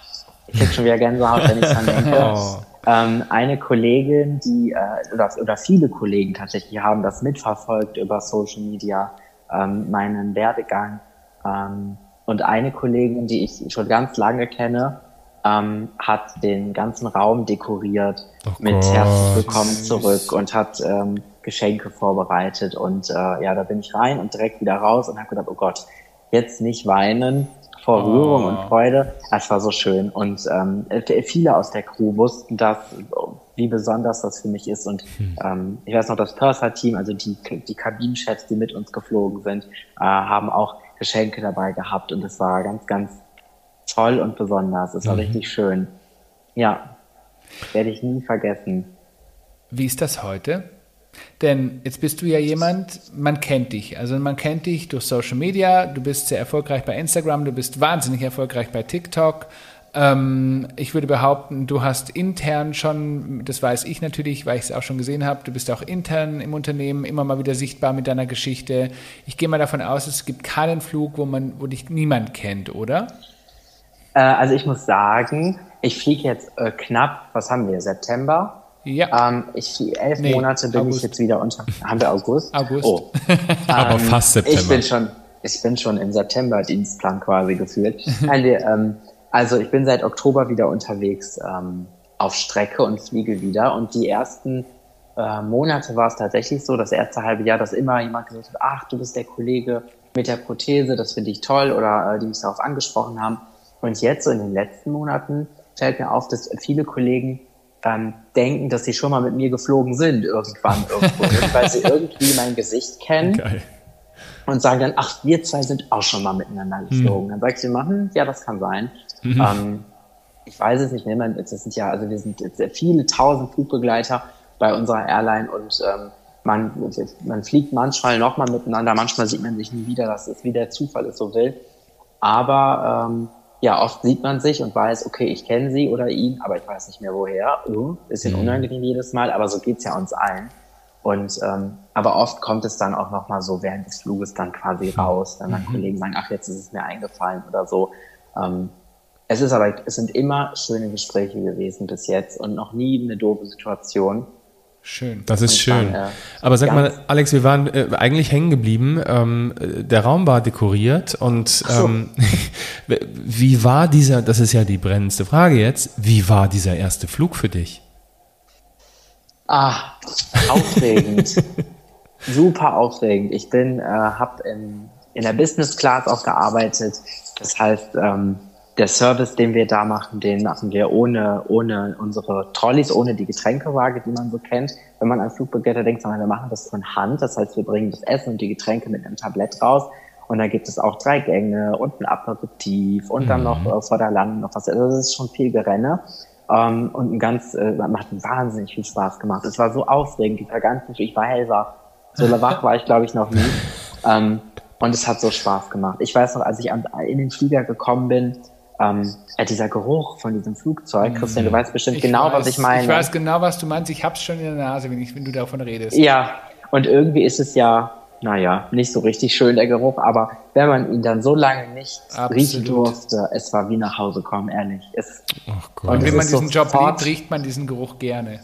ich 0.48 0.60
krieg 0.60 0.74
schon 0.74 0.86
wieder 0.86 0.98
Gänsehaut, 0.98 1.50
wenn 1.50 1.58
ich 1.58 1.66
dran 1.66 1.86
denke. 1.86 2.12
Oh. 2.36 2.65
Ähm, 2.86 3.24
eine 3.30 3.58
Kollegin, 3.58 4.40
die, 4.40 4.72
äh, 4.72 5.14
oder, 5.14 5.30
oder 5.42 5.58
viele 5.58 5.90
Kollegen 5.90 6.34
tatsächlich 6.34 6.80
haben 6.80 7.04
das 7.04 7.22
mitverfolgt 7.22 7.98
über 7.98 8.22
Social 8.22 8.62
Media, 8.62 9.12
ähm, 9.52 9.90
meinen 9.92 10.36
Werdegang. 10.36 11.00
Ähm, 11.46 11.98
und 12.26 12.42
eine 12.42 12.72
Kollegin, 12.72 13.28
die 13.28 13.44
ich 13.44 13.72
schon 13.72 13.88
ganz 13.88 14.18
lange 14.18 14.48
kenne, 14.48 15.02
ähm, 15.46 15.90
hat 16.00 16.44
den 16.44 16.74
ganzen 16.74 17.08
Raum 17.08 17.46
dekoriert 17.46 18.26
Oh 18.48 18.52
mit 18.60 18.74
Gott. 18.74 18.94
Herzlich 18.94 19.36
Willkommen 19.36 19.76
zurück 19.76 20.32
und 20.32 20.54
hat 20.54 20.82
ähm, 20.82 21.22
Geschenke 21.44 21.92
vorbereitet. 21.92 22.76
Und 22.76 23.10
äh, 23.12 23.14
ja, 23.14 23.54
da 23.54 23.64
bin 23.64 23.80
ich 23.80 23.94
rein 23.94 24.20
und 24.20 24.34
direkt 24.34 24.60
wieder 24.60 24.76
raus 24.76 25.08
und 25.08 25.20
habe 25.20 25.30
gedacht, 25.30 25.48
oh 25.50 25.54
Gott, 25.54 25.86
jetzt 26.32 26.62
nicht 26.62 26.88
weinen 26.88 27.48
vor 27.86 28.04
Rührung 28.04 28.46
und 28.46 28.68
Freude. 28.68 29.14
Es 29.32 29.48
war 29.52 29.62
so 29.62 29.70
schön. 29.70 30.10
Und 30.10 30.44
ähm, 30.52 30.88
viele 31.24 31.56
aus 31.56 31.70
der 31.70 31.84
Crew 31.84 32.18
wussten 32.18 32.58
das, 32.58 32.80
wie 33.56 33.68
besonders 33.68 34.24
das 34.24 34.42
für 34.42 34.48
mich 34.48 34.68
ist. 34.68 34.88
Und 34.88 35.04
hm. 35.18 35.38
ähm, 35.44 35.78
ich 35.86 35.94
weiß 35.94 36.10
noch, 36.10 36.16
das 36.16 36.36
Purser-Team, 36.36 36.96
also 36.96 37.14
die, 37.14 37.38
die 37.68 37.76
Kabinenchefs, 37.76 38.48
die 38.48 38.56
mit 38.56 38.74
uns 38.74 38.92
geflogen 38.92 39.44
sind, 39.44 39.66
äh, 40.00 40.04
haben 40.04 40.50
auch 40.50 40.78
Geschenke 40.98 41.42
dabei 41.42 41.74
gehabt 41.74 42.12
und 42.12 42.24
es 42.24 42.40
war 42.40 42.64
ganz, 42.64 42.88
ganz 42.88 43.12
toll 43.86 44.20
und 44.20 44.36
besonders. 44.36 44.96
Es 44.96 45.06
war 45.06 45.14
mhm. 45.14 45.20
richtig 45.20 45.48
schön. 45.48 45.88
Ja, 46.56 46.98
werde 47.74 47.92
ich 47.92 48.02
nie 48.02 48.22
vergessen. 48.22 48.96
Wie 49.70 49.86
ist 49.86 50.02
das 50.02 50.24
heute? 50.24 50.75
Denn 51.42 51.82
jetzt 51.84 52.02
bist 52.02 52.22
du 52.22 52.26
ja 52.26 52.40
jemand, 52.40 53.02
man 53.14 53.40
kennt 53.40 53.74
dich. 53.74 54.00
Also 54.00 54.18
man 54.18 54.36
kennt 54.36 54.66
dich 54.66 54.88
durch 54.88 55.06
Social 55.06 55.38
Media, 55.38 55.86
du 55.86 56.02
bist 56.02 56.28
sehr 56.28 56.40
erfolgreich 56.40 56.84
bei 56.84 56.98
Instagram, 56.98 57.46
du 57.46 57.52
bist 57.52 57.80
wahnsinnig 57.80 58.22
erfolgreich 58.22 58.70
bei 58.70 58.84
TikTok. 58.84 59.48
Ähm, 59.94 60.68
ich 60.76 60.94
würde 60.94 61.08
behaupten, 61.08 61.68
du 61.68 61.82
hast 61.82 62.10
intern 62.10 62.74
schon, 62.74 63.46
das 63.46 63.64
weiß 63.64 63.86
ich 63.86 64.02
natürlich, 64.02 64.46
weil 64.46 64.58
ich 64.58 64.66
es 64.66 64.72
auch 64.72 64.84
schon 64.84 64.98
gesehen 64.98 65.26
habe, 65.26 65.42
du 65.44 65.52
bist 65.52 65.72
auch 65.72 65.82
intern 65.82 66.42
im 66.42 66.54
Unternehmen 66.54 67.06
immer 67.06 67.24
mal 67.24 67.40
wieder 67.40 67.56
sichtbar 67.56 67.94
mit 67.94 68.08
deiner 68.08 68.26
Geschichte. 68.26 68.92
Ich 69.26 69.38
gehe 69.38 69.48
mal 69.48 69.58
davon 69.58 69.82
aus, 69.82 70.08
es 70.08 70.26
gibt 70.26 70.44
keinen 70.44 70.82
Flug, 70.82 71.18
wo 71.18 71.26
man, 71.26 71.54
wo 71.60 71.68
dich 71.68 71.90
niemand 71.90 72.34
kennt, 72.34 72.76
oder? 72.76 73.08
Äh, 74.14 74.20
also 74.20 74.54
ich 74.54 74.66
muss 74.66 74.86
sagen, 74.86 75.60
ich 75.82 75.98
fliege 76.02 76.24
jetzt 76.24 76.52
äh, 76.58 76.72
knapp, 76.72 77.30
was 77.32 77.50
haben 77.50 77.72
wir, 77.72 77.80
September? 77.80 78.65
Ja. 78.86 79.30
Ähm, 79.30 79.46
ich, 79.56 80.00
elf 80.00 80.20
nee, 80.20 80.34
Monate 80.34 80.70
bin 80.70 80.82
August. 80.82 80.98
ich 80.98 81.04
jetzt 81.04 81.20
wieder 81.20 81.42
unter. 81.42 81.66
Haben 81.84 82.00
wir 82.00 82.12
August? 82.12 82.54
August. 82.54 82.86
Oh. 82.86 83.12
Aber 83.68 84.00
ähm, 84.00 84.00
fast 84.00 84.34
September. 84.34 84.62
Ich 84.62 84.68
bin 84.68 84.84
schon, 84.84 85.10
ich 85.42 85.62
bin 85.62 85.78
schon 85.78 85.98
im 85.98 86.12
September-Dienstplan 86.14 87.20
quasi 87.20 87.56
gefühlt. 87.56 88.06
also, 88.28 88.48
ähm, 88.48 88.98
also 89.32 89.58
ich 89.58 89.70
bin 89.72 89.86
seit 89.86 90.04
Oktober 90.04 90.50
wieder 90.50 90.70
unterwegs 90.70 91.40
ähm, 91.46 91.88
auf 92.20 92.36
Strecke 92.36 92.84
und 92.84 93.02
fliege 93.02 93.42
wieder. 93.42 93.76
Und 93.76 93.94
die 93.96 94.08
ersten 94.08 94.66
äh, 95.18 95.42
Monate 95.42 95.96
war 95.96 96.08
es 96.08 96.16
tatsächlich 96.16 96.64
so, 96.64 96.78
das 96.78 96.92
erste 96.92 97.24
halbe 97.24 97.44
Jahr, 97.44 97.58
dass 97.58 97.74
immer 97.74 98.02
jemand 98.02 98.28
gesagt 98.28 98.50
hat, 98.50 98.58
ach, 98.60 98.88
du 98.88 98.98
bist 98.98 99.16
der 99.16 99.24
Kollege 99.24 99.84
mit 100.16 100.28
der 100.28 100.38
Prothese, 100.38 100.96
das 100.96 101.14
finde 101.14 101.32
ich 101.32 101.42
toll, 101.42 101.72
oder 101.72 102.16
äh, 102.16 102.20
die 102.20 102.28
mich 102.28 102.40
darauf 102.40 102.60
angesprochen 102.60 103.22
haben. 103.22 103.42
Und 103.82 104.00
jetzt 104.02 104.26
so 104.26 104.32
in 104.32 104.40
den 104.40 104.54
letzten 104.54 104.92
Monaten 104.92 105.48
fällt 105.76 106.00
mir 106.00 106.12
auf, 106.12 106.28
dass 106.28 106.50
viele 106.60 106.84
Kollegen 106.86 107.42
ähm, 107.86 108.16
denken, 108.36 108.68
dass 108.70 108.84
sie 108.84 108.94
schon 108.94 109.12
mal 109.12 109.22
mit 109.22 109.36
mir 109.36 109.50
geflogen 109.50 109.94
sind 109.94 110.26
irgendwann 110.26 110.84
irgendwo, 110.90 111.24
weil 111.54 111.70
sie 111.70 111.84
irgendwie 111.84 112.34
mein 112.36 112.56
Gesicht 112.56 113.00
kennen. 113.00 113.38
Geil. 113.38 113.62
Und 114.48 114.62
sagen 114.62 114.80
dann, 114.80 114.94
ach, 114.96 115.24
wir 115.24 115.44
zwei 115.44 115.62
sind 115.62 115.88
auch 115.92 116.02
schon 116.02 116.24
mal 116.24 116.34
miteinander 116.34 116.80
hm. 116.80 116.90
geflogen. 116.90 117.28
Mhm. 117.28 117.32
Dann 117.32 117.40
sag 117.42 117.54
ich 117.54 117.58
sie 117.60 117.70
mal, 117.70 117.88
hm, 117.88 118.10
ja, 118.14 118.26
das 118.26 118.42
kann 118.42 118.60
sein. 118.60 118.92
Mhm. 119.24 119.42
Ähm, 119.42 119.86
ich 120.46 120.60
weiß 120.60 120.82
es 120.82 120.92
nicht 120.92 121.06
mehr, 121.06 121.16
ne, 121.16 121.36
das 121.38 121.50
sind 121.50 121.76
ja, 121.76 121.90
also 121.90 122.10
wir 122.10 122.20
sind 122.20 122.42
viele 122.74 123.06
tausend 123.06 123.54
Flugbegleiter 123.54 124.24
bei 124.60 124.74
unserer 124.76 125.08
Airline 125.08 125.50
und 125.50 125.80
ähm, 125.84 126.12
man, 126.44 126.72
man 127.26 127.44
fliegt 127.44 127.74
manchmal 127.74 128.20
nochmal 128.20 128.50
miteinander, 128.50 128.94
manchmal 128.94 129.26
sieht 129.26 129.42
man 129.42 129.58
sich 129.58 129.74
nie 129.74 129.88
wieder, 129.88 130.06
das 130.06 130.28
ist 130.28 130.44
wie 130.44 130.52
der 130.52 130.70
Zufall 130.70 131.06
ist 131.06 131.18
so 131.18 131.34
will. 131.34 131.60
Aber 132.20 133.08
ähm, 133.10 133.30
ja, 133.62 133.82
oft 133.82 134.02
sieht 134.04 134.22
man 134.22 134.40
sich 134.40 134.62
und 134.62 134.76
weiß, 134.76 135.06
okay, 135.06 135.26
ich 135.26 135.46
kenne 135.46 135.72
sie 135.72 135.90
oder 135.90 136.10
ihn, 136.10 136.40
aber 136.42 136.58
ich 136.58 136.68
weiß 136.68 136.88
nicht 136.88 137.02
mehr 137.02 137.14
woher. 137.14 137.60
Uh, 137.68 137.96
bisschen 138.10 138.34
mhm. 138.34 138.42
unangenehm 138.42 138.84
jedes 138.84 139.14
Mal, 139.14 139.32
aber 139.32 139.48
so 139.48 139.60
geht's 139.60 139.84
ja 139.84 139.98
uns 139.98 140.14
allen. 140.14 140.50
Und 141.02 141.40
ähm, 141.44 141.78
aber 141.94 142.16
oft 142.16 142.42
kommt 142.42 142.66
es 142.66 142.78
dann 142.78 142.96
auch 142.96 143.12
nochmal 143.12 143.42
so 143.42 143.62
während 143.62 143.86
des 143.86 144.02
Fluges 144.02 144.34
dann 144.34 144.52
quasi 144.52 144.90
raus, 144.90 145.38
dann 145.38 145.52
mhm. 145.52 145.66
Kollegen 145.72 145.98
sagen, 145.98 146.14
ach, 146.16 146.32
jetzt 146.32 146.48
ist 146.48 146.58
es 146.58 146.72
mir 146.74 146.84
eingefallen 146.84 147.44
oder 147.48 147.68
so. 147.68 147.92
Ähm, 148.36 148.70
es 149.28 149.42
ist 149.42 149.54
aber, 149.54 149.76
es 149.86 149.96
sind 149.96 150.12
immer 150.12 150.56
schöne 150.56 150.90
Gespräche 150.90 151.42
gewesen 151.42 151.88
bis 151.88 152.08
jetzt 152.08 152.40
und 152.40 152.56
noch 152.56 152.74
nie 152.74 153.04
eine 153.04 153.18
doofe 153.18 153.46
Situation. 153.46 154.28
Schön. 154.88 155.24
Das 155.26 155.42
ist 155.42 155.58
schön. 155.58 155.94
Dann, 155.94 156.10
äh, 156.10 156.12
Aber 156.44 156.60
sag 156.60 156.72
mal, 156.72 156.94
Alex, 157.08 157.34
wir 157.34 157.44
waren 157.44 157.66
äh, 157.74 157.88
eigentlich 157.98 158.32
hängen 158.32 158.52
geblieben. 158.52 159.02
Ähm, 159.04 159.56
der 159.60 160.02
Raum 160.02 160.28
war 160.28 160.42
dekoriert 160.42 161.16
und 161.16 161.50
so. 161.50 161.86
ähm, 161.86 162.12
wie 162.88 163.64
war 163.64 163.88
dieser, 163.88 164.22
das 164.22 164.40
ist 164.40 164.54
ja 164.54 164.64
die 164.64 164.78
brennendste 164.78 165.26
Frage 165.26 165.56
jetzt, 165.56 165.90
wie 165.98 166.30
war 166.30 166.48
dieser 166.48 166.76
erste 166.76 167.08
Flug 167.08 167.36
für 167.36 167.50
dich? 167.50 167.82
Ah, 169.48 169.74
aufregend. 170.50 171.44
Super 172.20 172.76
aufregend. 172.76 173.34
Ich 173.34 173.50
bin, 173.50 173.80
äh, 173.80 173.84
habe 173.84 174.48
in, 174.48 174.88
in 175.16 175.24
der 175.24 175.34
Business 175.34 175.78
Class 175.78 176.06
auch 176.06 176.24
gearbeitet. 176.24 176.94
Das 177.40 177.58
heißt, 177.58 177.96
ähm, 177.96 178.38
der 178.78 178.88
Service, 178.88 179.36
den 179.36 179.54
wir 179.54 179.66
da 179.66 179.86
machen, 179.86 180.20
den 180.20 180.44
machen 180.44 180.72
wir 180.72 180.92
ohne, 180.92 181.44
ohne 181.48 181.96
unsere 181.98 182.52
Trolleys, 182.52 182.92
ohne 182.92 183.16
die 183.16 183.26
Getränkewaage, 183.26 184.02
die 184.06 184.12
man 184.12 184.30
so 184.32 184.38
kennt. 184.38 184.74
Wenn 185.00 185.08
man 185.08 185.22
an 185.22 185.32
Flugbegleiter 185.32 185.84
denkt, 185.84 186.02
sondern 186.02 186.20
wir 186.20 186.28
machen 186.28 186.50
das 186.50 186.70
von 186.70 186.84
Hand. 186.84 187.22
Das 187.22 187.38
heißt, 187.38 187.56
wir 187.56 187.64
bringen 187.64 187.92
das 187.92 188.04
Essen 188.04 188.34
und 188.34 188.42
die 188.42 188.50
Getränke 188.50 188.90
mit 188.90 189.06
einem 189.06 189.16
Tablett 189.16 189.62
raus. 189.62 189.84
Und 190.28 190.40
dann 190.40 190.50
gibt 190.50 190.68
es 190.68 190.78
auch 190.78 190.98
drei 190.98 191.20
Gänge 191.20 191.78
und 191.78 192.02
ein 192.02 192.06
Aperitif 192.06 193.10
und 193.10 193.30
dann 193.30 193.44
noch 193.44 193.66
äh, 193.66 193.82
vor 193.82 193.98
der 193.98 194.12
Landung 194.12 194.42
noch 194.42 194.54
was. 194.54 194.68
Also 194.68 194.88
das 194.88 195.00
ist 195.00 195.16
schon 195.16 195.30
viel 195.30 195.52
Gerenne. 195.52 196.02
Ähm, 196.50 196.90
und 196.94 197.14
ein 197.14 197.20
ganz, 197.20 197.54
äh, 197.54 197.72
macht 197.72 198.08
wahnsinnig 198.24 198.74
viel 198.74 198.84
Spaß 198.84 199.20
gemacht. 199.20 199.46
Es 199.46 199.58
war 199.58 199.72
so 199.72 199.86
aufregend, 199.86 200.42
ich 200.42 200.50
war 200.50 200.60
ganz, 200.60 200.84
ich 200.98 201.16
war 201.16 201.26
hellwach. 201.26 201.76
So 202.14 202.30
wach 202.42 202.62
war 202.64 202.76
ich, 202.76 202.86
glaube 202.86 203.06
ich, 203.06 203.14
noch 203.14 203.32
nie. 203.32 203.40
Ähm, 204.06 204.42
und 204.80 204.94
es 204.94 205.08
hat 205.08 205.22
so 205.22 205.32
Spaß 205.32 205.70
gemacht. 205.70 205.98
Ich 206.02 206.14
weiß 206.14 206.36
noch, 206.36 206.42
als 206.42 206.60
ich 206.60 206.70
in 206.70 207.18
den 207.18 207.32
Flieger 207.32 207.64
gekommen 207.64 208.08
bin, 208.10 208.38
ähm, 208.80 209.16
äh, 209.38 209.46
dieser 209.46 209.70
Geruch 209.70 210.20
von 210.20 210.34
diesem 210.34 210.56
Flugzeug. 210.56 211.14
Mhm. 211.14 211.18
Christian, 211.18 211.46
du 211.46 211.52
weißt 211.52 211.74
bestimmt 211.74 211.98
ich 211.98 212.04
genau, 212.04 212.26
weiß, 212.26 212.34
was 212.34 212.48
ich 212.48 212.58
meine. 212.58 212.84
Ich 212.84 212.90
weiß 212.90 213.12
genau, 213.12 213.42
was 213.42 213.58
du 213.58 213.66
meinst. 213.66 213.90
Ich 213.90 214.04
hab's 214.04 214.22
schon 214.22 214.38
in 214.38 214.44
der 214.44 214.56
Nase, 214.56 214.90
wenn, 214.90 215.02
ich, 215.02 215.16
wenn 215.16 215.26
du 215.26 215.32
davon 215.32 215.62
redest. 215.62 215.98
Ja, 215.98 216.32
und 216.72 216.86
irgendwie 216.86 217.24
ist 217.24 217.40
es 217.40 217.56
ja, 217.56 217.92
naja, 218.22 218.68
nicht 218.72 218.92
so 218.92 219.00
richtig 219.00 219.36
schön, 219.36 219.56
der 219.56 219.68
Geruch, 219.68 219.98
aber 219.98 220.32
wenn 220.54 220.68
man 220.68 220.94
ihn 220.94 221.02
dann 221.02 221.22
so 221.22 221.36
lange 221.36 221.70
nicht 221.70 222.02
Absolut. 222.10 222.32
riechen 222.32 222.66
durfte, 222.66 223.30
es 223.32 223.54
war 223.54 223.70
wie 223.70 223.78
nach 223.78 223.98
Hause 223.98 224.22
kommen, 224.22 224.50
ehrlich. 224.50 224.84
Es, 224.94 225.24
und 225.84 226.04
wenn 226.04 226.16
man 226.16 226.28
diesen 226.28 226.50
Job 226.50 226.74
liebt, 226.74 227.06
riecht 227.06 227.30
man 227.32 227.44
diesen 227.44 227.68
Geruch 227.68 228.00
gerne. 228.00 228.40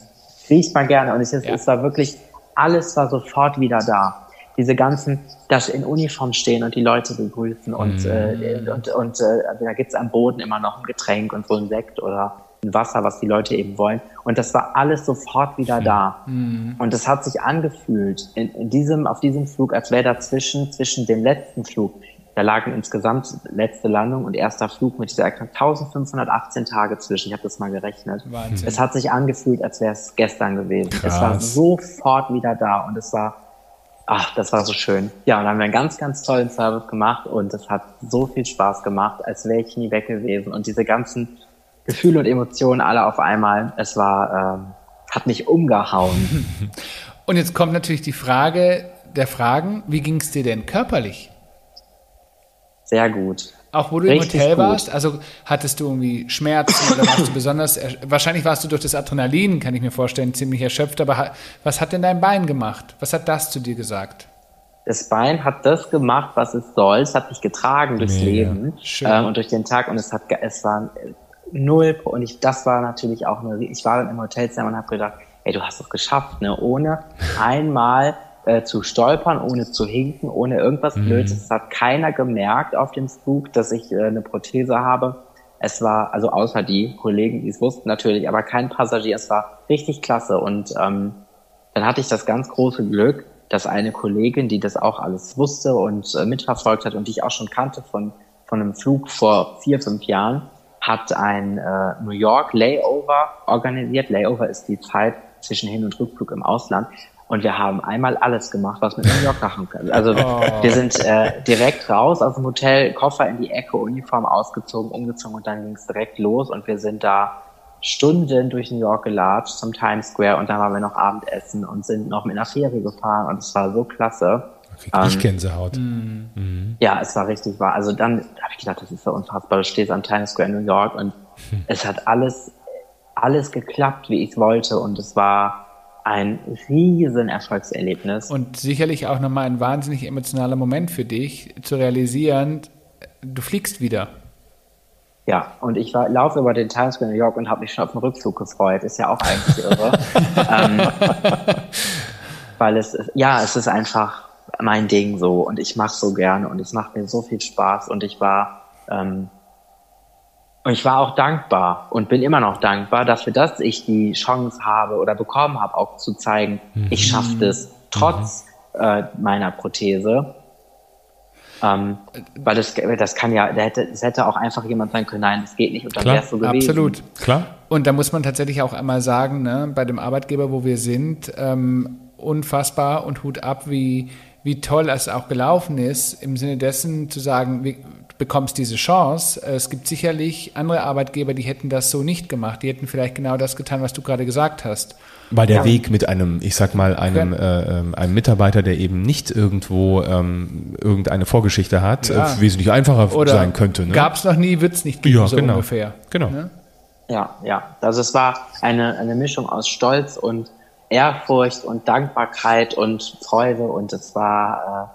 Riecht 0.50 0.74
man 0.74 0.88
gerne 0.88 1.14
und 1.14 1.22
es, 1.22 1.34
ist, 1.34 1.46
ja. 1.46 1.54
es 1.54 1.68
war 1.68 1.82
wirklich, 1.84 2.18
alles 2.56 2.96
war 2.96 3.10
sofort 3.10 3.60
wieder 3.60 3.80
da 3.80 4.28
diese 4.58 4.76
ganzen, 4.76 5.20
das 5.50 5.70
in 5.70 5.84
Uniform 5.84 6.34
stehen 6.34 6.64
und 6.64 6.76
die 6.76 6.82
Leute 6.82 7.14
begrüßen 7.16 7.74
und, 7.74 8.04
mhm. 8.04 8.12
äh, 8.12 8.72
und, 8.72 8.88
und 8.90 9.20
äh, 9.20 9.64
da 9.64 9.74
gibt's 9.74 9.96
am 9.96 10.10
Boden 10.10 10.40
immer 10.40 10.60
noch 10.60 10.80
ein 10.80 10.84
Getränk 10.84 11.34
und 11.34 11.48
so 11.48 11.56
ein 11.56 11.70
Sekt 11.70 12.02
oder 12.02 12.38
ein 12.64 12.74
Wasser, 12.74 13.04
was 13.04 13.20
die 13.20 13.26
Leute 13.26 13.56
eben 13.56 13.78
wollen. 13.78 14.02
Und 14.24 14.38
das 14.38 14.54
war 14.54 14.76
alles 14.76 15.06
sofort 15.06 15.58
wieder 15.58 15.82
da. 15.82 16.22
Mhm. 16.28 16.76
Und 16.78 16.94
das 16.94 17.08
hat 17.08 17.24
sich 17.24 17.42
angefühlt 17.42 18.30
in, 18.36 18.50
in 18.52 18.70
diesem, 18.70 19.08
auf 19.08 19.20
diesem 19.20 19.48
Flug, 19.48 19.74
als 19.74 19.90
wäre 19.90 20.04
dazwischen, 20.04 20.72
zwischen 20.72 21.08
dem 21.08 21.24
letzten 21.24 21.66
Flug, 21.66 21.94
da 22.36 22.44
lagen 22.44 22.74
insgesamt 22.74 23.40
letzte 23.50 23.90
Landung 23.90 24.24
und 24.24 24.36
erster 24.36 24.70
Flug 24.70 25.00
mit 25.00 25.12
dieser 25.12 25.26
1518 25.26 26.66
Tage 26.66 26.98
zwischen. 26.98 27.28
Ich 27.28 27.34
habe 27.34 27.44
das 27.44 27.60
mal 27.60 27.72
gerechnet. 27.72 28.24
Wahnsinn. 28.32 28.68
Es 28.68 28.80
hat 28.80 28.94
sich 28.94 29.12
angefühlt, 29.12 29.62
als 29.62 29.82
wäre 29.82 29.92
es 29.92 30.16
gestern 30.16 30.56
gewesen. 30.56 30.92
Krass. 30.92 31.16
Es 31.16 31.22
war 31.22 31.40
sofort 31.42 32.34
wieder 32.34 32.56
da 32.56 32.88
und 32.88 32.98
es 32.98 33.12
war 33.12 33.36
Ach, 34.06 34.36
das 34.36 34.52
war 34.52 34.66
so 34.66 34.74
schön. 34.74 35.12
Ja, 35.26 35.38
und 35.38 35.44
dann 35.44 35.52
haben 35.52 35.58
wir 35.60 35.66
einen 35.66 35.74
ganz, 35.74 35.98
ganz 35.98 36.24
tollen 36.24 36.50
Service 36.50 36.88
gemacht 36.88 37.28
und 37.28 37.54
es 37.54 37.70
hat 37.70 37.84
so 38.02 38.28
viel 38.28 38.46
Spaß 38.46 38.84
gemacht, 38.84 39.26
als 39.26 39.46
wäre 39.46 39.62
ich 39.62 39.78
nie 39.78 39.92
weg 39.92 40.08
gewesen. 40.08 40.54
Und 40.54 40.68
diese 40.68 40.84
ganzen 40.84 41.38
Gefühle 41.86 42.20
und 42.20 42.26
Emotionen 42.26 42.82
alle 42.82 43.06
auf 43.06 43.20
einmal, 43.20 43.74
es 43.78 43.96
war, 43.98 44.56
ähm, 44.56 44.74
hat 45.12 45.28
mich 45.28 45.48
umgehauen. 45.48 46.46
Und 47.26 47.38
jetzt 47.38 47.54
kommt 47.54 47.72
natürlich 47.72 48.02
die 48.02 48.14
Frage 48.14 48.90
der 49.16 49.28
Fragen, 49.28 49.84
wie 49.88 50.02
ging 50.02 50.20
es 50.20 50.32
dir 50.32 50.44
denn 50.44 50.66
körperlich? 50.66 51.32
Sehr 52.84 53.10
gut. 53.10 53.54
Auch 53.74 53.92
wo 53.92 54.02
du 54.02 54.08
Richtig 54.08 54.34
im 54.34 54.40
Hotel 54.42 54.56
gut. 54.56 54.66
warst, 54.66 54.94
also 54.94 55.20
hattest 55.46 55.80
du 55.80 55.86
irgendwie 55.86 56.30
Schmerzen 56.30 56.94
oder 56.94 57.08
warst 57.08 57.28
du 57.28 57.32
besonders, 57.34 57.80
wahrscheinlich 58.06 58.44
warst 58.44 58.64
du 58.66 58.68
durch 58.68 58.82
das 58.82 58.96
Adrenalin, 58.96 59.62
kann 59.62 59.74
ich 59.74 59.82
mir 59.82 59.92
vorstellen, 59.92 60.34
ziemlich 60.34 60.62
erschöpft, 60.62 61.00
aber 61.00 61.32
was 61.64 61.80
hat 61.80 61.94
denn 61.94 62.02
dein 62.02 62.20
Bein 62.20 62.48
gemacht? 62.48 62.96
Was 63.00 63.14
hat 63.14 63.30
das 63.30 63.50
zu 63.50 63.62
dir 63.62 63.76
gesagt? 63.76 64.28
Das 64.86 65.08
Bein 65.08 65.44
hat 65.44 65.66
das 65.66 65.90
gemacht, 65.90 66.32
was 66.36 66.54
es 66.54 66.74
soll. 66.76 67.00
Es 67.00 67.16
hat 67.16 67.30
mich 67.30 67.40
getragen 67.40 67.98
durchs 67.98 68.16
Mega. 68.16 68.26
Leben 68.26 68.74
ähm, 69.02 69.26
und 69.26 69.38
durch 69.38 69.48
den 69.48 69.64
Tag 69.64 69.88
und 69.88 69.96
es 69.96 70.12
hat, 70.12 70.24
es 70.42 70.64
war 70.64 70.90
null 71.52 72.00
und 72.04 72.24
ich, 72.24 72.40
das 72.40 72.66
war 72.66 72.82
natürlich 72.82 73.26
auch 73.26 73.40
eine, 73.42 73.64
ich 73.64 73.86
war 73.86 74.00
dann 74.00 74.10
im 74.10 74.20
Hotelzimmer 74.20 74.68
und 74.68 74.76
habe 74.76 74.88
gedacht, 74.88 75.14
ey, 75.44 75.54
du 75.54 75.62
hast 75.62 75.80
es 75.80 75.90
geschafft, 75.90 76.42
ne, 76.42 76.58
ohne 76.58 77.04
einmal 77.40 78.16
äh, 78.46 78.64
zu 78.64 78.84
stolpern, 78.84 79.40
ohne 79.40 79.70
zu 79.70 79.86
hinken, 79.86 80.30
ohne 80.30 80.58
irgendwas 80.58 80.96
mhm. 80.96 81.06
Blödes. 81.06 81.32
Es 81.32 81.50
hat 81.50 81.70
keiner 81.70 82.12
gemerkt 82.12 82.76
auf 82.76 82.92
dem 82.92 83.08
Flug, 83.08 83.54
dass 83.54 83.72
ich 83.72 83.92
äh, 83.92 84.04
eine 84.04 84.22
Prothese 84.22 84.80
habe. 84.80 85.24
Es 85.60 85.82
war, 85.82 86.14
also 86.14 86.32
außer 86.32 86.64
die 86.64 86.96
Kollegen, 86.96 87.44
die 87.44 87.50
es 87.50 87.62
wussten 87.62 87.88
natürlich, 87.88 88.28
aber 88.28 88.42
kein 88.42 88.70
Passagier. 88.70 89.16
Es 89.16 89.30
war 89.30 89.60
richtig 89.70 90.02
klasse. 90.02 90.40
Und 90.40 90.74
ähm, 90.82 91.14
dann 91.74 91.86
hatte 91.86 92.02
ich 92.02 92.08
das 92.08 92.26
ganz 92.26 92.50
große 92.50 92.88
Glück, 92.90 93.26
dass 93.50 93.68
eine 93.68 93.92
Kollegin, 93.92 94.48
die 94.48 94.60
das 94.60 94.76
auch 94.76 95.00
alles 95.00 95.38
wusste 95.38 95.76
und 95.76 96.16
äh, 96.16 96.26
mitverfolgt 96.26 96.86
hat 96.86 96.96
und 96.96 97.08
die 97.08 97.12
ich 97.12 97.24
auch 97.24 97.32
schon 97.32 97.50
kannte 97.50 97.84
von, 97.84 98.14
von 98.46 98.62
einem 98.62 98.74
Flug 98.74 99.10
vor 99.10 99.60
vier, 99.62 99.80
fünf 99.80 100.04
Jahren, 100.04 100.50
hat 100.80 101.14
ein 101.14 101.60
äh, 101.60 101.94
New 102.04 102.12
York 102.12 102.54
Layover 102.54 103.30
organisiert. 103.46 104.10
Layover 104.10 104.50
ist 104.50 104.66
die 104.66 104.80
Zeit 104.80 105.16
zwischen 105.42 105.70
Hin- 105.70 105.86
und 105.86 106.00
Rückflug 106.00 106.32
im 106.32 106.44
Ausland. 106.44 106.88
Und 107.32 107.44
wir 107.44 107.58
haben 107.58 107.80
einmal 107.80 108.18
alles 108.18 108.52
gemacht, 108.52 108.82
was 108.82 108.98
mit 108.98 109.06
New 109.06 109.24
York 109.24 109.42
machen 109.42 109.70
können. 109.70 109.90
Also 109.90 110.12
oh. 110.12 110.42
wir 110.62 110.72
sind 110.74 111.00
äh, 111.00 111.42
direkt 111.48 111.90
raus 111.90 112.22
aus 112.22 112.36
dem 112.36 112.44
Hotel, 112.44 112.92
Koffer 112.92 113.30
in 113.30 113.38
die 113.38 113.52
Ecke, 113.52 113.78
Uniform 113.78 114.26
ausgezogen, 114.26 114.92
umgezogen 114.92 115.38
und 115.38 115.48
dann 115.48 115.64
ging 115.64 115.76
es 115.76 115.88
direkt 115.88 116.20
los 116.20 116.50
und 116.50 116.68
wir 116.68 116.78
sind 116.78 117.06
da 117.06 117.42
Stunden 117.80 118.50
durch 118.50 118.70
New 118.70 118.80
York 118.80 119.06
gelatscht 119.06 119.54
zum 119.54 119.72
Times 119.72 120.10
Square 120.10 120.36
und 120.40 120.50
dann 120.50 120.60
waren 120.60 120.74
wir 120.74 120.82
noch 120.82 120.98
Abendessen 120.98 121.64
und 121.64 121.86
sind 121.86 122.10
noch 122.10 122.26
mit 122.26 122.36
einer 122.36 122.46
Fähre 122.46 122.82
gefahren 122.82 123.28
und 123.28 123.38
es 123.38 123.56
war 123.56 123.72
so 123.72 123.86
klasse. 123.86 124.50
Krieg 124.78 124.94
ich 124.94 125.14
ähm, 125.14 125.22
Gänsehaut. 125.22 125.78
Mhm. 125.78 126.76
Ja, 126.82 127.00
es 127.00 127.16
war 127.16 127.28
richtig 127.28 127.58
wahr. 127.62 127.76
Also 127.76 127.94
dann 127.94 128.18
habe 128.42 128.52
ich 128.52 128.58
gedacht, 128.58 128.82
das 128.82 128.92
ist 128.92 129.06
so 129.06 129.12
unfassbar. 129.14 129.60
Du 129.60 129.64
stehst 129.64 129.90
am 129.90 130.04
Times 130.04 130.32
Square 130.32 130.50
in 130.50 130.56
New 130.56 130.68
York 130.68 130.96
und 130.96 131.14
hm. 131.50 131.64
es 131.68 131.86
hat 131.86 132.10
alles, 132.10 132.52
alles 133.16 133.54
geklappt, 133.54 134.10
wie 134.10 134.22
ich 134.22 134.32
es 134.32 134.38
wollte 134.38 134.78
und 134.78 135.00
es 135.00 135.16
war 135.16 135.71
ein 136.04 136.40
riesen 136.70 137.30
Erfolgserlebnis. 137.30 138.32
Und 138.32 138.58
sicherlich 138.58 139.08
auch 139.08 139.20
nochmal 139.20 139.46
ein 139.46 139.60
wahnsinnig 139.60 140.06
emotionaler 140.06 140.56
Moment 140.56 140.92
für 140.92 141.06
dich, 141.06 141.56
zu 141.62 141.76
realisieren, 141.76 142.62
du 143.22 143.42
fliegst 143.42 143.82
wieder. 143.82 144.10
Ja, 145.28 145.54
und 145.62 145.78
ich 145.78 145.94
war, 145.94 146.10
laufe 146.10 146.40
über 146.40 146.54
den 146.54 146.68
Times 146.68 146.96
Square 146.96 147.12
in 147.12 147.18
New 147.18 147.24
York 147.24 147.38
und 147.38 147.50
habe 147.50 147.62
mich 147.62 147.74
schon 147.74 147.86
auf 147.86 147.92
den 147.92 148.00
Rückflug 148.00 148.38
gefreut. 148.38 148.84
Ist 148.84 148.98
ja 148.98 149.10
auch 149.10 149.20
eigentlich 149.20 149.64
irre. 149.64 150.00
ähm, 150.52 150.82
weil 152.58 152.78
es, 152.78 152.98
ja, 153.14 153.44
es 153.44 153.56
ist 153.56 153.68
einfach 153.68 154.28
mein 154.60 154.88
Ding 154.88 155.18
so 155.20 155.42
und 155.42 155.60
ich 155.60 155.76
mache 155.76 155.96
so 155.96 156.14
gerne 156.14 156.50
und 156.50 156.60
es 156.60 156.74
macht 156.74 156.96
mir 156.96 157.08
so 157.08 157.22
viel 157.22 157.40
Spaß 157.40 157.88
und 157.88 158.04
ich 158.04 158.20
war 158.20 158.66
ähm, 158.90 159.30
und 160.64 160.74
ich 160.74 160.86
war 160.86 161.00
auch 161.00 161.16
dankbar 161.16 161.88
und 161.90 162.08
bin 162.08 162.22
immer 162.22 162.40
noch 162.40 162.58
dankbar 162.58 163.04
dafür, 163.06 163.34
dass 163.34 163.60
ich 163.60 163.86
die 163.86 164.14
Chance 164.14 164.60
habe 164.64 164.98
oder 164.98 165.16
bekommen 165.16 165.60
habe, 165.60 165.76
auch 165.76 165.98
zu 165.98 166.14
zeigen, 166.14 166.62
mhm. 166.76 166.88
ich 166.92 167.08
schaffe 167.08 167.36
das 167.40 167.72
trotz 167.90 168.46
mhm. 168.76 168.82
äh, 168.82 169.04
meiner 169.20 169.52
Prothese. 169.52 170.36
Ähm, 171.64 171.98
weil 172.40 172.56
das, 172.56 172.74
das 172.74 173.14
kann 173.16 173.34
ja, 173.34 173.54
das 173.54 173.64
hätte, 173.64 173.88
das 173.88 174.02
hätte 174.02 174.26
auch 174.26 174.36
einfach 174.36 174.66
jemand 174.66 174.92
sein 174.94 175.06
können, 175.06 175.22
nein, 175.22 175.42
das 175.42 175.56
geht 175.56 175.74
nicht 175.74 175.86
und 175.86 175.96
dann 175.96 176.06
wärst 176.06 176.32
du 176.32 176.40
gewesen. 176.40 176.70
Absolut, 176.70 177.04
klar. 177.16 177.46
Und 177.70 177.86
da 177.86 177.94
muss 177.94 178.12
man 178.12 178.24
tatsächlich 178.24 178.64
auch 178.64 178.74
einmal 178.74 179.02
sagen, 179.02 179.44
ne, 179.44 179.72
bei 179.74 179.86
dem 179.86 180.00
Arbeitgeber, 180.00 180.52
wo 180.52 180.64
wir 180.64 180.78
sind, 180.78 181.32
ähm, 181.38 182.00
unfassbar 182.18 183.06
und 183.06 183.24
Hut 183.24 183.44
ab, 183.44 183.70
wie, 183.70 184.10
wie 184.44 184.60
toll 184.60 184.90
es 184.90 185.08
auch 185.08 185.28
gelaufen 185.28 185.78
ist, 185.78 186.14
im 186.24 186.36
Sinne 186.36 186.58
dessen 186.58 187.10
zu 187.10 187.20
sagen, 187.20 187.64
wie, 187.64 187.78
bekommst 188.22 188.60
diese 188.60 188.76
Chance. 188.76 189.42
Es 189.42 189.72
gibt 189.72 189.88
sicherlich 189.88 190.52
andere 190.54 190.84
Arbeitgeber, 190.84 191.34
die 191.34 191.42
hätten 191.42 191.70
das 191.70 191.90
so 191.90 192.04
nicht 192.04 192.30
gemacht. 192.30 192.62
Die 192.62 192.70
hätten 192.70 192.86
vielleicht 192.86 193.16
genau 193.16 193.36
das 193.36 193.56
getan, 193.56 193.82
was 193.82 193.94
du 193.94 194.04
gerade 194.04 194.28
gesagt 194.28 194.64
hast. 194.64 194.96
Weil 195.32 195.48
der 195.48 195.58
ja. 195.58 195.66
Weg 195.66 195.90
mit 195.90 196.08
einem, 196.08 196.38
ich 196.44 196.56
sag 196.56 196.76
mal, 196.76 196.96
einem, 196.96 197.34
äh, 197.34 197.80
ähm, 197.80 197.96
einem 197.96 198.14
Mitarbeiter, 198.14 198.62
der 198.62 198.78
eben 198.78 199.02
nicht 199.02 199.32
irgendwo 199.32 200.04
ähm, 200.04 200.76
irgendeine 200.80 201.26
Vorgeschichte 201.26 201.82
hat, 201.82 202.10
ja. 202.10 202.36
äh, 202.36 202.42
wesentlich 202.42 202.72
einfacher 202.72 203.16
Oder 203.16 203.32
sein 203.32 203.54
könnte. 203.54 203.88
Ne? 203.88 203.94
Gab 203.94 204.14
es 204.14 204.24
noch 204.24 204.36
nie, 204.36 204.62
wird 204.62 204.74
es 204.74 204.86
nicht 204.86 205.02
geben, 205.02 205.18
ja, 205.18 205.28
so 205.28 205.38
genau. 205.38 205.54
ungefähr. 205.54 205.96
Genau. 206.12 206.30
Ne? 206.30 206.52
Ja, 207.10 207.38
ja. 207.44 207.76
Also 207.82 208.02
es 208.02 208.14
war 208.14 208.50
eine, 208.62 209.00
eine 209.00 209.16
Mischung 209.16 209.50
aus 209.50 209.68
Stolz 209.68 210.16
und 210.16 210.52
Ehrfurcht 210.90 211.64
und 211.64 211.88
Dankbarkeit 211.88 212.76
und 212.76 213.18
Freude 213.24 213.64
und 213.64 213.94
es 213.94 214.14
war 214.14 214.92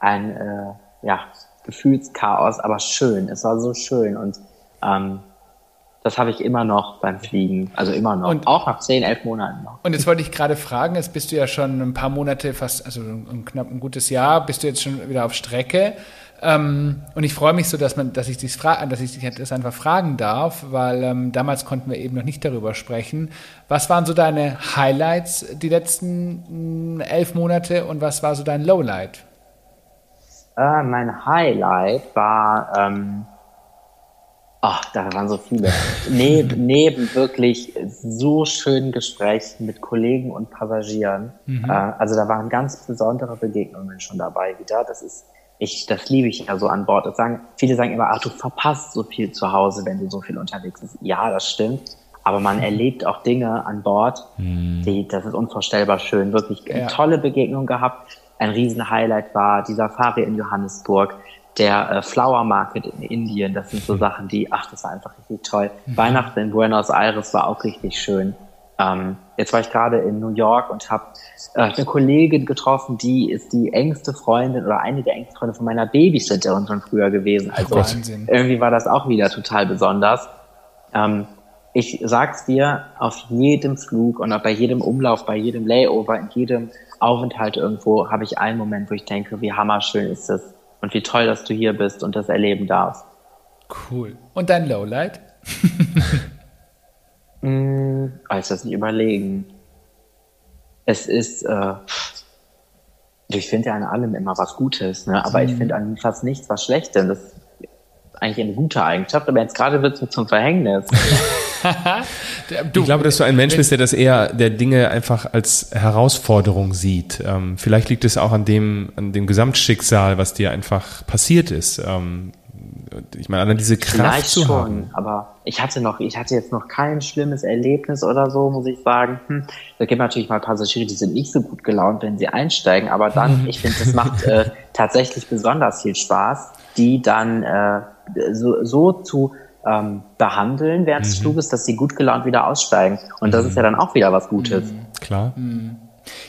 äh, 0.00 0.06
ein, 0.06 0.30
äh, 0.36 1.06
ja, 1.06 1.20
Gefühlschaos, 1.68 2.60
aber 2.60 2.78
schön. 2.78 3.28
Es 3.28 3.44
war 3.44 3.60
so 3.60 3.74
schön 3.74 4.16
und 4.16 4.38
ähm, 4.82 5.20
das 6.02 6.16
habe 6.16 6.30
ich 6.30 6.40
immer 6.40 6.64
noch 6.64 7.00
beim 7.02 7.20
Fliegen, 7.20 7.70
also 7.76 7.92
immer 7.92 8.16
noch, 8.16 8.30
und, 8.30 8.46
auch 8.46 8.66
nach 8.66 8.78
zehn, 8.78 9.02
elf 9.02 9.24
Monaten 9.24 9.64
noch. 9.64 9.80
Und 9.82 9.92
jetzt 9.92 10.06
wollte 10.06 10.22
ich 10.22 10.30
gerade 10.30 10.56
fragen, 10.56 10.94
jetzt 10.94 11.12
bist 11.12 11.30
du 11.30 11.36
ja 11.36 11.46
schon 11.46 11.82
ein 11.82 11.92
paar 11.92 12.08
Monate, 12.08 12.54
fast, 12.54 12.86
also 12.86 13.02
ein, 13.02 13.44
knapp 13.44 13.70
ein 13.70 13.80
gutes 13.80 14.08
Jahr, 14.08 14.46
bist 14.46 14.62
du 14.62 14.68
jetzt 14.68 14.82
schon 14.82 15.10
wieder 15.10 15.26
auf 15.26 15.34
Strecke. 15.34 15.92
Ähm, 16.40 17.02
und 17.14 17.24
ich 17.24 17.34
freue 17.34 17.52
mich 17.52 17.68
so, 17.68 17.76
dass 17.76 17.96
man, 17.96 18.14
dass 18.14 18.28
ich 18.28 18.38
dich 18.38 18.56
dass 18.56 19.00
ich 19.00 19.18
dich 19.18 19.34
das 19.34 19.52
einfach 19.52 19.74
fragen 19.74 20.16
darf, 20.16 20.64
weil 20.70 21.02
ähm, 21.02 21.32
damals 21.32 21.66
konnten 21.66 21.90
wir 21.90 21.98
eben 21.98 22.16
noch 22.16 22.24
nicht 22.24 22.42
darüber 22.42 22.74
sprechen. 22.74 23.30
Was 23.68 23.90
waren 23.90 24.06
so 24.06 24.14
deine 24.14 24.56
Highlights 24.76 25.44
die 25.60 25.68
letzten 25.68 26.96
mm, 26.96 27.00
elf 27.00 27.34
Monate 27.34 27.84
und 27.84 28.00
was 28.00 28.22
war 28.22 28.34
so 28.34 28.44
dein 28.44 28.64
Lowlight? 28.64 29.24
Äh, 30.58 30.82
mein 30.82 31.24
Highlight 31.24 32.16
war, 32.16 32.72
ähm, 32.76 33.24
ach, 34.60 34.84
da 34.92 35.12
waren 35.14 35.28
so 35.28 35.38
viele. 35.38 35.70
neben, 36.10 36.66
neben 36.66 37.14
wirklich 37.14 37.72
so 37.86 38.44
schönen 38.44 38.90
Gesprächen 38.90 39.66
mit 39.66 39.80
Kollegen 39.80 40.32
und 40.32 40.50
Passagieren. 40.50 41.32
Mhm. 41.46 41.70
Äh, 41.70 41.72
also 41.72 42.16
da 42.16 42.26
waren 42.26 42.48
ganz 42.48 42.84
besondere 42.88 43.36
Begegnungen 43.36 44.00
schon 44.00 44.18
dabei 44.18 44.58
wieder. 44.58 44.82
Das 44.82 45.00
ist, 45.02 45.26
ich, 45.60 45.86
das 45.86 46.08
liebe 46.08 46.26
ich 46.26 46.44
ja 46.46 46.58
so 46.58 46.66
an 46.66 46.86
Bord. 46.86 47.06
Das 47.06 47.16
sagen, 47.16 47.40
viele 47.56 47.76
sagen 47.76 47.92
immer, 47.92 48.08
ach, 48.10 48.20
du 48.20 48.28
verpasst 48.28 48.94
so 48.94 49.04
viel 49.04 49.30
zu 49.30 49.52
Hause, 49.52 49.84
wenn 49.84 50.00
du 50.00 50.10
so 50.10 50.20
viel 50.22 50.38
unterwegs 50.38 50.80
bist. 50.80 50.98
Ja, 51.02 51.30
das 51.30 51.48
stimmt. 51.48 51.96
Aber 52.24 52.40
man 52.40 52.60
erlebt 52.60 53.06
auch 53.06 53.22
Dinge 53.22 53.64
an 53.64 53.84
Bord, 53.84 54.26
mhm. 54.38 54.82
die, 54.84 55.06
das 55.06 55.24
ist 55.24 55.34
unvorstellbar 55.34 56.00
schön. 56.00 56.32
Wirklich 56.32 56.64
ja. 56.66 56.88
tolle 56.88 57.18
Begegnungen 57.18 57.66
gehabt 57.66 58.18
ein 58.38 58.50
Riesen-Highlight 58.50 59.34
war 59.34 59.62
die 59.62 59.74
Safari 59.74 60.22
in 60.22 60.36
Johannesburg, 60.36 61.16
der 61.58 61.90
äh, 61.90 62.02
Flower 62.02 62.44
Market 62.44 62.86
in 62.86 63.02
Indien. 63.02 63.54
Das 63.54 63.70
sind 63.70 63.82
so 63.82 63.94
mhm. 63.94 63.98
Sachen, 63.98 64.28
die, 64.28 64.52
ach, 64.52 64.70
das 64.70 64.84
war 64.84 64.92
einfach 64.92 65.12
richtig 65.18 65.42
toll. 65.42 65.70
Mhm. 65.86 65.96
Weihnachten 65.96 66.38
in 66.38 66.50
Buenos 66.50 66.90
Aires 66.90 67.34
war 67.34 67.48
auch 67.48 67.64
richtig 67.64 68.00
schön. 68.00 68.34
Ähm, 68.80 69.16
jetzt 69.36 69.52
war 69.52 69.60
ich 69.60 69.70
gerade 69.70 69.98
in 69.98 70.20
New 70.20 70.34
York 70.34 70.70
und 70.70 70.88
habe 70.88 71.04
äh, 71.54 71.62
eine 71.62 71.84
Kollegin 71.84 72.46
getroffen, 72.46 72.96
die 72.96 73.32
ist 73.32 73.52
die 73.52 73.72
engste 73.72 74.14
Freundin 74.14 74.64
oder 74.64 74.78
eine 74.80 75.02
der 75.02 75.14
engsten 75.14 75.36
Freunde 75.36 75.54
von 75.54 75.64
meiner 75.64 75.86
Babysitterin 75.86 76.66
schon 76.68 76.80
früher 76.80 77.10
gewesen. 77.10 77.50
Also 77.50 77.74
Wahnsinn. 77.74 78.28
irgendwie 78.30 78.60
war 78.60 78.70
das 78.70 78.86
auch 78.86 79.08
wieder 79.08 79.30
total 79.30 79.66
besonders. 79.66 80.28
Ähm, 80.94 81.26
ich 81.74 82.00
sag's 82.04 82.46
dir, 82.46 82.86
auf 82.98 83.26
jedem 83.28 83.76
Flug 83.76 84.18
und 84.18 84.32
auch 84.32 84.42
bei 84.42 84.50
jedem 84.50 84.80
Umlauf, 84.80 85.26
bei 85.26 85.36
jedem 85.36 85.66
Layover, 85.66 86.18
in 86.18 86.28
jedem 86.34 86.70
Aufenthalt 86.98 87.56
irgendwo 87.56 88.10
habe 88.10 88.24
ich 88.24 88.38
einen 88.38 88.58
Moment, 88.58 88.90
wo 88.90 88.94
ich 88.94 89.04
denke, 89.04 89.40
wie 89.40 89.52
hammerschön 89.52 90.06
ist 90.06 90.30
es 90.30 90.54
und 90.80 90.94
wie 90.94 91.02
toll, 91.02 91.26
dass 91.26 91.44
du 91.44 91.54
hier 91.54 91.72
bist 91.72 92.02
und 92.02 92.16
das 92.16 92.28
erleben 92.28 92.66
darfst. 92.66 93.04
Cool. 93.90 94.16
Und 94.34 94.50
dein 94.50 94.68
Lowlight? 94.68 95.20
mm, 97.42 98.06
ich 98.38 98.48
das 98.48 98.64
nicht 98.64 98.74
überlegen. 98.74 99.46
Es 100.86 101.06
ist, 101.06 101.42
äh, 101.42 101.74
ich 103.28 103.48
finde 103.48 103.68
ja 103.68 103.74
an 103.74 103.82
allem 103.82 104.14
immer 104.14 104.36
was 104.38 104.56
Gutes, 104.56 105.06
ne? 105.06 105.22
aber 105.24 105.42
mhm. 105.42 105.48
ich 105.48 105.54
finde 105.56 105.74
an 105.74 105.96
fast 105.98 106.24
nichts 106.24 106.48
was 106.48 106.64
Schlechtes. 106.64 107.06
Das 107.06 107.18
ist 107.18 107.36
eigentlich 108.14 108.46
eine 108.46 108.54
gute 108.54 108.82
Eigenschaft, 108.82 109.28
aber 109.28 109.40
jetzt 109.40 109.54
gerade 109.54 109.82
wird 109.82 109.96
es 109.96 110.00
mir 110.00 110.08
zum 110.08 110.26
Verhängnis. 110.26 110.86
ich 112.74 112.84
glaube, 112.84 113.04
dass 113.04 113.16
du 113.16 113.24
ein 113.24 113.36
Mensch 113.36 113.56
bist, 113.56 113.70
der 113.70 113.78
das 113.78 113.92
eher 113.92 114.32
der 114.32 114.50
Dinge 114.50 114.90
einfach 114.90 115.32
als 115.32 115.70
Herausforderung 115.72 116.74
sieht. 116.74 117.22
Ähm, 117.24 117.58
vielleicht 117.58 117.88
liegt 117.88 118.04
es 118.04 118.16
auch 118.16 118.32
an 118.32 118.44
dem, 118.44 118.90
an 118.96 119.12
dem 119.12 119.26
Gesamtschicksal, 119.26 120.18
was 120.18 120.34
dir 120.34 120.50
einfach 120.50 121.06
passiert 121.06 121.50
ist. 121.50 121.78
Ähm, 121.78 122.32
ich 123.16 123.28
meine, 123.28 123.50
an 123.50 123.56
diese 123.56 123.76
Kraft 123.76 123.96
Vielleicht 123.96 124.28
zu 124.28 124.42
schon, 124.42 124.56
haben. 124.56 124.90
aber 124.92 125.36
ich 125.44 125.60
hatte 125.60 125.80
noch, 125.80 126.00
ich 126.00 126.16
hatte 126.16 126.34
jetzt 126.34 126.52
noch 126.52 126.68
kein 126.68 127.00
schlimmes 127.00 127.42
Erlebnis 127.42 128.02
oder 128.02 128.30
so, 128.30 128.50
muss 128.50 128.66
ich 128.66 128.78
sagen. 128.82 129.20
Hm, 129.26 129.44
da 129.78 129.84
gibt 129.84 129.98
natürlich 129.98 130.28
mal 130.28 130.40
Passagiere, 130.40 130.86
die 130.86 130.94
sind 130.94 131.14
nicht 131.14 131.32
so 131.32 131.40
gut 131.40 131.64
gelaunt, 131.64 132.02
wenn 132.02 132.18
sie 132.18 132.28
einsteigen, 132.28 132.88
aber 132.88 133.10
dann, 133.10 133.46
ich 133.48 133.60
finde, 133.60 133.76
das 133.78 133.94
macht 133.94 134.24
äh, 134.24 134.50
tatsächlich 134.72 135.26
besonders 135.28 135.82
viel 135.82 135.94
Spaß, 135.94 136.52
die 136.76 137.02
dann 137.02 137.42
äh, 137.42 137.80
so, 138.32 138.64
so 138.64 138.92
zu 138.92 139.34
ähm, 139.66 140.02
behandeln 140.18 140.86
während 140.86 141.04
mhm. 141.04 141.10
des 141.10 141.18
Fluges, 141.18 141.48
dass 141.48 141.64
sie 141.64 141.76
gut 141.76 141.96
gelaunt 141.96 142.24
wieder 142.24 142.46
aussteigen. 142.46 142.98
Und 143.20 143.34
das 143.34 143.46
ist 143.46 143.56
ja 143.56 143.62
dann 143.62 143.74
auch 143.74 143.94
wieder 143.94 144.12
was 144.12 144.28
Gutes. 144.28 144.72
Mhm. 144.72 144.86
Klar. 145.00 145.32
Mhm. 145.36 145.76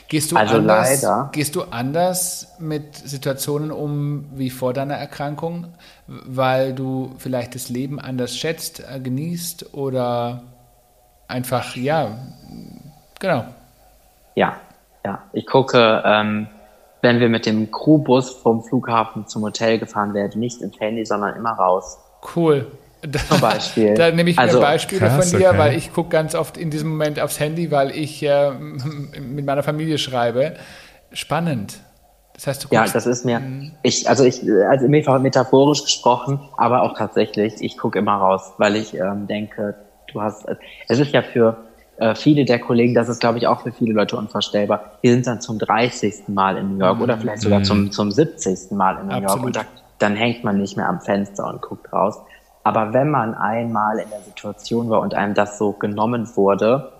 Gehst 0.07 0.31
du, 0.31 0.35
also 0.35 0.55
anders, 0.55 1.01
leider. 1.01 1.29
gehst 1.31 1.55
du 1.55 1.63
anders 1.63 2.55
mit 2.59 2.95
Situationen 2.95 3.71
um 3.71 4.25
wie 4.33 4.49
vor 4.49 4.73
deiner 4.73 4.95
Erkrankung, 4.95 5.67
weil 6.07 6.73
du 6.73 7.13
vielleicht 7.17 7.55
das 7.55 7.69
Leben 7.69 7.99
anders 7.99 8.35
schätzt, 8.35 8.81
äh, 8.81 8.99
genießt 8.99 9.73
oder 9.73 10.43
einfach, 11.27 11.75
ja, 11.75 12.17
genau. 13.19 13.45
Ja, 14.35 14.57
ja. 15.05 15.19
Ich 15.31 15.45
gucke, 15.45 16.03
ähm, 16.05 16.47
wenn 17.01 17.19
wir 17.19 17.29
mit 17.29 17.45
dem 17.45 17.71
Crewbus 17.71 18.31
vom 18.31 18.63
Flughafen 18.63 19.27
zum 19.27 19.43
Hotel 19.43 19.79
gefahren 19.79 20.13
werden, 20.13 20.39
nicht 20.39 20.61
ins 20.61 20.79
Handy, 20.79 21.05
sondern 21.05 21.35
immer 21.35 21.51
raus. 21.51 21.99
Cool. 22.35 22.71
Da, 23.01 23.19
Zum 23.19 23.39
Beispiel. 23.39 23.93
Da 23.93 24.11
nehme 24.11 24.29
ich 24.29 24.35
mir 24.35 24.41
also, 24.41 24.59
Beispiele 24.59 24.99
krass, 24.99 25.29
von 25.31 25.39
dir, 25.39 25.49
okay. 25.49 25.57
weil 25.57 25.77
ich 25.77 25.93
gucke 25.93 26.09
ganz 26.09 26.35
oft 26.35 26.57
in 26.57 26.69
diesem 26.69 26.89
Moment 26.89 27.19
aufs 27.19 27.39
Handy, 27.39 27.71
weil 27.71 27.91
ich 27.91 28.21
äh, 28.23 28.51
mit 29.21 29.45
meiner 29.45 29.63
Familie 29.63 29.97
schreibe. 29.97 30.55
Spannend. 31.13 31.79
Das 32.33 32.47
heißt, 32.47 32.63
du 32.63 32.67
guckst, 32.69 32.87
ja, 32.87 32.93
das 32.93 33.05
ist 33.05 33.25
mir, 33.25 33.39
mhm. 33.39 33.73
ich, 33.83 34.07
also 34.07 34.23
ich, 34.23 34.41
also 34.69 34.87
metaphorisch 34.87 35.83
gesprochen, 35.83 36.39
aber 36.55 36.83
auch 36.83 36.97
tatsächlich, 36.97 37.55
ich 37.59 37.77
gucke 37.77 37.99
immer 37.99 38.15
raus, 38.15 38.53
weil 38.57 38.77
ich 38.77 38.93
ähm, 38.93 39.27
denke, 39.27 39.75
du 40.11 40.21
hast, 40.21 40.45
es 40.87 40.99
ist 40.99 41.11
ja 41.11 41.21
für 41.21 41.57
äh, 41.97 42.15
viele 42.15 42.45
der 42.45 42.59
Kollegen, 42.59 42.93
das 42.93 43.09
ist 43.09 43.19
glaube 43.19 43.39
ich 43.39 43.47
auch 43.47 43.63
für 43.63 43.73
viele 43.73 43.93
Leute 43.93 44.15
unvorstellbar, 44.15 44.99
die 45.03 45.09
sind 45.09 45.27
dann 45.27 45.41
zum 45.41 45.59
30. 45.59 46.29
Mal 46.29 46.55
in 46.55 46.77
New 46.77 46.85
York 46.85 46.97
mhm. 46.97 47.03
oder 47.03 47.17
vielleicht 47.17 47.41
sogar 47.41 47.63
zum, 47.63 47.83
mhm. 47.83 47.91
zum 47.91 48.09
70. 48.09 48.71
Mal 48.71 48.99
in 49.01 49.07
New 49.07 49.15
Absolut. 49.15 49.29
York 49.29 49.45
und 49.45 49.55
da, 49.57 49.61
dann 49.97 50.15
hängt 50.15 50.45
man 50.45 50.57
nicht 50.57 50.77
mehr 50.77 50.87
am 50.87 51.01
Fenster 51.01 51.45
und 51.45 51.61
guckt 51.61 51.91
raus. 51.91 52.15
Aber 52.63 52.93
wenn 52.93 53.09
man 53.09 53.33
einmal 53.33 53.99
in 53.99 54.09
der 54.09 54.21
Situation 54.21 54.89
war 54.89 55.01
und 55.01 55.13
einem 55.13 55.33
das 55.33 55.57
so 55.57 55.73
genommen 55.73 56.35
wurde, 56.35 56.91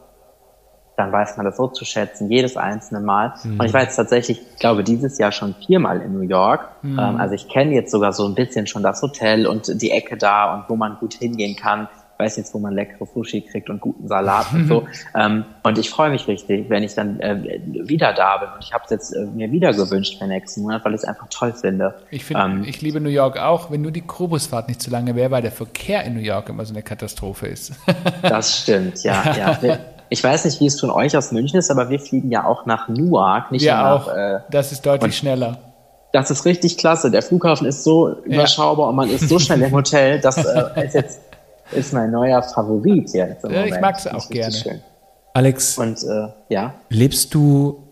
dann 1.00 1.12
weiß 1.14 1.38
man 1.38 1.46
das 1.46 1.56
so 1.56 1.68
zu 1.68 1.86
schätzen, 1.86 2.30
jedes 2.30 2.58
einzelne 2.58 3.00
Mal. 3.00 3.34
Mhm. 3.44 3.60
Und 3.60 3.66
ich 3.66 3.74
war 3.74 3.82
jetzt 3.82 3.96
tatsächlich, 3.96 4.42
ich 4.42 4.60
glaube, 4.60 4.84
dieses 4.84 5.18
Jahr 5.18 5.32
schon 5.32 5.56
viermal 5.56 6.02
in 6.02 6.14
New 6.14 6.28
York. 6.28 6.68
Mhm. 6.82 7.00
Ähm, 7.00 7.18
also 7.18 7.36
ich 7.36 7.48
kenne 7.48 7.74
jetzt 7.74 7.92
sogar 7.92 8.12
so 8.12 8.26
ein 8.26 8.36
bisschen 8.36 8.68
schon 8.68 8.84
das 8.84 9.02
Hotel 9.02 9.48
und 9.48 9.82
die 9.82 9.92
Ecke 9.92 10.18
da 10.18 10.54
und 10.54 10.66
wo 10.70 10.76
man 10.76 10.98
gut 11.00 11.14
hingehen 11.14 11.56
kann. 11.56 11.88
Weiß 12.20 12.36
jetzt, 12.36 12.54
wo 12.54 12.60
man 12.60 12.74
leckere 12.74 13.06
Sushi 13.06 13.40
kriegt 13.40 13.70
und 13.70 13.80
guten 13.80 14.10
Salat 14.10 14.48
und 14.54 14.68
so. 14.68 14.86
Ähm, 15.16 15.46
und 15.64 15.78
ich 15.78 15.90
freue 15.90 16.10
mich 16.10 16.28
richtig, 16.28 16.70
wenn 16.70 16.84
ich 16.84 16.94
dann 16.94 17.20
äh, 17.20 17.60
wieder 17.66 18.14
da 18.14 18.38
bin. 18.38 18.50
Und 18.54 18.64
ich 18.64 18.74
habe 18.74 18.84
es 18.84 18.92
jetzt 18.92 19.12
äh, 19.12 19.26
mir 19.26 19.52
wieder 19.52 19.74
gewünscht 19.74 20.20
für 20.20 20.28
nächsten 20.28 20.62
Monat, 20.62 20.84
weil 20.86 20.94
ich 20.94 21.02
es 21.02 21.06
einfach 21.06 21.28
toll 21.30 21.54
finde. 21.54 21.96
Ich 22.12 22.26
finde, 22.26 22.44
ähm, 22.44 22.64
ich 22.66 22.82
liebe 22.82 23.00
New 23.00 23.10
York 23.10 23.40
auch, 23.40 23.72
wenn 23.72 23.82
nur 23.82 23.92
die 23.92 24.06
Krobusfahrt 24.06 24.68
nicht 24.68 24.82
zu 24.82 24.92
lange 24.92 25.16
wäre, 25.16 25.32
weil 25.32 25.42
der 25.42 25.52
Verkehr 25.52 26.04
in 26.04 26.14
New 26.16 26.22
York 26.22 26.50
immer 26.50 26.66
so 26.66 26.74
eine 26.74 26.84
Katastrophe 26.84 27.48
ist. 27.48 27.74
das 28.22 28.60
stimmt, 28.62 29.02
ja, 29.04 29.36
ja. 29.36 29.80
Ich 30.10 30.24
weiß 30.24 30.46
nicht, 30.46 30.60
wie 30.60 30.66
es 30.66 30.80
von 30.80 30.90
euch 30.90 31.16
aus 31.16 31.32
München 31.32 31.60
ist, 31.60 31.72
aber 31.72 31.90
wir 31.90 32.00
fliegen 32.00 32.32
ja 32.32 32.46
auch 32.46 32.66
nach 32.66 32.90
Newark, 32.90 33.52
nicht 33.52 33.64
ja, 33.64 33.82
nach. 33.82 34.08
Auch. 34.08 34.14
Äh, 34.14 34.40
das 34.52 34.72
ist 34.72 34.86
deutlich 34.86 35.16
schneller. 35.18 35.58
Das 36.12 36.32
ist 36.32 36.46
richtig 36.46 36.78
klasse. 36.78 37.12
Der 37.12 37.22
Flughafen 37.22 37.68
ist 37.68 37.84
so 37.84 38.10
ja. 38.10 38.16
überschaubar 38.26 38.90
und 38.90 38.96
man 38.96 39.10
ist 39.10 39.30
so 39.30 39.38
schnell 39.38 39.62
im 39.62 39.72
Hotel. 39.72 40.20
Das 40.20 40.38
äh, 40.38 40.86
ist 40.86 40.96
jetzt 40.96 41.20
ist 41.72 41.94
mein 41.94 42.12
neuer 42.12 42.42
Favorit 42.42 43.12
jetzt. 43.14 43.44
Ja, 43.44 43.66
ich 43.66 43.80
mag 43.80 43.98
es 43.98 44.08
auch 44.08 44.30
gerne. 44.30 44.56
Schön. 44.56 44.82
Alex, 45.34 45.78
und 45.78 46.04
äh, 46.04 46.28
ja. 46.50 46.74
Lebst 46.90 47.34
du 47.34 47.84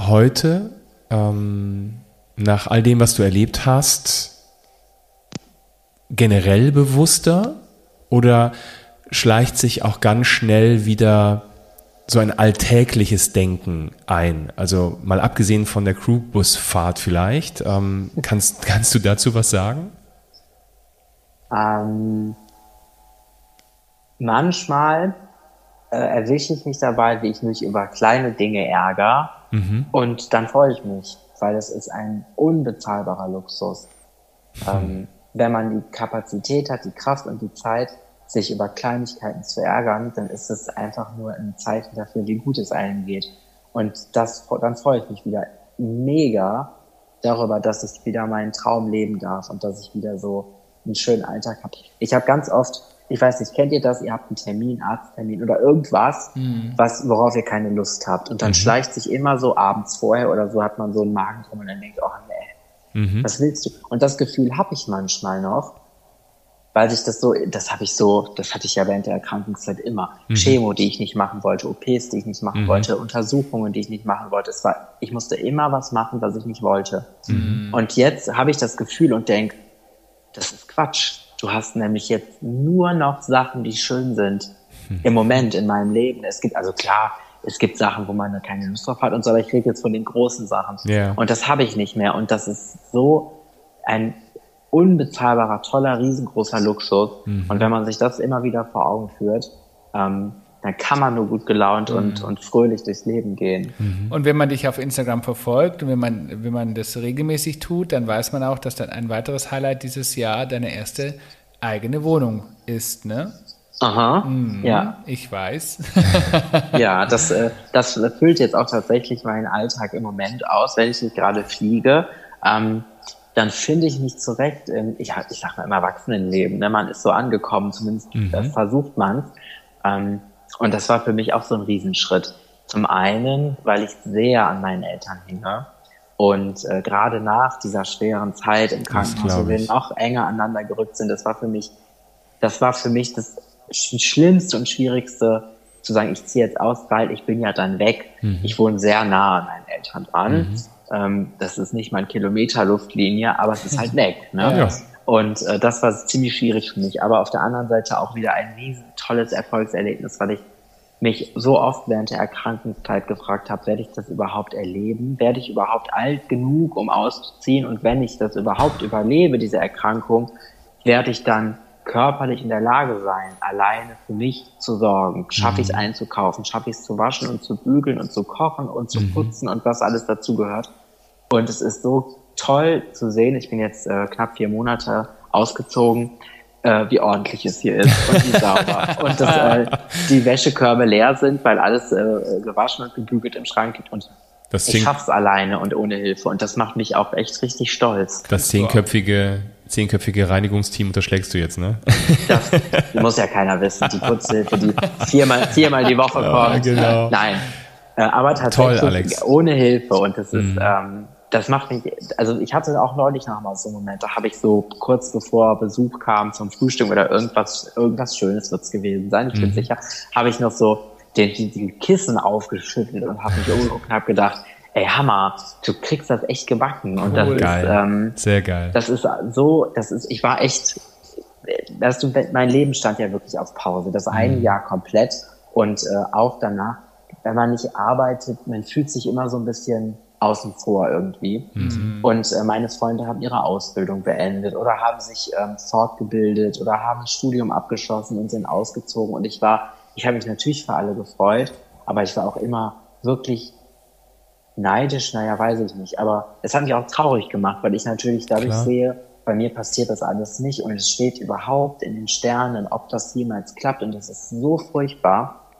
heute 0.00 0.70
ähm, 1.10 2.00
nach 2.36 2.66
all 2.66 2.82
dem, 2.82 3.00
was 3.00 3.14
du 3.14 3.22
erlebt 3.22 3.66
hast, 3.66 4.36
generell 6.10 6.72
bewusster 6.72 7.56
oder 8.10 8.52
schleicht 9.10 9.56
sich 9.56 9.84
auch 9.84 10.00
ganz 10.00 10.26
schnell 10.26 10.84
wieder 10.84 11.42
so 12.10 12.20
ein 12.20 12.30
alltägliches 12.30 13.32
Denken 13.32 13.90
ein. 14.06 14.52
Also 14.56 14.98
mal 15.02 15.20
abgesehen 15.20 15.66
von 15.66 15.84
der 15.84 15.94
Crewbusfahrt 15.94 16.98
vielleicht. 16.98 17.62
Ähm, 17.66 18.10
kannst, 18.22 18.62
kannst 18.62 18.94
du 18.94 18.98
dazu 18.98 19.34
was 19.34 19.50
sagen? 19.50 19.92
Ähm, 21.54 22.34
manchmal 24.18 25.14
äh, 25.90 25.96
erwische 25.96 26.52
ich 26.52 26.66
mich 26.66 26.78
dabei, 26.78 27.22
wie 27.22 27.28
ich 27.28 27.42
mich 27.42 27.62
über 27.62 27.86
kleine 27.86 28.32
Dinge 28.32 28.66
ärgere. 28.68 29.30
Mhm. 29.50 29.86
Und 29.92 30.32
dann 30.32 30.48
freue 30.48 30.72
ich 30.72 30.84
mich, 30.84 31.16
weil 31.40 31.56
es 31.56 31.70
ist 31.70 31.88
ein 31.88 32.26
unbezahlbarer 32.36 33.28
Luxus. 33.28 33.88
Mhm. 34.54 34.68
Ähm, 34.68 35.08
wenn 35.34 35.52
man 35.52 35.70
die 35.70 35.90
Kapazität 35.90 36.70
hat, 36.70 36.84
die 36.84 36.90
Kraft 36.90 37.26
und 37.26 37.40
die 37.40 37.52
Zeit, 37.54 37.90
sich 38.26 38.50
über 38.50 38.68
Kleinigkeiten 38.68 39.42
zu 39.42 39.62
ärgern, 39.62 40.12
dann 40.14 40.28
ist 40.28 40.50
es 40.50 40.68
einfach 40.68 41.16
nur 41.16 41.32
ein 41.32 41.54
Zeichen 41.56 41.96
dafür, 41.96 42.26
wie 42.26 42.36
gut 42.36 42.58
es 42.58 42.72
einem 42.72 43.06
geht. 43.06 43.26
Und 43.72 44.14
das, 44.16 44.46
dann 44.60 44.76
freue 44.76 44.98
ich 44.98 45.08
mich 45.08 45.24
wieder 45.24 45.46
mega 45.78 46.74
darüber, 47.22 47.58
dass 47.60 47.82
ich 47.84 48.04
wieder 48.04 48.26
meinen 48.26 48.52
Traum 48.52 48.90
leben 48.90 49.18
darf 49.18 49.48
und 49.50 49.64
dass 49.64 49.80
ich 49.80 49.94
wieder 49.94 50.18
so 50.18 50.54
einen 50.84 50.94
schönen 50.94 51.24
Alltag 51.24 51.62
habe. 51.62 51.76
Ich 51.98 52.12
habe 52.12 52.26
ganz 52.26 52.50
oft, 52.50 52.82
ich 53.08 53.20
weiß 53.20 53.40
nicht, 53.40 53.54
kennt 53.54 53.72
ihr 53.72 53.80
das? 53.80 54.02
Ihr 54.02 54.12
habt 54.12 54.30
einen 54.30 54.36
Termin, 54.36 54.82
Arzttermin 54.82 55.42
oder 55.42 55.60
irgendwas, 55.60 56.30
mhm. 56.34 56.74
was, 56.76 57.08
worauf 57.08 57.34
ihr 57.36 57.44
keine 57.44 57.70
Lust 57.70 58.06
habt. 58.06 58.30
Und 58.30 58.42
dann 58.42 58.50
mhm. 58.50 58.54
schleicht 58.54 58.94
sich 58.94 59.10
immer 59.10 59.38
so 59.38 59.56
abends 59.56 59.96
vorher 59.96 60.30
oder 60.30 60.50
so 60.50 60.62
hat 60.62 60.78
man 60.78 60.92
so 60.92 61.02
einen 61.02 61.12
Magen 61.12 61.44
drum 61.48 61.60
und 61.60 61.68
dann 61.68 61.80
denkt, 61.80 61.98
oh 62.02 62.10
nee, 62.28 63.00
mhm. 63.00 63.24
was 63.24 63.40
willst 63.40 63.66
du? 63.66 63.70
Und 63.88 64.02
das 64.02 64.18
Gefühl 64.18 64.56
habe 64.56 64.74
ich 64.74 64.88
manchmal 64.88 65.40
noch 65.40 65.74
weil 66.78 66.90
sich 66.90 67.02
das 67.02 67.20
so, 67.20 67.34
das 67.48 67.72
habe 67.72 67.82
ich 67.82 67.96
so, 67.96 68.32
das 68.36 68.54
hatte 68.54 68.66
ich 68.66 68.76
ja 68.76 68.86
während 68.86 69.06
der 69.06 69.14
Erkrankungszeit 69.14 69.80
immer. 69.80 70.12
Mhm. 70.28 70.34
Chemo, 70.36 70.72
die 70.74 70.86
ich 70.86 71.00
nicht 71.00 71.16
machen 71.16 71.42
wollte, 71.42 71.68
OPs, 71.68 72.10
die 72.10 72.18
ich 72.18 72.26
nicht 72.26 72.40
machen 72.40 72.62
mhm. 72.62 72.68
wollte, 72.68 72.96
Untersuchungen, 72.96 73.72
die 73.72 73.80
ich 73.80 73.88
nicht 73.88 74.04
machen 74.04 74.30
wollte. 74.30 74.50
Es 74.50 74.62
war, 74.62 74.96
ich 75.00 75.10
musste 75.10 75.34
immer 75.34 75.72
was 75.72 75.90
machen, 75.90 76.20
was 76.20 76.36
ich 76.36 76.46
nicht 76.46 76.62
wollte. 76.62 77.04
Mhm. 77.26 77.70
Und 77.72 77.96
jetzt 77.96 78.32
habe 78.32 78.52
ich 78.52 78.58
das 78.58 78.76
Gefühl 78.76 79.12
und 79.12 79.28
denke, 79.28 79.56
das 80.34 80.52
ist 80.52 80.68
Quatsch. 80.68 81.20
Du 81.40 81.52
hast 81.52 81.76
nämlich 81.76 82.08
jetzt 82.08 82.42
nur 82.42 82.92
noch 82.94 83.22
Sachen, 83.22 83.64
die 83.64 83.72
schön 83.72 84.14
sind 84.14 84.50
mhm. 84.88 85.00
im 85.04 85.14
Moment 85.14 85.54
in 85.54 85.66
meinem 85.66 85.92
Leben. 85.92 86.24
Es 86.24 86.40
gibt, 86.40 86.56
also 86.56 86.72
klar, 86.72 87.12
es 87.44 87.58
gibt 87.58 87.78
Sachen, 87.78 88.08
wo 88.08 88.12
man 88.12 88.42
keine 88.42 88.66
Lust 88.66 88.86
drauf 88.86 89.00
hat 89.00 89.12
und 89.12 89.24
so, 89.24 89.30
aber 89.30 89.38
ich 89.38 89.52
rede 89.52 89.66
jetzt 89.66 89.82
von 89.82 89.92
den 89.92 90.04
großen 90.04 90.46
Sachen. 90.46 90.78
Yeah. 90.88 91.12
Und 91.16 91.30
das 91.30 91.48
habe 91.48 91.62
ich 91.62 91.76
nicht 91.76 91.96
mehr. 91.96 92.14
Und 92.14 92.30
das 92.30 92.48
ist 92.48 92.90
so 92.92 93.44
ein 93.84 94.14
unbezahlbarer, 94.70 95.62
toller, 95.62 95.98
riesengroßer 95.98 96.60
Luxus. 96.60 97.10
Mhm. 97.24 97.46
Und 97.48 97.60
wenn 97.60 97.70
man 97.70 97.86
sich 97.86 97.98
das 97.98 98.18
immer 98.18 98.42
wieder 98.42 98.64
vor 98.64 98.86
Augen 98.86 99.08
führt, 99.10 99.50
ähm, 99.94 100.32
dann 100.62 100.76
kann 100.76 100.98
man 100.98 101.14
nur 101.14 101.26
gut 101.26 101.46
gelaunt 101.46 101.90
mhm. 101.90 101.96
und, 101.96 102.24
und 102.24 102.40
fröhlich 102.44 102.82
durchs 102.82 103.06
Leben 103.06 103.36
gehen. 103.36 103.72
Mhm. 103.78 104.10
Und 104.10 104.24
wenn 104.24 104.36
man 104.36 104.48
dich 104.48 104.66
auf 104.66 104.78
Instagram 104.78 105.22
verfolgt 105.22 105.82
und 105.82 105.88
wenn 105.88 105.98
man, 105.98 106.42
wenn 106.42 106.52
man 106.52 106.74
das 106.74 106.96
regelmäßig 106.96 107.60
tut, 107.60 107.92
dann 107.92 108.06
weiß 108.06 108.32
man 108.32 108.42
auch, 108.42 108.58
dass 108.58 108.74
dann 108.74 108.90
ein 108.90 109.08
weiteres 109.08 109.52
Highlight 109.52 109.82
dieses 109.82 110.16
Jahr 110.16 110.46
deine 110.46 110.74
erste 110.74 111.14
eigene 111.60 112.02
Wohnung 112.04 112.44
ist, 112.66 113.04
ne? 113.04 113.32
Aha, 113.80 114.24
mhm, 114.24 114.64
ja. 114.64 114.98
Ich 115.06 115.30
weiß. 115.30 115.78
ja, 116.78 117.06
das, 117.06 117.30
äh, 117.30 117.50
das 117.72 118.00
füllt 118.18 118.40
jetzt 118.40 118.56
auch 118.56 118.66
tatsächlich 118.68 119.22
meinen 119.22 119.46
Alltag 119.46 119.94
im 119.94 120.02
Moment 120.02 120.48
aus, 120.50 120.76
wenn 120.76 120.90
ich 120.90 121.00
nicht 121.00 121.14
gerade 121.14 121.44
fliege. 121.44 122.08
Ähm, 122.44 122.82
dann 123.34 123.50
finde 123.50 123.86
ich 123.86 124.00
mich 124.00 124.18
zurecht 124.18 124.68
in, 124.68 124.96
ich, 124.98 125.12
ich 125.30 125.40
sag 125.40 125.56
mal 125.56 125.64
im 125.64 125.70
Erwachsenenleben. 125.70 126.58
Ne? 126.58 126.68
Man 126.70 126.88
ist 126.88 127.02
so 127.02 127.10
angekommen, 127.10 127.70
zumindest 127.70 128.12
mhm. 128.12 128.50
Versucht 128.52 128.96
man 128.96 129.30
ähm, 129.84 130.20
Und 130.58 130.74
das 130.74 130.88
war 130.88 131.00
für 131.00 131.12
mich 131.12 131.32
auch 131.34 131.42
so 131.42 131.54
ein 131.54 131.62
Riesenschritt. 131.62 132.34
Zum 132.66 132.86
einen, 132.86 133.56
weil 133.64 133.84
ich 133.84 133.90
sehr 134.04 134.46
an 134.46 134.60
meinen 134.60 134.82
Eltern 134.82 135.20
hinge. 135.26 135.66
Und 136.16 136.64
äh, 136.64 136.82
gerade 136.82 137.20
nach 137.20 137.58
dieser 137.60 137.84
schweren 137.84 138.34
Zeit 138.34 138.72
im 138.72 138.84
Krankenhaus, 138.84 139.38
wo 139.38 139.48
wir 139.48 139.60
noch 139.66 139.96
enger 139.96 140.26
aneinander 140.26 140.64
gerückt 140.64 140.96
sind, 140.96 141.08
das 141.08 141.24
war 141.24 141.36
für 141.36 141.46
mich, 141.46 141.70
das 142.40 142.60
war 142.60 142.72
für 142.72 142.90
mich 142.90 143.14
das 143.14 143.36
Schlimmste 143.70 144.56
und 144.56 144.68
Schwierigste, 144.68 145.44
zu 145.82 145.92
sagen, 145.92 146.12
ich 146.12 146.26
ziehe 146.26 146.44
jetzt 146.44 146.60
aus, 146.60 146.80
weil 146.90 147.12
ich 147.12 147.24
bin 147.24 147.40
ja 147.40 147.52
dann 147.52 147.78
weg. 147.78 148.10
Mhm. 148.20 148.40
Ich 148.42 148.58
wohne 148.58 148.78
sehr 148.78 149.04
nah 149.04 149.38
an 149.38 149.44
meinen 149.46 149.68
Eltern 149.68 150.04
dran. 150.04 150.32
Mhm. 150.32 150.56
Ähm, 150.90 151.32
das 151.38 151.56
ist 151.56 151.72
nicht 151.72 151.92
mein 151.92 152.08
Kilometer 152.08 152.64
Luftlinie, 152.64 153.38
aber 153.38 153.52
es 153.52 153.64
ist 153.64 153.78
halt 153.78 153.94
weg. 153.96 154.16
Ne? 154.32 154.58
Ja. 154.58 154.68
Und 155.08 155.40
äh, 155.46 155.58
das 155.58 155.82
war 155.82 155.90
ziemlich 155.90 156.36
schwierig 156.36 156.72
für 156.72 156.80
mich. 156.80 157.02
Aber 157.02 157.20
auf 157.20 157.30
der 157.30 157.40
anderen 157.40 157.66
Seite 157.68 157.98
auch 157.98 158.14
wieder 158.14 158.34
ein 158.34 158.52
riesen 158.58 158.84
tolles 158.94 159.32
Erfolgserlebnis, 159.32 160.20
weil 160.20 160.32
ich 160.32 160.40
mich 161.00 161.32
so 161.34 161.58
oft 161.58 161.88
während 161.88 162.10
der 162.10 162.18
Erkrankungszeit 162.18 163.06
gefragt 163.06 163.48
habe, 163.48 163.66
werde 163.68 163.80
ich 163.80 163.88
das 163.92 164.10
überhaupt 164.10 164.52
erleben? 164.52 165.18
Werde 165.18 165.40
ich 165.40 165.48
überhaupt 165.48 165.94
alt 165.94 166.28
genug, 166.28 166.76
um 166.76 166.90
auszuziehen? 166.90 167.64
Und 167.64 167.82
wenn 167.82 168.02
ich 168.02 168.18
das 168.18 168.36
überhaupt 168.36 168.82
überlebe, 168.82 169.38
diese 169.38 169.56
Erkrankung, 169.56 170.30
werde 170.84 171.10
ich 171.10 171.24
dann 171.24 171.56
körperlich 171.84 172.42
in 172.42 172.50
der 172.50 172.60
Lage 172.60 173.00
sein, 173.00 173.32
alleine 173.40 173.96
für 174.06 174.12
mich 174.12 174.44
zu 174.58 174.76
sorgen? 174.76 175.24
Schaffe 175.30 175.62
ich 175.62 175.68
es 175.68 175.72
mhm. 175.72 175.78
einzukaufen? 175.78 176.44
Schaffe 176.44 176.68
ich 176.68 176.76
es 176.76 176.84
zu 176.84 176.98
waschen 176.98 177.30
und 177.30 177.42
zu 177.42 177.56
bügeln 177.56 177.98
und 177.98 178.12
zu 178.12 178.24
kochen 178.24 178.68
und 178.68 178.90
zu 178.90 179.00
mhm. 179.00 179.14
putzen 179.14 179.48
und 179.48 179.64
was 179.64 179.80
alles 179.80 180.04
dazu 180.04 180.36
gehört? 180.36 180.70
Und 181.32 181.48
es 181.48 181.62
ist 181.62 181.80
so 181.82 182.27
toll 182.38 182.82
zu 182.92 183.10
sehen. 183.10 183.36
Ich 183.36 183.50
bin 183.50 183.58
jetzt 183.58 183.86
äh, 183.86 184.06
knapp 184.06 184.36
vier 184.36 184.48
Monate 184.48 185.08
ausgezogen, 185.30 186.12
äh, 186.62 186.86
wie 186.88 187.00
ordentlich 187.00 187.44
es 187.44 187.60
hier 187.60 187.80
ist 187.80 188.08
und 188.08 188.24
wie 188.24 188.38
sauber. 188.38 188.96
und 189.02 189.20
dass 189.20 189.36
äh, 189.36 189.66
die 190.08 190.24
Wäschekörbe 190.24 190.84
leer 190.84 191.14
sind, 191.16 191.44
weil 191.44 191.58
alles 191.58 191.92
äh, 191.92 192.40
gewaschen 192.42 192.86
und 192.86 192.94
gebügelt 192.94 193.36
im 193.36 193.44
Schrank 193.44 193.76
gibt. 193.76 193.92
Und 193.92 194.10
das 194.50 194.68
ich 194.68 194.82
schaff's 194.82 195.08
alleine 195.08 195.58
und 195.58 195.74
ohne 195.74 195.96
Hilfe. 195.96 196.28
Und 196.28 196.40
das 196.40 196.56
macht 196.56 196.76
mich 196.76 196.96
auch 196.96 197.12
echt 197.12 197.42
richtig 197.42 197.70
stolz. 197.72 198.22
Das 198.28 198.48
zehnköpfige 198.48 199.40
zehnköpfige 199.68 200.30
Reinigungsteam 200.30 200.88
unterschlägst 200.88 201.34
du 201.34 201.38
jetzt, 201.38 201.58
ne? 201.58 201.76
Das 202.26 202.50
muss 202.94 203.18
ja 203.18 203.26
keiner 203.26 203.60
wissen. 203.60 203.86
Die 203.92 203.98
Putzhilfe, 203.98 204.56
die 204.56 204.72
viermal, 205.06 205.46
viermal 205.48 205.84
die 205.84 205.98
Woche 205.98 206.22
kommt. 206.22 206.64
Ja, 206.66 206.74
genau. 206.74 207.10
Nein. 207.10 207.36
Äh, 207.96 208.02
aber 208.02 208.34
tatsächlich 208.34 209.18
Toll, 209.18 209.28
ohne 209.28 209.54
Hilfe. 209.54 209.94
Und 209.94 210.16
das 210.16 210.32
ist, 210.32 210.54
mhm. 210.54 210.58
ähm, 210.60 211.08
das 211.30 211.48
macht 211.48 211.70
mich, 211.70 211.82
also 212.16 212.38
ich 212.40 212.54
hatte 212.54 212.80
auch 212.80 212.96
neulich 212.96 213.26
noch 213.26 213.40
mal 213.40 213.54
so 213.54 213.68
einen 213.68 213.78
Moment, 213.78 214.02
da 214.02 214.08
habe 214.16 214.26
ich 214.28 214.38
so 214.38 214.62
kurz 214.78 215.12
bevor 215.12 215.58
Besuch 215.60 215.98
kam 215.98 216.32
zum 216.32 216.50
Frühstück 216.50 216.90
oder 216.90 217.10
irgendwas, 217.10 217.72
irgendwas 217.76 218.16
Schönes 218.16 218.50
wird's 218.50 218.70
gewesen 218.70 219.10
sein, 219.10 219.28
ich 219.28 219.40
bin 219.40 219.50
mhm. 219.50 219.54
sicher, 219.54 219.76
habe 220.14 220.28
ich 220.28 220.40
noch 220.40 220.50
so 220.50 220.92
den, 221.16 221.34
die, 221.34 221.50
die 221.50 221.72
Kissen 221.72 222.18
aufgeschüttelt 222.18 223.04
und 223.04 223.22
habe 223.22 223.36
mich 223.36 223.50
umgeguckt 223.50 223.84
und 223.86 223.92
habe 223.92 224.06
gedacht, 224.06 224.44
ey, 224.74 224.84
Hammer, 224.84 225.36
du 225.64 225.74
kriegst 225.80 226.08
das 226.10 226.22
echt 226.28 226.46
gebacken. 226.46 226.98
Und 226.98 227.16
das 227.16 227.36
geil. 227.36 227.64
ist, 227.64 227.70
ähm, 227.70 228.12
sehr 228.14 228.42
geil. 228.42 228.70
Das 228.72 228.88
ist 228.88 229.06
so, 229.30 229.72
das 229.74 229.90
ist, 229.90 230.10
ich 230.10 230.22
war 230.22 230.40
echt, 230.40 230.80
dass 231.80 231.98
du, 231.98 232.12
mein 232.32 232.48
Leben 232.48 232.74
stand 232.74 232.98
ja 232.98 233.10
wirklich 233.10 233.38
auf 233.38 233.54
Pause. 233.54 233.90
Das 233.90 234.06
eine 234.06 234.36
Mhm. 234.36 234.42
Jahr 234.42 234.64
komplett 234.64 235.14
und 235.52 235.82
äh, 235.82 236.12
auch 236.12 236.38
danach, 236.38 236.76
wenn 237.24 237.34
man 237.34 237.50
nicht 237.50 237.74
arbeitet, 237.74 238.46
man 238.46 238.62
fühlt 238.62 238.90
sich 238.90 239.08
immer 239.08 239.28
so 239.28 239.38
ein 239.38 239.44
bisschen 239.44 239.98
außen 240.20 240.54
vor 240.54 240.88
irgendwie. 240.88 241.48
Mhm. 241.54 242.00
Und 242.02 242.32
äh, 242.32 242.42
meine 242.44 242.68
Freunde 242.68 243.06
haben 243.06 243.22
ihre 243.22 243.44
Ausbildung 243.44 244.02
beendet 244.02 244.56
oder 244.56 244.78
haben 244.78 245.00
sich 245.00 245.30
ähm, 245.38 245.56
fortgebildet 245.58 246.60
oder 246.60 246.82
haben 246.82 247.00
ein 247.00 247.06
Studium 247.06 247.52
abgeschlossen 247.52 248.18
und 248.18 248.30
sind 248.30 248.46
ausgezogen. 248.46 249.14
Und 249.14 249.24
ich 249.24 249.40
war, 249.40 249.74
ich 249.94 250.06
habe 250.06 250.16
mich 250.16 250.26
natürlich 250.26 250.66
für 250.66 250.74
alle 250.74 250.94
gefreut, 250.94 251.52
aber 251.86 252.02
ich 252.02 252.16
war 252.16 252.26
auch 252.26 252.36
immer 252.36 252.76
wirklich 253.02 253.52
neidisch, 254.56 255.14
naja, 255.14 255.38
weiß 255.38 255.60
ich 255.60 255.74
nicht. 255.76 255.98
Aber 255.98 256.36
es 256.42 256.54
hat 256.54 256.64
mich 256.64 256.74
auch 256.74 256.86
traurig 256.86 257.28
gemacht, 257.28 257.58
weil 257.62 257.74
ich 257.74 257.84
natürlich 257.84 258.26
dadurch 258.26 258.50
Klar. 258.50 258.64
sehe, 258.64 259.00
bei 259.24 259.34
mir 259.34 259.52
passiert 259.52 259.90
das 259.90 260.02
alles 260.02 260.40
nicht 260.40 260.62
und 260.62 260.72
es 260.72 260.90
steht 260.90 261.18
überhaupt 261.18 261.82
in 261.82 261.94
den 261.94 262.08
Sternen, 262.08 262.66
ob 262.66 262.88
das 262.88 263.14
jemals 263.14 263.54
klappt. 263.54 263.82
Und 263.82 263.94
das 263.94 264.08
ist 264.08 264.30
so 264.30 264.58
furchtbar, 264.58 265.52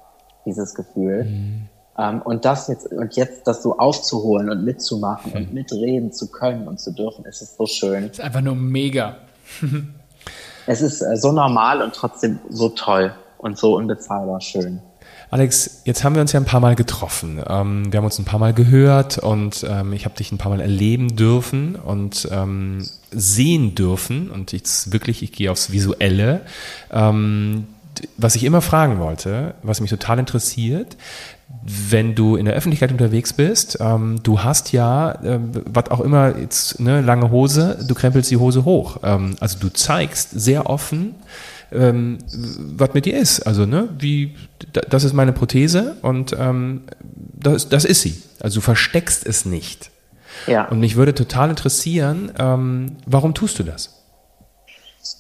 dieses 0.47 0.75
Gefühl. 0.75 1.27
Ähm, 1.99 2.23
und 2.23 2.45
das 2.45 2.69
jetzt, 2.69 2.87
und 2.87 3.17
jetzt 3.17 3.47
das 3.47 3.63
so 3.63 3.79
aufzuholen 3.79 4.51
und 4.51 4.65
mitzumachen 4.65 5.33
und 5.33 5.53
mitreden 5.53 6.13
zu 6.13 6.31
können 6.31 6.69
und 6.69 6.79
zu 6.79 6.93
dürfen, 6.93 7.25
es 7.29 7.43
ist 7.43 7.57
so 7.57 7.67
schön. 7.67 8.05
ist 8.05 8.21
einfach 8.21 8.41
nur 8.41 8.55
mega. 8.55 9.17
Es 10.71 10.83
ist 10.83 11.01
äh, 11.01 11.17
so 11.17 11.33
normal 11.33 11.81
und 11.81 11.95
trotzdem 11.95 12.41
so 12.51 12.69
toll 12.69 13.15
und 13.39 13.57
so 13.57 13.77
unbezahlbar 13.77 14.43
schön. 14.43 14.81
Alex, 15.31 15.81
jetzt 15.85 16.05
haben 16.05 16.15
wir 16.15 16.21
uns 16.21 16.33
ja 16.33 16.41
ein 16.41 16.45
paar 16.45 16.61
Mal 16.61 16.77
getroffen. 16.77 17.43
Ähm, 17.49 17.91
wir 17.91 17.97
haben 17.97 18.05
uns 18.05 18.19
ein 18.19 18.27
paar 18.27 18.39
Mal 18.39 18.53
gehört 18.53 19.17
und 19.17 19.65
ähm, 19.67 19.95
ich 19.95 20.05
habe 20.05 20.15
dich 20.15 20.31
ein 20.31 20.37
paar 20.37 20.51
Mal 20.51 20.61
erleben 20.61 21.17
dürfen 21.17 21.75
und 21.75 22.29
ähm, 22.31 22.87
sehen 23.11 23.75
dürfen. 23.75 24.31
Und 24.31 24.53
jetzt 24.53 24.93
wirklich, 24.93 25.23
ich 25.23 25.33
gehe 25.33 25.51
aufs 25.51 25.73
Visuelle. 25.73 26.43
Was 26.91 28.37
ich 28.37 28.45
immer 28.45 28.61
fragen 28.61 29.01
wollte, 29.01 29.55
was 29.63 29.81
mich 29.81 29.91
total 29.91 30.19
interessiert, 30.19 30.97
wenn 31.91 32.15
du 32.15 32.37
in 32.37 32.45
der 32.45 32.55
Öffentlichkeit 32.55 32.93
unterwegs 32.93 33.33
bist, 33.33 33.79
ähm, 33.81 34.21
du 34.23 34.43
hast 34.43 34.73
ja, 34.73 35.13
äh, 35.23 35.39
was 35.67 35.91
auch 35.91 36.01
immer, 36.01 36.37
jetzt 36.39 36.81
ne, 36.81 37.01
lange 37.01 37.31
Hose, 37.31 37.79
du 37.87 37.95
krempelst 37.95 38.31
die 38.31 38.37
Hose 38.37 38.65
hoch. 38.65 38.99
Ähm, 39.03 39.37
also 39.41 39.59
du 39.59 39.69
zeigst 39.69 40.31
sehr 40.39 40.69
offen, 40.69 41.15
ähm, 41.73 42.19
was 42.77 42.95
mit 42.95 43.05
dir 43.07 43.19
ist. 43.19 43.41
Also, 43.43 43.67
ne, 43.67 43.89
wie, 43.99 44.35
da- 44.73 44.83
das 44.83 45.05
ist 45.05 45.13
meine 45.13 45.33
Prothese 45.33 45.97
und 46.03 46.35
ähm, 46.39 46.83
das, 47.35 47.69
das 47.69 47.85
ist 47.85 48.03
sie. 48.03 48.23
Also 48.41 48.57
du 48.57 48.61
versteckst 48.63 49.27
es 49.27 49.45
nicht. 49.45 49.91
Ja. 50.47 50.67
Und 50.69 50.81
mich 50.81 50.97
würde 50.97 51.15
total 51.15 51.51
interessieren, 51.51 52.31
ähm, 52.39 52.97
warum 53.07 53.35
tust 53.35 53.59
du 53.59 53.63
das? 53.63 53.95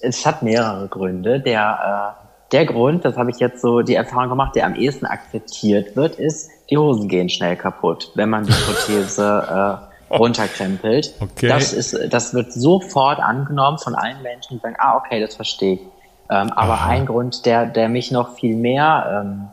Es 0.00 0.24
hat 0.26 0.42
mehrere 0.42 0.88
Gründe. 0.88 1.40
Der, 1.40 2.14
äh, 2.22 2.27
der 2.52 2.66
Grund, 2.66 3.04
das 3.04 3.16
habe 3.16 3.30
ich 3.30 3.38
jetzt 3.38 3.60
so 3.60 3.82
die 3.82 3.94
Erfahrung 3.94 4.30
gemacht, 4.30 4.56
der 4.56 4.66
am 4.66 4.74
ehesten 4.74 5.06
akzeptiert 5.06 5.96
wird, 5.96 6.16
ist, 6.16 6.50
die 6.70 6.78
Hosen 6.78 7.08
gehen 7.08 7.28
schnell 7.28 7.56
kaputt, 7.56 8.10
wenn 8.14 8.30
man 8.30 8.44
die 8.44 8.52
Prothese 8.52 9.80
äh, 10.10 10.14
runterkrempelt. 10.14 11.14
Okay. 11.20 11.48
Das, 11.48 11.72
ist, 11.72 11.96
das 12.10 12.34
wird 12.34 12.52
sofort 12.52 13.20
angenommen 13.20 13.78
von 13.78 13.94
allen 13.94 14.22
Menschen, 14.22 14.56
die 14.56 14.62
sagen, 14.62 14.76
ah, 14.78 14.96
okay, 14.96 15.20
das 15.20 15.36
verstehe 15.36 15.74
ich. 15.74 15.80
Ähm, 16.30 16.50
aber 16.52 16.74
Aha. 16.74 16.88
ein 16.90 17.06
Grund, 17.06 17.46
der, 17.46 17.66
der 17.66 17.88
mich 17.88 18.10
noch 18.10 18.34
viel 18.34 18.56
mehr, 18.56 19.24
ähm, 19.24 19.48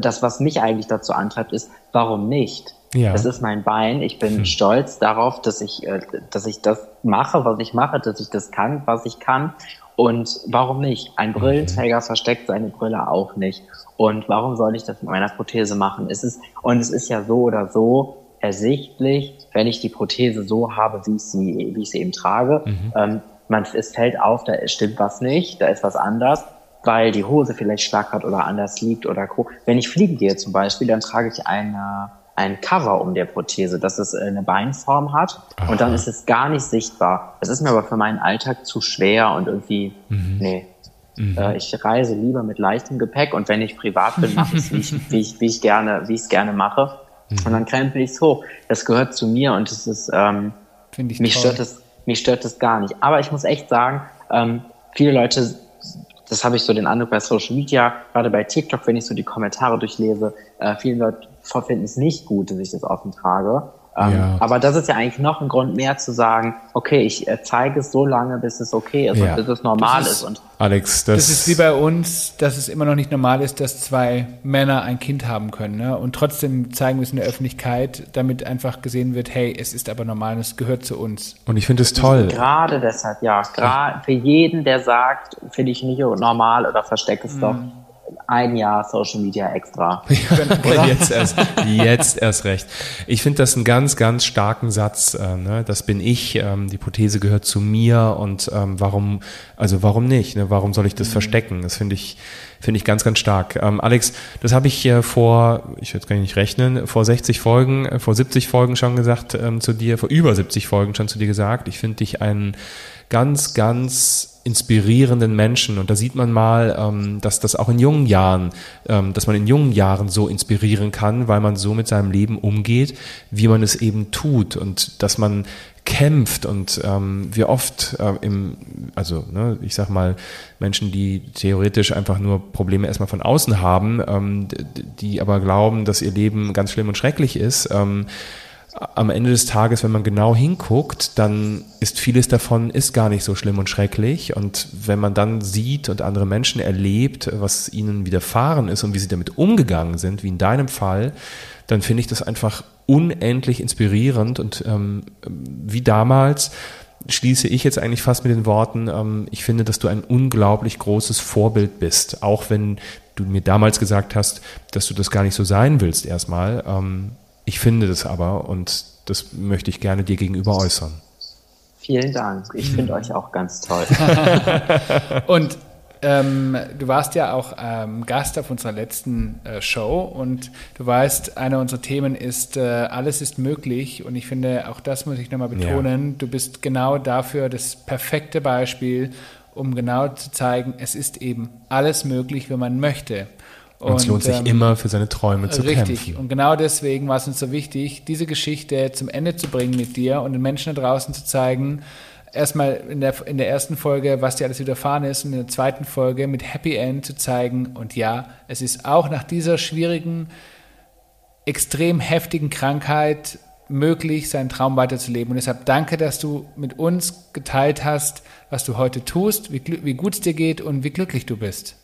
das, 0.00 0.22
was 0.22 0.40
mich 0.40 0.60
eigentlich 0.60 0.86
dazu 0.86 1.12
antreibt, 1.12 1.52
ist, 1.52 1.70
warum 1.92 2.28
nicht? 2.28 2.74
Ja. 2.94 3.12
Das 3.12 3.24
ist 3.24 3.40
mein 3.40 3.62
Bein. 3.62 4.02
Ich 4.02 4.18
bin 4.18 4.44
stolz 4.44 4.98
darauf, 4.98 5.40
dass 5.40 5.60
ich, 5.60 5.86
äh, 5.86 6.00
dass 6.30 6.46
ich 6.46 6.60
das 6.60 6.86
mache, 7.02 7.44
was 7.44 7.58
ich 7.58 7.74
mache, 7.74 8.00
dass 8.00 8.20
ich 8.20 8.28
das 8.28 8.50
kann, 8.50 8.82
was 8.86 9.06
ich 9.06 9.18
kann. 9.18 9.54
Und 9.96 10.40
warum 10.46 10.80
nicht? 10.80 11.12
Ein 11.16 11.32
Brillenträger 11.32 12.00
versteckt 12.00 12.46
seine 12.46 12.68
Brille 12.68 13.08
auch 13.08 13.36
nicht. 13.36 13.62
Und 13.96 14.28
warum 14.28 14.56
soll 14.56 14.74
ich 14.74 14.84
das 14.84 15.02
mit 15.02 15.10
meiner 15.10 15.28
Prothese 15.28 15.74
machen? 15.74 16.08
Es 16.10 16.24
ist, 16.24 16.40
und 16.62 16.78
es 16.78 16.90
ist 16.90 17.08
ja 17.08 17.22
so 17.22 17.42
oder 17.42 17.68
so 17.68 18.16
ersichtlich, 18.40 19.38
wenn 19.52 19.66
ich 19.66 19.80
die 19.80 19.88
Prothese 19.88 20.42
so 20.42 20.74
habe, 20.74 21.02
wie 21.06 21.16
ich 21.16 21.22
sie, 21.22 21.72
wie 21.74 21.82
ich 21.82 21.90
sie 21.90 22.00
eben 22.00 22.12
trage. 22.12 22.62
Ähm, 22.96 23.20
man, 23.48 23.66
es 23.74 23.94
fällt 23.94 24.20
auf, 24.20 24.44
da 24.44 24.66
stimmt 24.66 24.98
was 24.98 25.20
nicht, 25.20 25.60
da 25.60 25.68
ist 25.68 25.84
was 25.84 25.94
anders, 25.94 26.44
weil 26.84 27.12
die 27.12 27.24
Hose 27.24 27.54
vielleicht 27.54 27.84
schlackert 27.84 28.24
oder 28.24 28.44
anders 28.44 28.80
liegt 28.80 29.06
oder 29.06 29.26
co. 29.26 29.46
Wenn 29.66 29.78
ich 29.78 29.88
fliegen 29.88 30.16
gehe 30.16 30.36
zum 30.36 30.52
Beispiel, 30.52 30.88
dann 30.88 31.00
trage 31.00 31.28
ich 31.28 31.46
eine, 31.46 32.10
ein 32.34 32.60
Cover 32.60 33.00
um 33.00 33.14
der 33.14 33.26
Prothese, 33.26 33.78
dass 33.78 33.98
es 33.98 34.14
äh, 34.14 34.24
eine 34.24 34.42
Beinform 34.42 35.12
hat 35.12 35.40
und 35.68 35.80
dann 35.80 35.92
ist 35.92 36.08
es 36.08 36.26
gar 36.26 36.48
nicht 36.48 36.64
sichtbar. 36.64 37.36
Das 37.40 37.48
ist 37.48 37.60
mir 37.60 37.70
aber 37.70 37.84
für 37.84 37.96
meinen 37.96 38.18
Alltag 38.18 38.66
zu 38.66 38.80
schwer 38.80 39.32
und 39.32 39.48
irgendwie, 39.48 39.94
nee. 40.08 40.66
Äh, 41.18 41.56
ich 41.56 41.84
reise 41.84 42.14
lieber 42.14 42.42
mit 42.42 42.58
leichtem 42.58 42.98
Gepäck 42.98 43.34
und 43.34 43.48
wenn 43.48 43.60
ich 43.60 43.76
privat 43.76 44.20
bin, 44.20 44.34
mache 44.34 44.56
ich 44.56 44.64
es, 44.64 44.72
wie 44.72 44.78
ich, 44.78 45.10
wie 45.10 45.20
ich, 45.20 45.40
wie 45.40 45.46
ich 45.46 45.60
gerne, 45.60 46.08
wie 46.08 46.14
ich 46.14 46.22
es 46.22 46.28
gerne 46.28 46.52
mache. 46.52 46.98
Und 47.30 47.52
dann 47.52 47.64
krempel 47.64 48.02
ich 48.02 48.10
es 48.10 48.20
hoch. 48.20 48.44
Das 48.68 48.84
gehört 48.84 49.14
zu 49.14 49.26
mir 49.26 49.52
und 49.52 49.70
es 49.70 49.86
ist, 49.86 50.10
ähm, 50.12 50.52
Finde 50.90 51.14
ich 51.14 51.20
mich 51.20 51.34
toll. 51.34 51.42
stört 51.42 51.58
es, 51.60 51.82
mich 52.06 52.18
stört 52.18 52.44
es 52.44 52.58
gar 52.58 52.80
nicht. 52.80 52.94
Aber 53.00 53.20
ich 53.20 53.32
muss 53.32 53.44
echt 53.44 53.68
sagen, 53.68 54.02
ähm, 54.30 54.62
viele 54.94 55.12
Leute, 55.12 55.54
das 56.28 56.44
habe 56.44 56.56
ich 56.56 56.62
so 56.62 56.72
den 56.72 56.86
Eindruck 56.86 57.10
bei 57.10 57.20
Social 57.20 57.56
Media, 57.56 57.94
gerade 58.12 58.30
bei 58.30 58.44
TikTok, 58.44 58.86
wenn 58.86 58.96
ich 58.96 59.06
so 59.06 59.14
die 59.14 59.22
Kommentare 59.22 59.78
durchlese, 59.78 60.34
äh, 60.58 60.76
viele 60.76 60.96
Leute 60.96 61.28
finden 61.42 61.84
es 61.84 61.96
nicht 61.96 62.26
gut, 62.26 62.50
dass 62.50 62.58
ich 62.58 62.70
das 62.70 62.82
offen 62.84 63.12
trage. 63.12 63.64
Ähm, 63.94 64.12
Ja. 64.12 64.36
Aber 64.40 64.58
das 64.58 64.74
ist 64.74 64.88
ja 64.88 64.94
eigentlich 64.94 65.18
noch 65.18 65.42
ein 65.42 65.48
Grund 65.48 65.76
mehr 65.76 65.98
zu 65.98 66.12
sagen, 66.12 66.54
okay, 66.72 67.02
ich 67.02 67.28
äh, 67.28 67.42
zeige 67.42 67.80
es 67.80 67.92
so 67.92 68.06
lange, 68.06 68.38
bis 68.38 68.58
es 68.58 68.72
okay 68.72 69.10
ist 69.10 69.18
Ja. 69.18 69.30
und 69.30 69.36
bis 69.36 69.48
es 69.48 69.62
normal 69.62 69.98
Das 70.00 70.10
ist. 70.12 70.16
ist- 70.18 70.24
Und 70.24 70.40
Alex, 70.58 71.04
das, 71.04 71.16
Das 71.16 71.28
ist 71.28 71.46
wie 71.48 71.56
bei 71.56 71.74
uns, 71.74 72.34
dass 72.38 72.56
es 72.56 72.70
immer 72.70 72.86
noch 72.86 72.94
nicht 72.94 73.10
normal 73.10 73.42
ist, 73.42 73.60
dass 73.60 73.80
zwei 73.82 74.28
Männer 74.44 74.80
ein 74.80 74.98
Kind 74.98 75.28
haben 75.28 75.50
können. 75.50 75.76
Ne? 75.76 75.98
Und 75.98 76.14
trotzdem 76.14 76.72
zeigen 76.72 77.00
wir 77.00 77.02
es 77.02 77.10
in 77.10 77.16
der 77.16 77.26
Öffentlichkeit, 77.26 78.04
damit 78.14 78.46
einfach 78.46 78.80
gesehen 78.80 79.14
wird, 79.14 79.34
hey, 79.34 79.54
es 79.58 79.74
ist 79.74 79.90
aber 79.90 80.06
normal, 80.06 80.38
es 80.38 80.56
gehört 80.56 80.86
zu 80.86 80.98
uns. 80.98 81.34
und 81.44 81.58
ich 81.58 81.66
finde 81.66 81.82
es 81.82 81.92
toll. 81.92 82.28
gerade 82.28 82.80
deshalb, 82.80 83.20
ja, 83.22 83.42
gerade 83.42 84.02
für 84.04 84.12
jeden, 84.12 84.64
der 84.64 84.80
sagt, 84.80 85.36
finde 85.50 85.70
ich 85.72 85.82
nicht 85.82 85.98
normal 85.98 86.64
oder 86.64 86.82
verstecke 86.82 87.26
Mhm. 87.28 87.34
es 87.34 87.40
doch, 87.40 87.56
ein 88.26 88.56
Jahr 88.56 88.84
Social 88.84 89.20
Media 89.20 89.52
extra. 89.52 90.02
jetzt, 90.86 91.10
erst, 91.10 91.36
jetzt 91.66 92.20
erst 92.20 92.44
recht. 92.44 92.66
Ich 93.06 93.22
finde 93.22 93.38
das 93.38 93.54
einen 93.54 93.64
ganz, 93.64 93.96
ganz 93.96 94.24
starken 94.24 94.70
Satz. 94.70 95.14
Äh, 95.14 95.36
ne? 95.36 95.64
Das 95.64 95.84
bin 95.84 96.00
ich, 96.00 96.36
ähm, 96.36 96.68
die 96.68 96.78
Prothese 96.78 97.20
gehört 97.20 97.44
zu 97.44 97.60
mir 97.60 98.16
und 98.18 98.50
ähm, 98.54 98.80
warum, 98.80 99.20
also 99.56 99.82
warum 99.82 100.06
nicht? 100.06 100.36
Ne? 100.36 100.50
Warum 100.50 100.74
soll 100.74 100.86
ich 100.86 100.94
das 100.94 101.08
verstecken? 101.08 101.62
Das 101.62 101.76
finde 101.76 101.94
ich, 101.94 102.16
finde 102.60 102.78
ich 102.78 102.84
ganz, 102.84 103.04
ganz 103.04 103.18
stark. 103.18 103.56
Ähm, 103.56 103.80
Alex, 103.80 104.12
das 104.40 104.52
habe 104.52 104.66
ich 104.66 104.84
äh, 104.86 105.02
vor, 105.02 105.74
ich 105.80 105.92
jetzt 105.92 106.10
ich 106.10 106.20
nicht 106.20 106.36
rechnen, 106.36 106.86
vor 106.86 107.04
60 107.04 107.40
Folgen, 107.40 107.86
äh, 107.86 107.98
vor 107.98 108.14
70 108.14 108.48
Folgen 108.48 108.76
schon 108.76 108.96
gesagt 108.96 109.34
ähm, 109.34 109.60
zu 109.60 109.72
dir, 109.72 109.98
vor 109.98 110.08
über 110.08 110.34
70 110.34 110.66
Folgen 110.66 110.94
schon 110.94 111.08
zu 111.08 111.18
dir 111.18 111.26
gesagt. 111.26 111.68
Ich 111.68 111.78
finde 111.78 111.98
dich 111.98 112.22
einen 112.22 112.56
ganz, 113.08 113.54
ganz 113.54 114.31
inspirierenden 114.44 115.34
Menschen. 115.36 115.78
Und 115.78 115.90
da 115.90 115.96
sieht 115.96 116.14
man 116.14 116.32
mal, 116.32 116.76
ähm, 116.78 117.20
dass 117.20 117.40
das 117.40 117.54
auch 117.54 117.68
in 117.68 117.78
jungen 117.78 118.06
Jahren, 118.06 118.50
ähm, 118.88 119.12
dass 119.12 119.26
man 119.26 119.36
in 119.36 119.46
jungen 119.46 119.72
Jahren 119.72 120.08
so 120.08 120.28
inspirieren 120.28 120.90
kann, 120.90 121.28
weil 121.28 121.40
man 121.40 121.56
so 121.56 121.74
mit 121.74 121.88
seinem 121.88 122.10
Leben 122.10 122.38
umgeht, 122.38 122.96
wie 123.30 123.48
man 123.48 123.62
es 123.62 123.76
eben 123.76 124.10
tut 124.10 124.56
und 124.56 125.02
dass 125.02 125.18
man 125.18 125.44
kämpft 125.84 126.46
und 126.46 126.80
ähm, 126.84 127.28
wie 127.32 127.44
oft 127.44 127.96
äh, 127.98 128.14
im, 128.20 128.56
also 128.94 129.24
ne, 129.32 129.58
ich 129.62 129.74
sag 129.74 129.88
mal, 129.88 130.16
Menschen, 130.60 130.92
die 130.92 131.20
theoretisch 131.34 131.92
einfach 131.92 132.18
nur 132.18 132.52
Probleme 132.52 132.86
erstmal 132.86 133.08
von 133.08 133.22
außen 133.22 133.60
haben, 133.60 134.00
ähm, 134.06 134.48
die 135.00 135.20
aber 135.20 135.40
glauben, 135.40 135.84
dass 135.84 136.02
ihr 136.02 136.12
Leben 136.12 136.52
ganz 136.52 136.70
schlimm 136.70 136.88
und 136.88 136.96
schrecklich 136.96 137.36
ist, 137.36 137.68
ähm, 137.72 138.06
am 138.74 139.10
Ende 139.10 139.30
des 139.30 139.46
Tages, 139.46 139.84
wenn 139.84 139.90
man 139.90 140.02
genau 140.02 140.34
hinguckt, 140.34 141.18
dann 141.18 141.64
ist 141.80 142.00
vieles 142.00 142.28
davon 142.28 142.70
ist 142.70 142.92
gar 142.92 143.08
nicht 143.08 143.22
so 143.22 143.34
schlimm 143.34 143.58
und 143.58 143.68
schrecklich. 143.68 144.34
Und 144.34 144.68
wenn 144.72 144.98
man 144.98 145.14
dann 145.14 145.42
sieht 145.42 145.88
und 145.88 146.00
andere 146.00 146.26
Menschen 146.26 146.60
erlebt, 146.60 147.28
was 147.32 147.68
ihnen 147.68 148.06
widerfahren 148.06 148.68
ist 148.68 148.82
und 148.82 148.94
wie 148.94 148.98
sie 148.98 149.08
damit 149.08 149.36
umgegangen 149.36 149.98
sind, 149.98 150.22
wie 150.22 150.28
in 150.28 150.38
deinem 150.38 150.68
Fall, 150.68 151.12
dann 151.66 151.82
finde 151.82 152.00
ich 152.00 152.06
das 152.06 152.22
einfach 152.22 152.64
unendlich 152.86 153.60
inspirierend 153.60 154.40
und 154.40 154.64
ähm, 154.66 155.02
wie 155.26 155.82
damals 155.82 156.50
schließe 157.08 157.48
ich 157.48 157.64
jetzt 157.64 157.78
eigentlich 157.78 158.02
fast 158.02 158.24
mit 158.24 158.34
den 158.34 158.46
Worten, 158.46 158.88
ähm, 158.88 159.26
ich 159.30 159.44
finde, 159.44 159.64
dass 159.64 159.78
du 159.78 159.88
ein 159.88 160.02
unglaublich 160.02 160.78
großes 160.78 161.20
Vorbild 161.20 161.78
bist, 161.78 162.22
auch 162.22 162.48
wenn 162.48 162.78
du 163.16 163.24
mir 163.24 163.40
damals 163.40 163.78
gesagt 163.78 164.14
hast, 164.14 164.40
dass 164.70 164.86
du 164.86 164.94
das 164.94 165.10
gar 165.10 165.22
nicht 165.22 165.34
so 165.34 165.44
sein 165.44 165.80
willst 165.80 166.06
erstmal. 166.06 166.64
Ähm, 166.66 167.12
ich 167.44 167.58
finde 167.58 167.88
das 167.88 168.06
aber 168.06 168.48
und 168.48 168.84
das 169.06 169.32
möchte 169.32 169.70
ich 169.70 169.80
gerne 169.80 170.04
dir 170.04 170.16
gegenüber 170.16 170.56
äußern. 170.56 170.92
Vielen 171.78 172.12
Dank. 172.12 172.46
Ich 172.54 172.70
finde 172.70 172.92
euch 172.94 173.12
auch 173.12 173.32
ganz 173.32 173.60
toll. 173.60 173.84
Und 175.26 175.58
ähm, 176.04 176.56
du 176.78 176.88
warst 176.88 177.14
ja 177.14 177.32
auch 177.32 177.54
ähm, 177.58 178.04
Gast 178.06 178.36
auf 178.38 178.50
unserer 178.50 178.72
letzten 178.72 179.40
äh, 179.44 179.62
Show 179.62 180.00
und 180.00 180.50
du 180.74 180.84
weißt, 180.84 181.38
einer 181.38 181.60
unserer 181.60 181.80
Themen 181.80 182.16
ist, 182.16 182.56
äh, 182.56 182.60
alles 182.60 183.22
ist 183.22 183.38
möglich 183.38 184.04
und 184.04 184.16
ich 184.16 184.26
finde, 184.26 184.68
auch 184.68 184.80
das 184.80 185.06
muss 185.06 185.20
ich 185.20 185.30
nochmal 185.30 185.50
betonen, 185.50 186.10
ja. 186.10 186.14
du 186.18 186.26
bist 186.26 186.60
genau 186.60 186.98
dafür 186.98 187.48
das 187.48 187.76
perfekte 187.76 188.40
Beispiel, 188.40 189.10
um 189.54 189.76
genau 189.76 190.08
zu 190.08 190.32
zeigen, 190.32 190.74
es 190.78 190.96
ist 190.96 191.18
eben 191.18 191.50
alles 191.68 192.04
möglich, 192.04 192.50
wenn 192.50 192.58
man 192.58 192.80
möchte. 192.80 193.28
Und, 193.82 193.96
es 193.96 194.06
lohnt 194.06 194.22
sich 194.22 194.38
ähm, 194.38 194.46
immer 194.46 194.76
für 194.76 194.88
seine 194.88 195.08
Träume 195.08 195.50
zu 195.50 195.62
richtig. 195.62 195.76
kämpfen. 195.76 195.92
Richtig. 195.92 196.16
Und 196.16 196.28
genau 196.28 196.54
deswegen 196.54 197.08
war 197.08 197.16
es 197.16 197.26
uns 197.26 197.40
so 197.40 197.50
wichtig, 197.50 198.04
diese 198.04 198.26
Geschichte 198.26 198.92
zum 198.92 199.08
Ende 199.08 199.34
zu 199.34 199.48
bringen 199.48 199.76
mit 199.76 199.96
dir 199.96 200.22
und 200.22 200.32
den 200.32 200.40
Menschen 200.40 200.72
da 200.72 200.80
draußen 200.80 201.12
zu 201.12 201.24
zeigen, 201.24 201.82
erstmal 202.32 202.74
in 202.88 203.00
der, 203.00 203.26
in 203.26 203.38
der 203.38 203.48
ersten 203.48 203.76
Folge, 203.76 204.22
was 204.22 204.36
dir 204.36 204.44
alles 204.44 204.60
widerfahren 204.60 205.02
ist, 205.02 205.24
und 205.24 205.32
in 205.32 205.38
der 205.40 205.48
zweiten 205.48 205.84
Folge 205.84 206.28
mit 206.28 206.54
Happy 206.54 206.76
End 206.76 207.04
zu 207.04 207.16
zeigen. 207.16 207.74
Und 207.74 207.96
ja, 207.96 208.28
es 208.46 208.62
ist 208.62 208.84
auch 208.84 209.10
nach 209.10 209.24
dieser 209.24 209.58
schwierigen, 209.58 210.28
extrem 211.44 211.98
heftigen 211.98 212.50
Krankheit 212.50 213.40
möglich, 213.68 214.30
seinen 214.30 214.48
Traum 214.48 214.76
weiterzuleben. 214.76 215.32
Und 215.32 215.36
deshalb 215.36 215.64
danke, 215.64 215.96
dass 215.96 216.20
du 216.20 216.46
mit 216.54 216.78
uns 216.78 217.32
geteilt 217.32 217.84
hast, 217.84 218.22
was 218.48 218.62
du 218.62 218.76
heute 218.76 219.04
tust, 219.04 219.50
wie, 219.50 219.60
wie 219.82 219.94
gut 219.94 220.14
es 220.14 220.20
dir 220.20 220.34
geht 220.34 220.60
und 220.60 220.84
wie 220.84 220.90
glücklich 220.90 221.26
du 221.26 221.36
bist. 221.36 221.81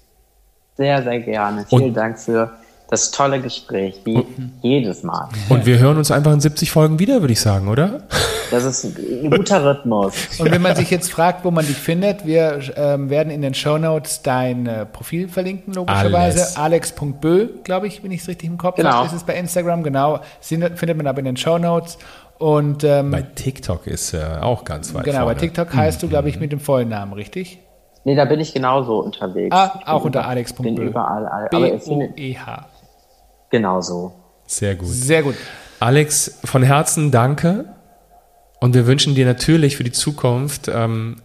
Sehr, 0.79 1.03
sehr 1.03 1.18
gerne. 1.20 1.66
Vielen 1.68 1.83
und 1.83 1.95
Dank 1.95 2.18
für 2.18 2.53
das 2.89 3.11
tolle 3.11 3.41
Gespräch, 3.41 4.01
wie 4.05 4.24
jedes 4.62 5.03
Mal. 5.03 5.29
Und 5.49 5.66
wir 5.66 5.79
hören 5.79 5.99
uns 5.99 6.11
einfach 6.11 6.33
in 6.33 6.41
70 6.41 6.70
Folgen 6.70 6.99
wieder, 7.01 7.20
würde 7.20 7.33
ich 7.33 7.41
sagen, 7.41 7.68
oder? 7.68 8.05
Das 8.51 8.64
ist 8.64 8.85
ein 8.85 9.31
guter 9.31 9.62
Rhythmus. 9.62 10.14
Und 10.39 10.51
wenn 10.51 10.62
man 10.62 10.74
sich 10.76 10.91
jetzt 10.91 11.11
fragt, 11.11 11.45
wo 11.45 11.51
man 11.51 11.66
dich 11.66 11.76
findet, 11.76 12.24
wir 12.24 12.61
ähm, 12.76 13.11
werden 13.11 13.31
in 13.31 13.43
den 13.43 13.55
Show 13.55 13.76
Notes 13.76 14.22
dein 14.22 14.66
äh, 14.66 14.87
Profil 14.87 15.29
verlinken, 15.29 15.74
logischerweise. 15.74 16.59
Alex.bö, 16.59 17.49
glaube 17.64 17.89
ich, 17.89 18.03
wenn 18.03 18.12
ich 18.12 18.22
es 18.22 18.29
richtig 18.29 18.49
im 18.49 18.57
Kopf 18.57 18.76
genau. 18.76 18.91
habe, 18.91 19.07
ist 19.09 19.12
es 19.12 19.24
bei 19.24 19.35
Instagram, 19.35 19.83
genau. 19.83 20.20
Findet 20.41 20.97
man 20.97 21.07
aber 21.09 21.18
in 21.18 21.26
den 21.26 21.37
Show 21.37 21.59
Notes. 21.59 21.99
Und, 22.39 22.85
ähm, 22.85 23.11
bei 23.11 23.22
TikTok 23.22 23.89
ist 23.89 24.14
äh, 24.14 24.22
auch 24.41 24.64
ganz 24.64 24.95
weit 24.95 25.05
Genau, 25.05 25.18
vorne. 25.18 25.35
bei 25.35 25.41
TikTok 25.41 25.74
heißt 25.74 26.01
mhm. 26.01 26.07
du, 26.07 26.09
glaube 26.09 26.29
ich, 26.29 26.39
mit 26.39 26.53
dem 26.53 26.61
vollen 26.61 26.89
Namen, 26.89 27.12
richtig? 27.12 27.59
Nee, 28.05 28.14
da 28.14 28.24
bin 28.24 28.40
ich 28.40 28.55
genauso 28.55 28.99
unterwegs. 29.01 29.55
Ah, 29.55 29.80
auch 29.86 30.05
unter 30.05 30.26
alex.bö. 30.26 30.62
Bin 30.62 30.76
überall. 30.76 31.49
B-O-E-H. 31.51 32.66
Genau 33.51 33.80
so. 33.80 34.12
Sehr 34.46 34.76
gut. 34.76 34.88
Sehr 34.88 35.22
gut. 35.22 35.34
Alex, 35.80 36.40
von 36.44 36.62
Herzen 36.62 37.11
danke. 37.11 37.66
Und 38.61 38.74
wir 38.74 38.86
wünschen 38.86 39.14
dir 39.14 39.26
natürlich 39.26 39.76
für 39.76 39.84
die 39.84 39.92
Zukunft 39.92 40.68
ähm, 40.68 41.22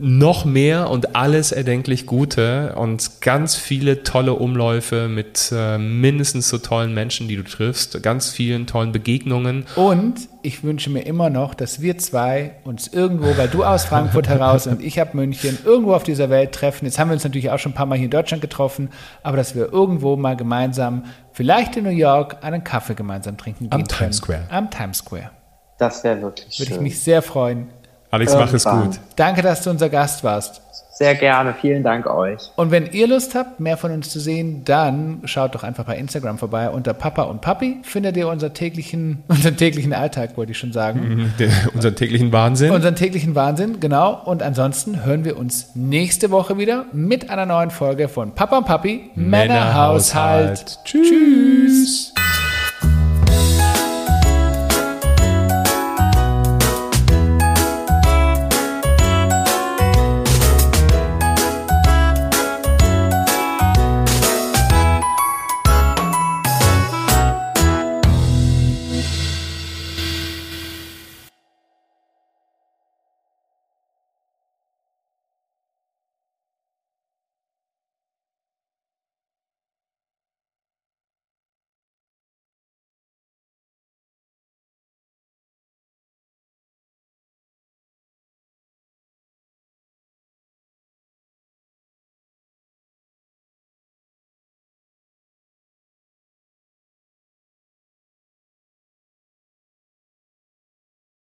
noch 0.00 0.44
mehr 0.44 0.90
und 0.90 1.16
alles 1.16 1.52
erdenklich 1.52 2.06
Gute 2.06 2.74
und 2.76 3.20
ganz 3.20 3.54
viele 3.56 4.02
tolle 4.02 4.34
Umläufe 4.34 5.08
mit 5.08 5.52
äh, 5.52 5.78
mindestens 5.78 6.48
so 6.48 6.58
tollen 6.58 6.94
Menschen, 6.94 7.28
die 7.28 7.36
du 7.36 7.44
triffst, 7.44 8.02
ganz 8.02 8.30
vielen 8.30 8.66
tollen 8.66 8.92
Begegnungen. 8.92 9.64
Und 9.76 10.28
ich 10.42 10.62
wünsche 10.64 10.90
mir 10.90 11.02
immer 11.02 11.30
noch, 11.30 11.54
dass 11.54 11.80
wir 11.80 11.98
zwei 11.98 12.52
uns 12.64 12.88
irgendwo, 12.88 13.36
weil 13.36 13.48
du 13.48 13.64
aus 13.64 13.84
Frankfurt 13.84 14.28
heraus 14.28 14.66
und 14.66 14.82
ich 14.82 15.00
ab 15.00 15.14
München, 15.14 15.58
irgendwo 15.64 15.94
auf 15.94 16.02
dieser 16.02 16.30
Welt 16.30 16.52
treffen. 16.52 16.84
Jetzt 16.84 16.98
haben 16.98 17.08
wir 17.08 17.14
uns 17.14 17.24
natürlich 17.24 17.50
auch 17.50 17.58
schon 17.58 17.72
ein 17.72 17.74
paar 17.74 17.86
Mal 17.86 17.96
hier 17.96 18.06
in 18.06 18.10
Deutschland 18.10 18.40
getroffen, 18.40 18.90
aber 19.22 19.36
dass 19.36 19.54
wir 19.54 19.72
irgendwo 19.72 20.16
mal 20.16 20.36
gemeinsam, 20.36 21.04
vielleicht 21.32 21.76
in 21.76 21.84
New 21.84 21.90
York, 21.90 22.38
einen 22.42 22.64
Kaffee 22.64 22.94
gemeinsam 22.94 23.36
trinken 23.36 23.68
Am 23.70 23.86
Times 23.86 24.18
Square. 24.18 24.42
Am 24.50 24.70
Times 24.70 24.98
Square. 24.98 25.30
Das 25.78 26.02
wäre 26.02 26.20
wirklich 26.20 26.46
Würde 26.46 26.54
schön. 26.54 26.66
Würde 26.66 26.74
ich 26.74 26.80
mich 26.80 27.00
sehr 27.00 27.22
freuen. 27.22 27.68
Alex, 28.10 28.34
mach 28.34 28.52
es 28.52 28.64
gut. 28.64 28.98
Danke, 29.16 29.42
dass 29.42 29.62
du 29.62 29.70
unser 29.70 29.88
Gast 29.88 30.24
warst. 30.24 30.62
Sehr 30.98 31.14
gerne, 31.14 31.54
vielen 31.54 31.84
Dank 31.84 32.08
euch. 32.08 32.50
Und 32.56 32.72
wenn 32.72 32.90
ihr 32.90 33.06
Lust 33.06 33.36
habt, 33.36 33.60
mehr 33.60 33.76
von 33.76 33.92
uns 33.92 34.10
zu 34.10 34.18
sehen, 34.18 34.64
dann 34.64 35.20
schaut 35.26 35.54
doch 35.54 35.62
einfach 35.62 35.84
bei 35.84 35.96
Instagram 35.96 36.38
vorbei. 36.38 36.70
Unter 36.70 36.92
Papa 36.92 37.22
und 37.22 37.40
Papi 37.40 37.76
findet 37.84 38.16
ihr 38.16 38.26
unseren 38.26 38.52
täglichen, 38.52 39.22
unseren 39.28 39.56
täglichen 39.56 39.92
Alltag, 39.92 40.36
wollte 40.36 40.50
ich 40.50 40.58
schon 40.58 40.72
sagen. 40.72 41.00
Mhm, 41.08 41.32
der, 41.38 41.50
unseren 41.72 41.94
täglichen 41.94 42.32
Wahnsinn. 42.32 42.72
Unseren 42.72 42.96
täglichen 42.96 43.36
Wahnsinn, 43.36 43.78
genau. 43.78 44.20
Und 44.24 44.42
ansonsten 44.42 45.04
hören 45.04 45.24
wir 45.24 45.36
uns 45.36 45.76
nächste 45.76 46.32
Woche 46.32 46.58
wieder 46.58 46.86
mit 46.92 47.30
einer 47.30 47.46
neuen 47.46 47.70
Folge 47.70 48.08
von 48.08 48.34
Papa 48.34 48.58
und 48.58 48.64
Papi 48.64 49.12
Männerhaushalt. 49.14 50.80
Männerhaushalt. 50.80 50.80
Tschüss. 50.84 51.08
Tschüss. 51.08 52.14